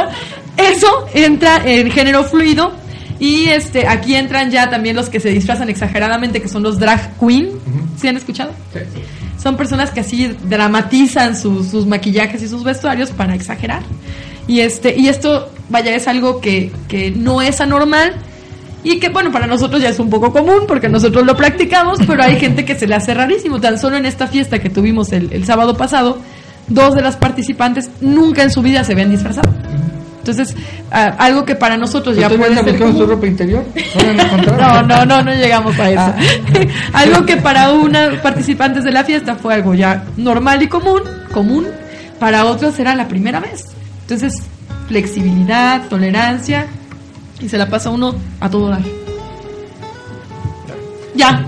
Eso 0.55 1.07
entra 1.13 1.61
en 1.65 1.89
género 1.89 2.23
fluido 2.23 2.73
y 3.21 3.49
este, 3.49 3.87
aquí 3.87 4.15
entran 4.15 4.49
ya 4.49 4.71
también 4.71 4.95
los 4.95 5.07
que 5.07 5.19
se 5.19 5.29
disfrazan 5.29 5.69
exageradamente, 5.69 6.41
que 6.41 6.47
son 6.47 6.63
los 6.63 6.79
drag 6.79 7.19
queen. 7.19 7.51
¿Sí 7.95 8.07
han 8.07 8.17
escuchado? 8.17 8.51
Sí. 8.73 8.79
Son 9.37 9.55
personas 9.57 9.91
que 9.91 9.99
así 9.99 10.35
dramatizan 10.49 11.37
sus, 11.37 11.67
sus 11.67 11.85
maquillajes 11.85 12.41
y 12.41 12.47
sus 12.47 12.63
vestuarios 12.63 13.11
para 13.11 13.35
exagerar. 13.35 13.83
Y 14.47 14.61
este, 14.61 14.99
y 14.99 15.07
esto, 15.07 15.51
vaya, 15.69 15.95
es 15.95 16.07
algo 16.07 16.41
que, 16.41 16.71
que 16.87 17.11
no 17.11 17.43
es 17.43 17.61
anormal. 17.61 18.15
Y 18.83 18.97
que 18.99 19.09
bueno, 19.09 19.31
para 19.31 19.45
nosotros 19.45 19.79
ya 19.83 19.89
es 19.89 19.99
un 19.99 20.09
poco 20.09 20.33
común 20.33 20.61
porque 20.67 20.89
nosotros 20.89 21.23
lo 21.23 21.37
practicamos, 21.37 21.99
pero 22.07 22.23
hay 22.23 22.39
gente 22.39 22.65
que 22.65 22.73
se 22.73 22.87
le 22.87 22.95
hace 22.95 23.13
rarísimo. 23.13 23.61
Tan 23.61 23.77
solo 23.77 23.97
en 23.97 24.07
esta 24.07 24.25
fiesta 24.25 24.57
que 24.57 24.71
tuvimos 24.71 25.11
el, 25.11 25.31
el 25.31 25.45
sábado 25.45 25.77
pasado, 25.77 26.17
dos 26.69 26.95
de 26.95 27.03
las 27.03 27.17
participantes 27.17 27.91
nunca 28.01 28.41
en 28.41 28.49
su 28.49 28.63
vida 28.63 28.83
se 28.83 28.93
habían 28.93 29.11
disfrazado. 29.11 29.60
Entonces, 30.21 30.55
algo 30.91 31.45
que 31.45 31.55
para 31.55 31.77
nosotros 31.77 32.15
ya 32.15 32.29
puede 32.29 32.55
ser 32.55 32.77
su 32.77 33.07
ropa 33.07 33.25
interior? 33.25 33.65
¿No, 34.45 34.83
no, 34.83 35.03
no, 35.03 35.23
no, 35.23 35.33
llegamos 35.33 35.77
a 35.79 35.89
eso. 35.89 35.99
Ah. 35.99 36.15
algo 36.93 37.25
que 37.25 37.37
para 37.37 37.71
unas 37.71 38.19
participantes 38.19 38.83
de 38.83 38.91
la 38.91 39.03
fiesta 39.03 39.35
fue 39.35 39.55
algo 39.55 39.73
ya 39.73 40.03
normal 40.17 40.61
y 40.61 40.67
común, 40.67 41.01
común, 41.33 41.67
para 42.19 42.45
otros 42.45 42.77
era 42.77 42.93
la 42.93 43.07
primera 43.07 43.39
vez. 43.39 43.65
Entonces, 44.01 44.43
flexibilidad, 44.87 45.87
tolerancia 45.87 46.67
y 47.39 47.49
se 47.49 47.57
la 47.57 47.67
pasa 47.67 47.89
uno 47.89 48.13
a 48.39 48.47
todo 48.47 48.69
dar. 48.69 48.81
Ya. 51.15 51.43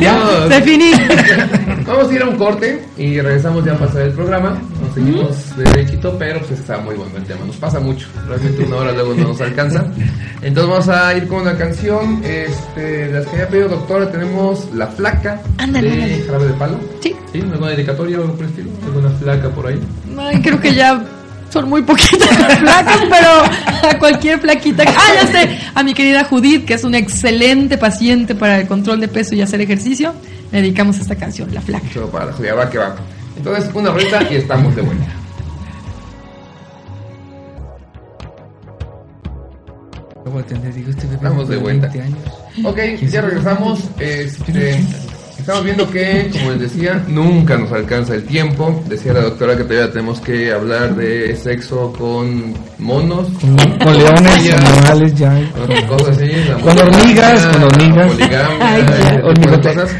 Ya. 0.00 0.46
Definí. 0.48 0.92
Vamos 1.86 2.10
a 2.10 2.12
ir 2.12 2.22
a 2.22 2.28
un 2.28 2.36
corte 2.36 2.84
y 2.96 3.20
regresamos 3.20 3.64
ya 3.64 3.72
a 3.72 3.78
pasar 3.78 4.02
el 4.02 4.12
programa. 4.12 4.60
Nos 4.90 4.94
seguimos 4.94 5.56
derechito, 5.56 6.16
pero 6.18 6.40
pues 6.40 6.58
está 6.60 6.78
muy 6.78 6.94
bueno 6.94 7.16
el 7.16 7.24
tema. 7.24 7.44
Nos 7.46 7.56
pasa 7.56 7.80
mucho. 7.80 8.08
Realmente 8.26 8.64
una 8.64 8.76
hora 8.76 8.92
luego 8.92 9.14
no 9.14 9.28
nos 9.28 9.40
alcanza. 9.40 9.84
Entonces 10.42 10.70
vamos 10.70 10.88
a 10.88 11.14
ir 11.16 11.28
con 11.28 11.42
una 11.42 11.56
canción. 11.56 12.20
Este, 12.24 12.80
de 12.80 13.12
las 13.12 13.26
que 13.26 13.36
había 13.36 13.48
pedido 13.48 13.68
doctora, 13.68 14.10
tenemos 14.10 14.68
La 14.74 14.86
Flaca 14.88 15.40
Ándale, 15.58 15.90
de. 15.90 16.22
Jarabe 16.24 16.46
de 16.46 16.54
Palo. 16.54 16.80
Sí. 17.00 17.14
¿Sí? 17.32 17.40
¿Alguna 17.40 17.70
dedicatoria 17.70 18.18
o 18.18 18.22
algo 18.22 18.34
por 18.34 18.44
el 18.44 18.50
estilo? 18.50 18.70
¿Alguna 18.84 19.10
flaca 19.10 19.48
por 19.50 19.66
ahí? 19.66 19.80
Ay, 20.18 20.42
creo 20.42 20.60
que 20.60 20.74
ya 20.74 21.04
son 21.50 21.68
muy 21.68 21.82
poquitas 21.82 22.38
las 22.40 22.58
flacas, 22.58 23.00
pero 23.08 23.90
a 23.90 23.98
cualquier 23.98 24.40
flaquita. 24.40 24.84
Ah, 24.86 25.14
ya 25.14 25.26
sé. 25.26 25.58
A 25.74 25.82
mi 25.82 25.94
querida 25.94 26.24
Judith, 26.24 26.64
que 26.64 26.74
es 26.74 26.84
una 26.84 26.98
excelente 26.98 27.78
paciente 27.78 28.34
para 28.34 28.58
el 28.58 28.66
control 28.66 29.00
de 29.00 29.08
peso 29.08 29.34
y 29.34 29.42
hacer 29.42 29.60
ejercicio, 29.60 30.14
le 30.52 30.62
dedicamos 30.62 30.98
esta 30.98 31.14
canción, 31.16 31.52
La 31.54 31.60
Flaca. 31.60 31.86
Solo 31.92 32.10
para 32.10 32.26
la 32.26 32.32
judía, 32.32 32.54
va 32.54 32.68
que 32.68 32.78
va. 32.78 32.96
Entonces, 33.40 33.70
una 33.74 33.90
rueda 33.90 34.22
y 34.30 34.34
estamos 34.36 34.76
de 34.76 34.82
vuelta. 34.82 35.06
Este 40.26 41.06
Estamos 41.14 41.48
de 41.48 41.56
vuelta. 41.56 41.88
20 41.88 42.02
años. 42.02 42.18
Ok, 42.64 42.78
ya 43.10 43.22
regresamos. 43.22 43.80
Este, 43.98 44.78
estamos 45.38 45.64
viendo 45.64 45.90
que, 45.90 46.28
como 46.32 46.50
les 46.52 46.60
decía, 46.60 47.02
nunca 47.08 47.56
nos 47.56 47.72
alcanza 47.72 48.14
el 48.14 48.24
tiempo. 48.24 48.82
Decía 48.86 49.14
la 49.14 49.22
doctora 49.22 49.56
que 49.56 49.64
todavía 49.64 49.90
tenemos 49.90 50.20
que 50.20 50.52
hablar 50.52 50.94
de 50.94 51.34
sexo 51.36 51.92
con 51.98 52.52
monos, 52.78 53.28
Con, 53.40 53.56
con 53.78 53.96
leones, 53.98 54.44
Ya. 54.44 54.58
animales, 54.58 55.14
ya. 55.14 55.50
con 55.66 55.86
cosas 55.86 56.18
así. 56.18 56.30
Con 56.62 56.78
hormigas, 56.78 57.46
con 57.46 57.62
hormigas. 57.64 58.12
poligamia, 58.12 58.58
Ay, 58.60 58.82
cosas. 59.62 59.90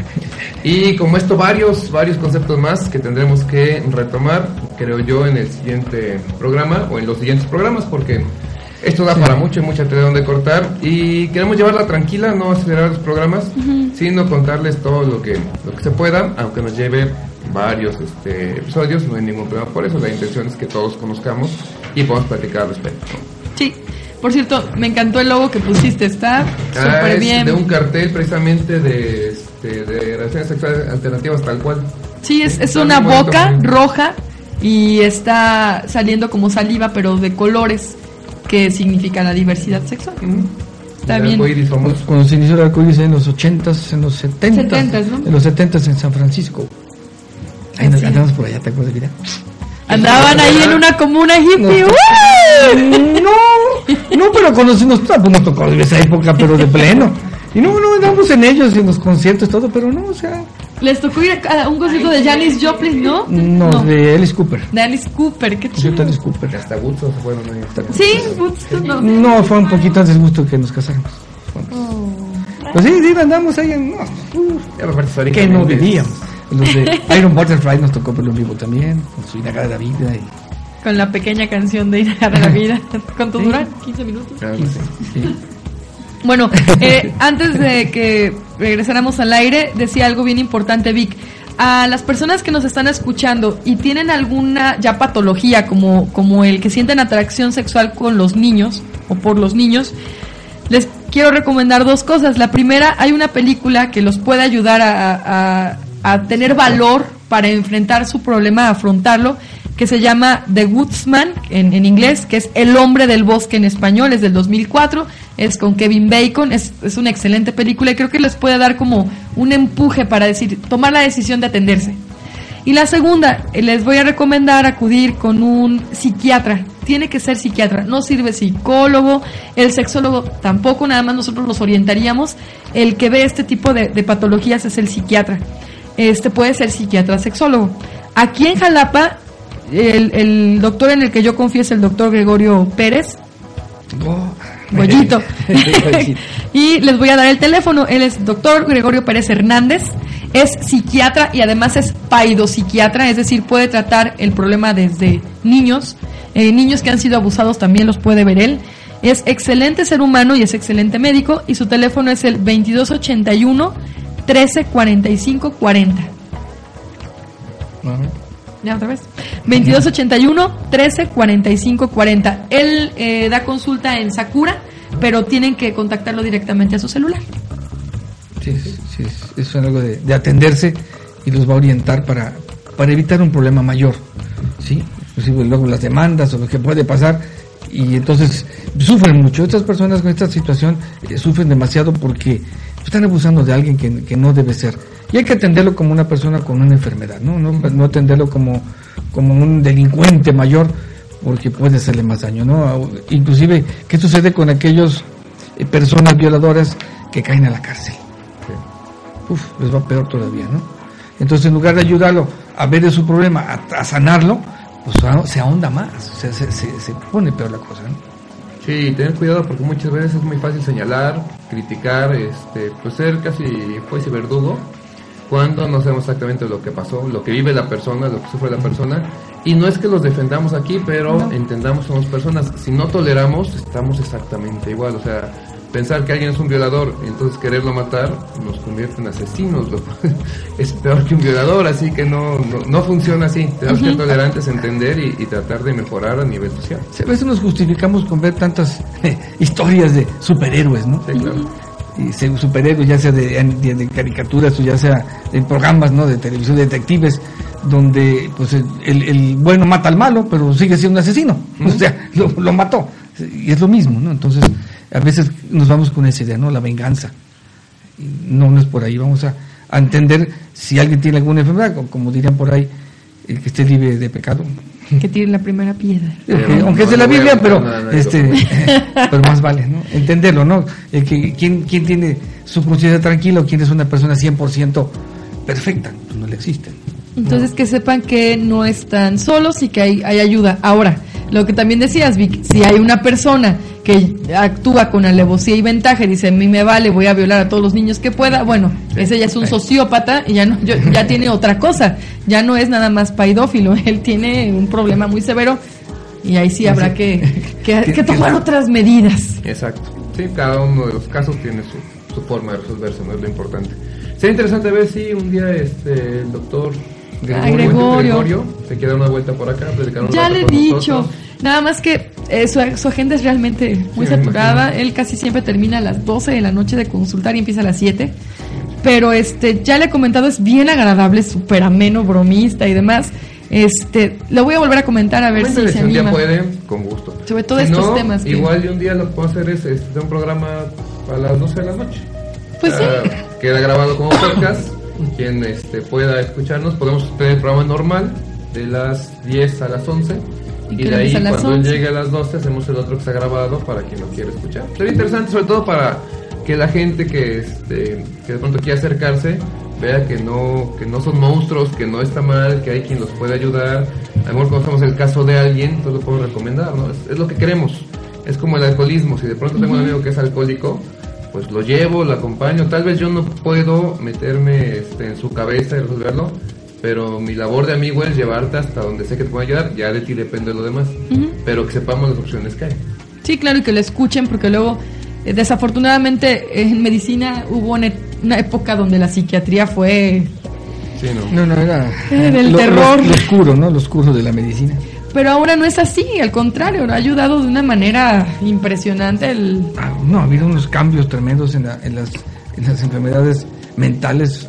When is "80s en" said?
43.27-44.01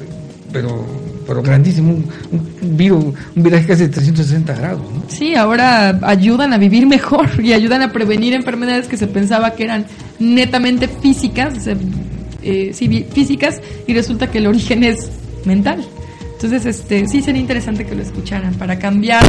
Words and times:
pero, 0.53 0.87
pero 1.27 1.43
grandísimo. 1.43 1.93
Un, 1.95 2.07
un, 2.31 3.15
un 3.37 3.43
viraje 3.43 3.67
casi 3.67 3.83
de 3.83 3.89
360 3.89 4.55
grados, 4.55 4.83
¿no? 4.83 5.03
Sí, 5.09 5.35
ahora 5.35 5.99
ayudan 6.03 6.53
a 6.53 6.59
vivir 6.59 6.87
mejor 6.87 7.29
y 7.43 7.53
ayudan 7.55 7.83
a 7.83 7.91
prevenir 7.93 8.33
enfermedades 8.33 8.87
que 8.87 8.97
se 8.97 9.09
pensaba 9.09 9.55
que 9.55 9.65
eran 9.65 9.87
netamente 10.21 10.87
físicas, 10.87 11.55
eh, 12.45 12.71
sí, 12.73 13.05
físicas, 13.13 13.61
y 13.87 13.95
resulta 13.95 14.31
que 14.31 14.39
el 14.39 14.47
origen 14.47 14.85
es 14.85 15.11
mental. 15.45 15.85
Entonces, 16.35 16.67
este, 16.67 17.07
sí 17.07 17.23
sería 17.23 17.41
interesante 17.41 17.87
que 17.87 17.95
lo 17.95 18.03
escucharan 18.03 18.55
para 18.55 18.77
cambiar 18.79 19.23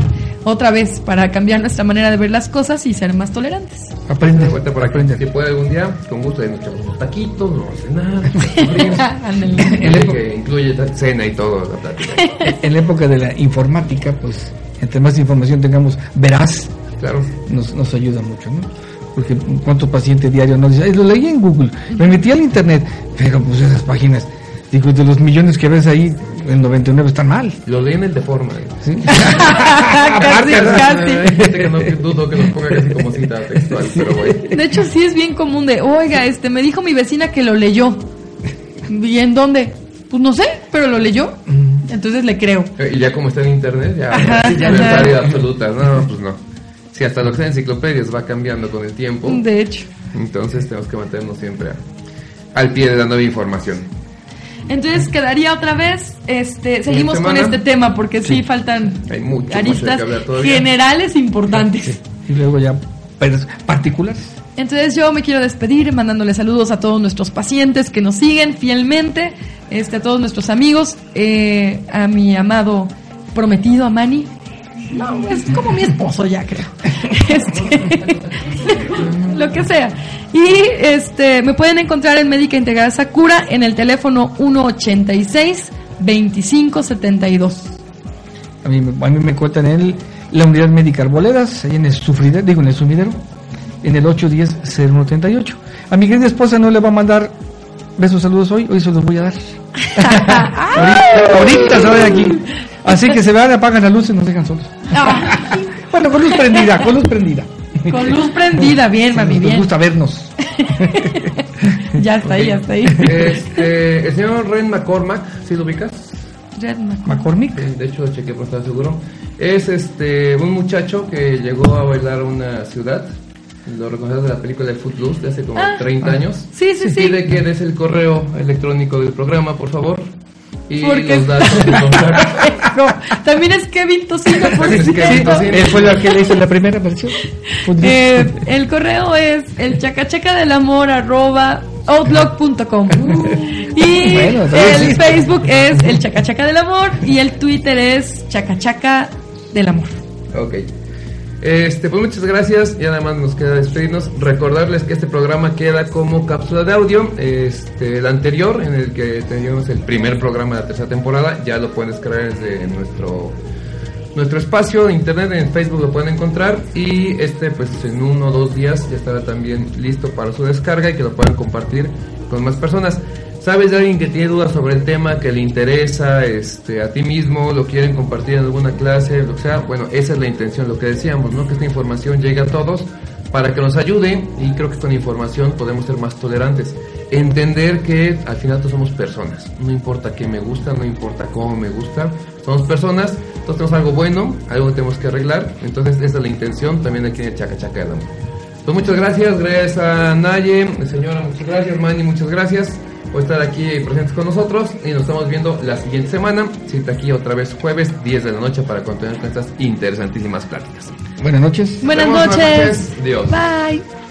otra 0.44 0.72
vez, 0.72 1.00
para 1.00 1.32
cambiar 1.32 1.62
nuestra 1.62 1.84
manera 1.84 2.12
de 2.12 2.18
ver 2.18 2.32
las 2.32 2.50
cosas 2.50 2.86
y 2.86 2.94
ser 2.94 3.14
más 3.14 3.32
tolerantes. 3.32 3.90
Aprende, 4.10 4.46
por 4.48 4.84
aquí. 4.84 4.90
aprende. 4.90 5.18
Si 5.18 5.26
puede 5.28 5.50
algún 5.50 5.70
día, 5.70 5.90
con 6.10 6.22
gusto, 6.22 6.42
ahí 6.42 6.50
nos 6.50 6.60
echamos 6.60 6.82
unos 6.82 7.00
taquitos, 7.00 7.52
no 7.52 7.58
vamos 7.66 7.80
a 7.80 7.82
cenar. 7.88 9.44
El 9.82 10.08
que 10.12 10.36
incluye 10.38 10.76
cena 10.96 11.26
y 11.26 11.32
todo, 11.34 11.62
la 11.62 11.78
plática. 11.80 12.14
En 12.62 12.74
la 12.74 12.80
época 12.80 13.08
de 13.08 13.18
la 13.18 13.38
informática, 13.38 14.12
pues, 14.22 14.52
entre 14.82 15.00
más 15.00 15.18
información 15.18 15.62
tengamos 15.62 15.98
veraz, 16.16 16.68
Claro. 17.00 17.22
nos, 17.50 17.74
nos 17.74 17.94
ayuda 17.94 18.22
mucho, 18.22 18.50
¿no? 18.52 18.62
Porque 19.16 19.36
cuántos 19.64 19.90
pacientes 19.90 20.32
diarios 20.32 20.58
nos 20.58 20.72
dicen, 20.72 20.86
"Ay, 20.86 20.94
lo 20.94 21.04
leí 21.04 21.28
en 21.28 21.40
Google, 21.42 21.70
me 21.98 22.08
metí 22.08 22.32
al 22.32 22.42
internet, 22.42 22.84
pero 23.18 23.40
pues 23.42 23.62
esas 23.62 23.84
páginas, 23.84 24.26
digo, 24.72 24.92
de 24.92 25.04
los 25.04 25.20
millones 25.20 25.58
que 25.58 25.70
ves 25.70 25.86
ahí, 25.88 26.14
el 26.48 26.62
99 26.62 27.10
están 27.10 27.28
mal. 27.28 27.52
Lo 27.66 27.82
leí 27.82 27.94
en 27.96 28.04
el 28.06 28.14
de 28.14 28.22
forma. 28.22 28.54
¿eh? 28.54 28.68
¿sí? 28.84 28.96
casi, 29.06 30.52
casi. 30.52 31.12
Hay 31.12 31.36
gente 31.36 31.52
que 31.58 31.70
no 31.70 31.80
dudo 32.02 32.30
que 32.30 32.36
nos 32.36 32.50
ponga 32.52 32.70
casi 32.70 32.90
como 32.90 33.12
cita 33.12 33.48
textual, 33.48 33.86
pero 33.96 34.14
bueno. 34.16 34.34
De 34.50 34.64
hecho, 34.64 34.84
sí 34.84 35.04
es 35.06 35.14
bien 35.14 35.34
común 35.34 35.66
de, 35.66 35.82
oiga, 35.82 36.26
este, 36.26 36.50
me 36.50 36.62
dijo 36.62 36.82
mi 36.82 36.94
vecina 36.94 37.32
que 37.32 37.44
lo 37.44 37.54
leyó. 37.54 37.98
¿Y 38.90 39.20
en 39.20 39.34
dónde? 39.34 39.74
Pues 40.10 40.22
no 40.22 40.34
sé, 40.34 40.44
pero 40.72 40.88
lo 40.88 41.00
leyó. 41.00 41.34
Entonces 41.90 42.24
le 42.24 42.38
creo. 42.38 42.64
Y 42.92 43.00
ya 43.00 43.12
como 43.12 43.30
está 43.30 43.42
en 43.42 43.50
internet, 43.50 43.96
ya, 43.98 44.12
Ajá, 44.14 44.52
ya 44.52 44.70
realidad 44.72 45.26
absoluta. 45.26 45.68
No, 45.70 46.08
pues 46.08 46.20
no. 46.20 46.36
Si 46.92 47.04
hasta 47.04 47.22
lo 47.22 47.28
que 47.30 47.32
está 47.32 47.44
en 47.44 47.50
enciclopedias 47.50 48.14
va 48.14 48.24
cambiando 48.26 48.70
con 48.70 48.86
el 48.86 48.94
tiempo, 48.94 49.30
De 49.32 49.62
hecho. 49.62 49.86
entonces 50.16 50.68
tenemos 50.68 50.88
que 50.88 50.98
mantenernos 50.98 51.38
siempre 51.40 51.70
a- 51.72 52.60
al 52.60 52.72
pie 52.72 52.90
de 52.92 52.98
la 52.98 53.06
nueva 53.06 53.24
información. 53.24 53.78
Entonces 54.70 55.10
quedaría 55.10 55.54
otra 55.54 55.74
vez, 55.74 56.13
este, 56.28 56.84
seguimos 56.84 57.20
con 57.20 57.36
este 57.38 57.60
tema 57.60 57.94
porque 57.94 58.22
sí, 58.22 58.44
faltan 58.44 58.94
Hay 59.10 59.20
mucho, 59.20 59.58
aristas 59.58 60.02
generales 60.42 61.16
importantes. 61.16 62.00
Y 62.28 62.34
luego 62.34 62.60
ya 62.60 62.76
particulares. 63.66 64.22
Entonces 64.56 64.96
yo 64.96 65.12
me 65.12 65.22
quiero 65.22 65.40
despedir 65.40 65.92
mandándole 65.94 66.34
saludos 66.34 66.72
a 66.72 66.80
todos 66.80 67.02
nuestros 67.02 67.32
pacientes 67.32 67.90
que 67.90 68.02
nos 68.02 68.16
siguen 68.16 68.56
fielmente, 68.56 69.34
este, 69.72 69.98
a 69.98 70.02
todos 70.02 70.20
nuestros 70.20 70.50
amigos, 70.50 70.98
eh, 71.16 71.82
a 71.92 72.08
mi 72.08 72.36
amado 72.36 72.88
prometido, 73.34 73.86
a 73.86 73.90
Manny. 73.90 74.26
No, 74.92 75.28
es 75.28 75.46
como 75.56 75.72
mi 75.72 75.82
esposo 75.82 76.26
ya 76.26 76.46
creo. 76.46 76.66
Este, 77.30 78.20
lo 79.36 79.52
que 79.52 79.64
sea. 79.64 79.90
Y 80.34 80.46
este 80.80 81.42
me 81.42 81.54
pueden 81.54 81.80
encontrar 81.80 82.18
en 82.18 82.30
Médica 82.30 82.58
Integral 82.58 82.92
Sakura 82.92 83.46
en 83.50 83.64
el 83.64 83.76
teléfono 83.76 84.34
186 84.38 85.72
2572. 86.06 87.64
A 88.66 88.70
mí, 88.70 88.78
a 88.78 89.10
mí 89.10 89.20
me 89.20 89.36
cuentan 89.36 89.66
en 89.66 89.96
la 90.32 90.46
unidad 90.46 90.70
médica 90.70 91.04
Arboledas, 91.04 91.66
ahí 91.66 91.76
en 91.76 91.86
el 91.86 91.94
sufridero, 91.94 92.46
digo 92.46 92.62
en 92.62 92.68
el 92.68 92.74
sumidero, 92.74 93.12
en 93.84 93.96
el 93.96 94.04
810-0138. 94.06 95.56
A 95.90 95.98
mi 95.98 96.08
querida 96.08 96.28
esposa 96.28 96.58
no 96.58 96.70
le 96.72 96.80
va 96.80 96.90
a 96.90 96.92
mandar 96.92 97.30
besos, 97.98 98.22
saludos 98.22 98.52
hoy, 98.52 98.68
hoy 98.70 98.80
se 98.80 98.92
los 98.92 99.04
voy 99.04 99.18
a 99.18 99.24
dar. 99.24 99.34
ahorita, 99.98 101.38
ahorita 101.38 101.80
se 101.82 101.88
va 101.88 101.96
de 101.96 102.04
aquí. 102.04 102.26
Así 102.86 103.10
que 103.10 103.24
se 103.24 103.32
van, 103.32 103.52
apagan 103.52 103.84
la 103.84 103.90
luz 103.90 104.10
y 104.10 104.14
nos 104.14 104.26
dejan 104.26 104.46
solos. 104.46 104.66
Bueno, 105.94 106.10
con 106.10 106.24
luz 106.24 106.34
prendida, 106.36 106.80
con 106.80 106.96
luz 106.96 107.04
prendida. 107.04 107.44
con 107.92 108.10
luz 108.10 108.28
prendida, 108.32 108.88
bien, 108.88 109.16
mami, 109.16 109.36
Nos 109.36 109.44
bien. 109.44 109.58
gusta 109.58 109.78
vernos. 109.78 110.32
Ya 112.02 112.16
está 112.16 112.34
ahí, 112.36 112.48
ya 112.48 112.56
está 112.56 112.74
ahí. 112.74 112.86
Este, 113.08 114.08
el 114.08 114.16
señor 114.16 114.50
Ren 114.50 114.70
McCormack, 114.70 115.22
¿sí 115.48 115.56
lo 115.56 115.64
ubicas? 115.64 115.92
Red 116.62 116.78
McCormick. 117.06 117.58
Sí, 117.60 117.76
de 117.78 117.86
hecho, 117.86 118.08
chequé 118.08 118.34
por 118.34 118.46
estar 118.46 118.64
seguro. 118.64 118.98
Es 119.38 119.68
este 119.70 120.36
un 120.36 120.52
muchacho 120.52 121.10
que 121.10 121.38
llegó 121.40 121.76
a 121.76 121.84
bailar 121.84 122.22
a 122.22 122.24
una 122.24 122.66
ciudad. 122.66 123.06
Lo 123.78 123.90
reconoces 123.90 124.24
de 124.24 124.30
la 124.30 124.38
película 124.42 124.70
de 124.70 124.76
Footloose 124.76 125.22
de 125.22 125.28
hace 125.30 125.44
como 125.44 125.60
Ah. 125.60 125.76
30 125.80 126.12
años. 126.12 126.46
Sí, 126.54 126.74
sí, 126.76 126.90
sí. 126.90 126.96
Pide 127.08 127.26
que 127.28 127.42
des 127.42 127.62
el 127.62 127.74
correo 127.74 128.26
electrónico 128.40 129.00
del 129.00 129.14
programa, 129.14 129.56
por 129.56 129.70
favor. 129.70 130.00
Y 130.70 130.82
Porque- 130.84 131.18
los 131.18 131.28
datos. 131.28 131.48
No, 132.76 132.88
también 133.24 133.52
es 133.52 133.68
Kevin 133.68 134.08
Tocino, 134.08 134.50
por 134.58 134.66
Es 134.74 134.90
Kevin. 134.90 135.24
Tocino. 135.24 135.52
Él 135.56 135.66
fue 135.68 135.88
el 135.88 136.02
que 136.02 136.10
le 136.12 136.22
hizo 136.22 136.34
la 136.34 136.48
primera 136.48 136.80
versión. 136.80 137.12
Eh, 137.84 138.26
el 138.48 138.68
correo 138.68 139.16
es 139.16 139.44
el 139.60 139.78
chacachaca 139.78 140.36
del 140.36 140.52
amor 140.52 140.90
arroba 140.90 141.62
outlook.com 141.88 142.90
y 143.76 144.14
Bueno, 144.14 144.44
el. 144.44 144.96
Facebook 144.96 145.44
es 145.48 145.84
el 145.84 146.00
chacachaca 146.00 146.46
del 146.46 146.58
amor 146.58 146.92
y 147.06 147.20
el 147.20 147.34
Twitter 147.34 147.78
es 147.78 148.28
chacachaca 148.30 149.10
del 149.54 149.68
amor. 149.70 149.88
Ok. 150.36 150.56
Este, 151.44 151.90
pues 151.90 152.02
muchas 152.02 152.24
gracias. 152.24 152.78
Ya 152.78 152.90
nada 152.90 153.02
más 153.02 153.18
nos 153.18 153.36
queda 153.36 153.56
despedirnos. 153.56 154.10
Recordarles 154.20 154.84
que 154.84 154.94
este 154.94 155.08
programa 155.08 155.56
queda 155.56 155.88
como 155.88 156.26
cápsula 156.26 156.64
de 156.64 156.72
audio. 156.72 157.12
Este, 157.18 157.98
el 157.98 158.06
anterior, 158.06 158.64
en 158.64 158.74
el 158.74 158.94
que 158.94 159.22
teníamos 159.24 159.68
el 159.68 159.80
primer 159.80 160.20
programa 160.20 160.56
de 160.56 160.62
la 160.62 160.68
tercera 160.68 160.88
temporada, 160.88 161.44
ya 161.44 161.58
lo 161.58 161.72
pueden 161.72 161.92
descargar 161.92 162.34
desde 162.34 162.66
nuestro 162.68 163.34
nuestro 164.16 164.38
espacio 164.38 164.86
de 164.86 164.94
internet 164.94 165.32
en 165.34 165.50
Facebook 165.52 165.82
lo 165.82 165.92
pueden 165.92 166.14
encontrar 166.14 166.60
y 166.76 167.20
este 167.20 167.52
pues 167.52 167.70
en 167.84 168.02
uno 168.02 168.28
o 168.28 168.32
dos 168.32 168.56
días 168.56 168.90
ya 168.90 168.98
estará 168.98 169.22
también 169.22 169.68
listo 169.80 170.10
para 170.10 170.32
su 170.32 170.44
descarga 170.44 170.90
y 170.90 170.96
que 170.96 171.04
lo 171.04 171.14
puedan 171.14 171.36
compartir 171.36 171.90
con 172.30 172.44
más 172.44 172.56
personas. 172.56 173.00
¿Sabes 173.42 173.72
de 173.72 173.78
alguien 173.78 174.00
que 174.00 174.08
tiene 174.08 174.30
dudas 174.30 174.54
sobre 174.54 174.76
el 174.76 174.86
tema, 174.86 175.20
que 175.20 175.30
le 175.32 175.42
interesa 175.42 176.26
este, 176.26 176.82
a 176.82 176.94
ti 176.94 177.04
mismo, 177.04 177.52
lo 177.52 177.66
quieren 177.66 177.94
compartir 177.94 178.36
en 178.36 178.46
alguna 178.46 178.72
clase, 178.72 179.22
lo 179.24 179.36
que 179.36 179.42
sea? 179.42 179.58
Bueno, 179.58 179.88
esa 179.92 180.14
es 180.14 180.20
la 180.20 180.28
intención, 180.28 180.70
lo 180.70 180.80
que 180.80 180.86
decíamos, 180.86 181.34
¿no? 181.34 181.46
Que 181.46 181.54
esta 181.54 181.66
información 181.66 182.22
llegue 182.22 182.40
a 182.40 182.46
todos 182.46 182.86
para 183.34 183.54
que 183.54 183.60
nos 183.60 183.76
ayude 183.76 184.24
y 184.40 184.52
creo 184.54 184.70
que 184.70 184.78
con 184.78 184.94
información 184.94 185.52
podemos 185.58 185.86
ser 185.86 185.98
más 185.98 186.16
tolerantes. 186.16 186.74
Entender 187.12 187.82
que 187.82 188.18
al 188.26 188.38
final 188.38 188.60
todos 188.60 188.72
somos 188.72 188.92
personas, 188.92 189.52
no 189.60 189.72
importa 189.72 190.16
qué 190.16 190.26
me 190.26 190.40
gusta, 190.40 190.72
no 190.72 190.86
importa 190.86 191.26
cómo 191.26 191.56
me 191.58 191.68
gusta, 191.70 192.10
somos 192.44 192.64
personas, 192.64 193.14
todos 193.46 193.58
tenemos 193.58 193.74
algo 193.74 193.92
bueno, 193.92 194.36
algo 194.50 194.68
que 194.68 194.74
tenemos 194.74 194.98
que 194.98 195.08
arreglar, 195.08 195.54
entonces 195.64 195.96
esa 195.98 196.18
es 196.18 196.24
la 196.24 196.28
intención 196.28 196.82
también 196.82 197.06
aquí 197.06 197.22
en 197.22 197.30
el 197.30 197.36
Chaca 197.36 197.58
Chaca 197.58 197.80
del 197.80 197.92
Amor. 197.94 198.04
Pues 198.66 198.76
muchas 198.76 198.96
gracias, 198.96 199.40
gracias 199.40 199.78
a 199.78 200.16
Naye, 200.16 200.68
señora, 200.86 201.22
muchas 201.22 201.48
gracias, 201.48 201.80
Manny, 201.80 202.04
muchas 202.04 202.30
gracias 202.30 202.78
por 203.12 203.22
estar 203.22 203.42
aquí 203.42 203.80
presentes 203.86 204.14
con 204.14 204.26
nosotros 204.26 204.72
y 204.84 204.90
nos 204.90 205.02
estamos 205.02 205.30
viendo 205.30 205.60
la 205.64 205.78
siguiente 205.78 206.10
semana, 206.10 206.48
cita 206.68 206.94
aquí 206.94 207.12
otra 207.12 207.36
vez 207.36 207.56
jueves 207.62 207.92
10 208.04 208.24
de 208.24 208.32
la 208.32 208.40
noche 208.40 208.64
para 208.64 208.84
continuar 208.84 209.18
con 209.18 209.28
estas 209.28 209.48
interesantísimas 209.60 210.46
pláticas. 210.46 210.92
Buenas 211.22 211.42
noches. 211.42 211.84
Buenas 211.84 212.08
noches. 212.08 212.38
buenas 212.38 212.68
noches. 212.68 213.04
Dios. 213.04 213.30
Bye. 213.30 214.03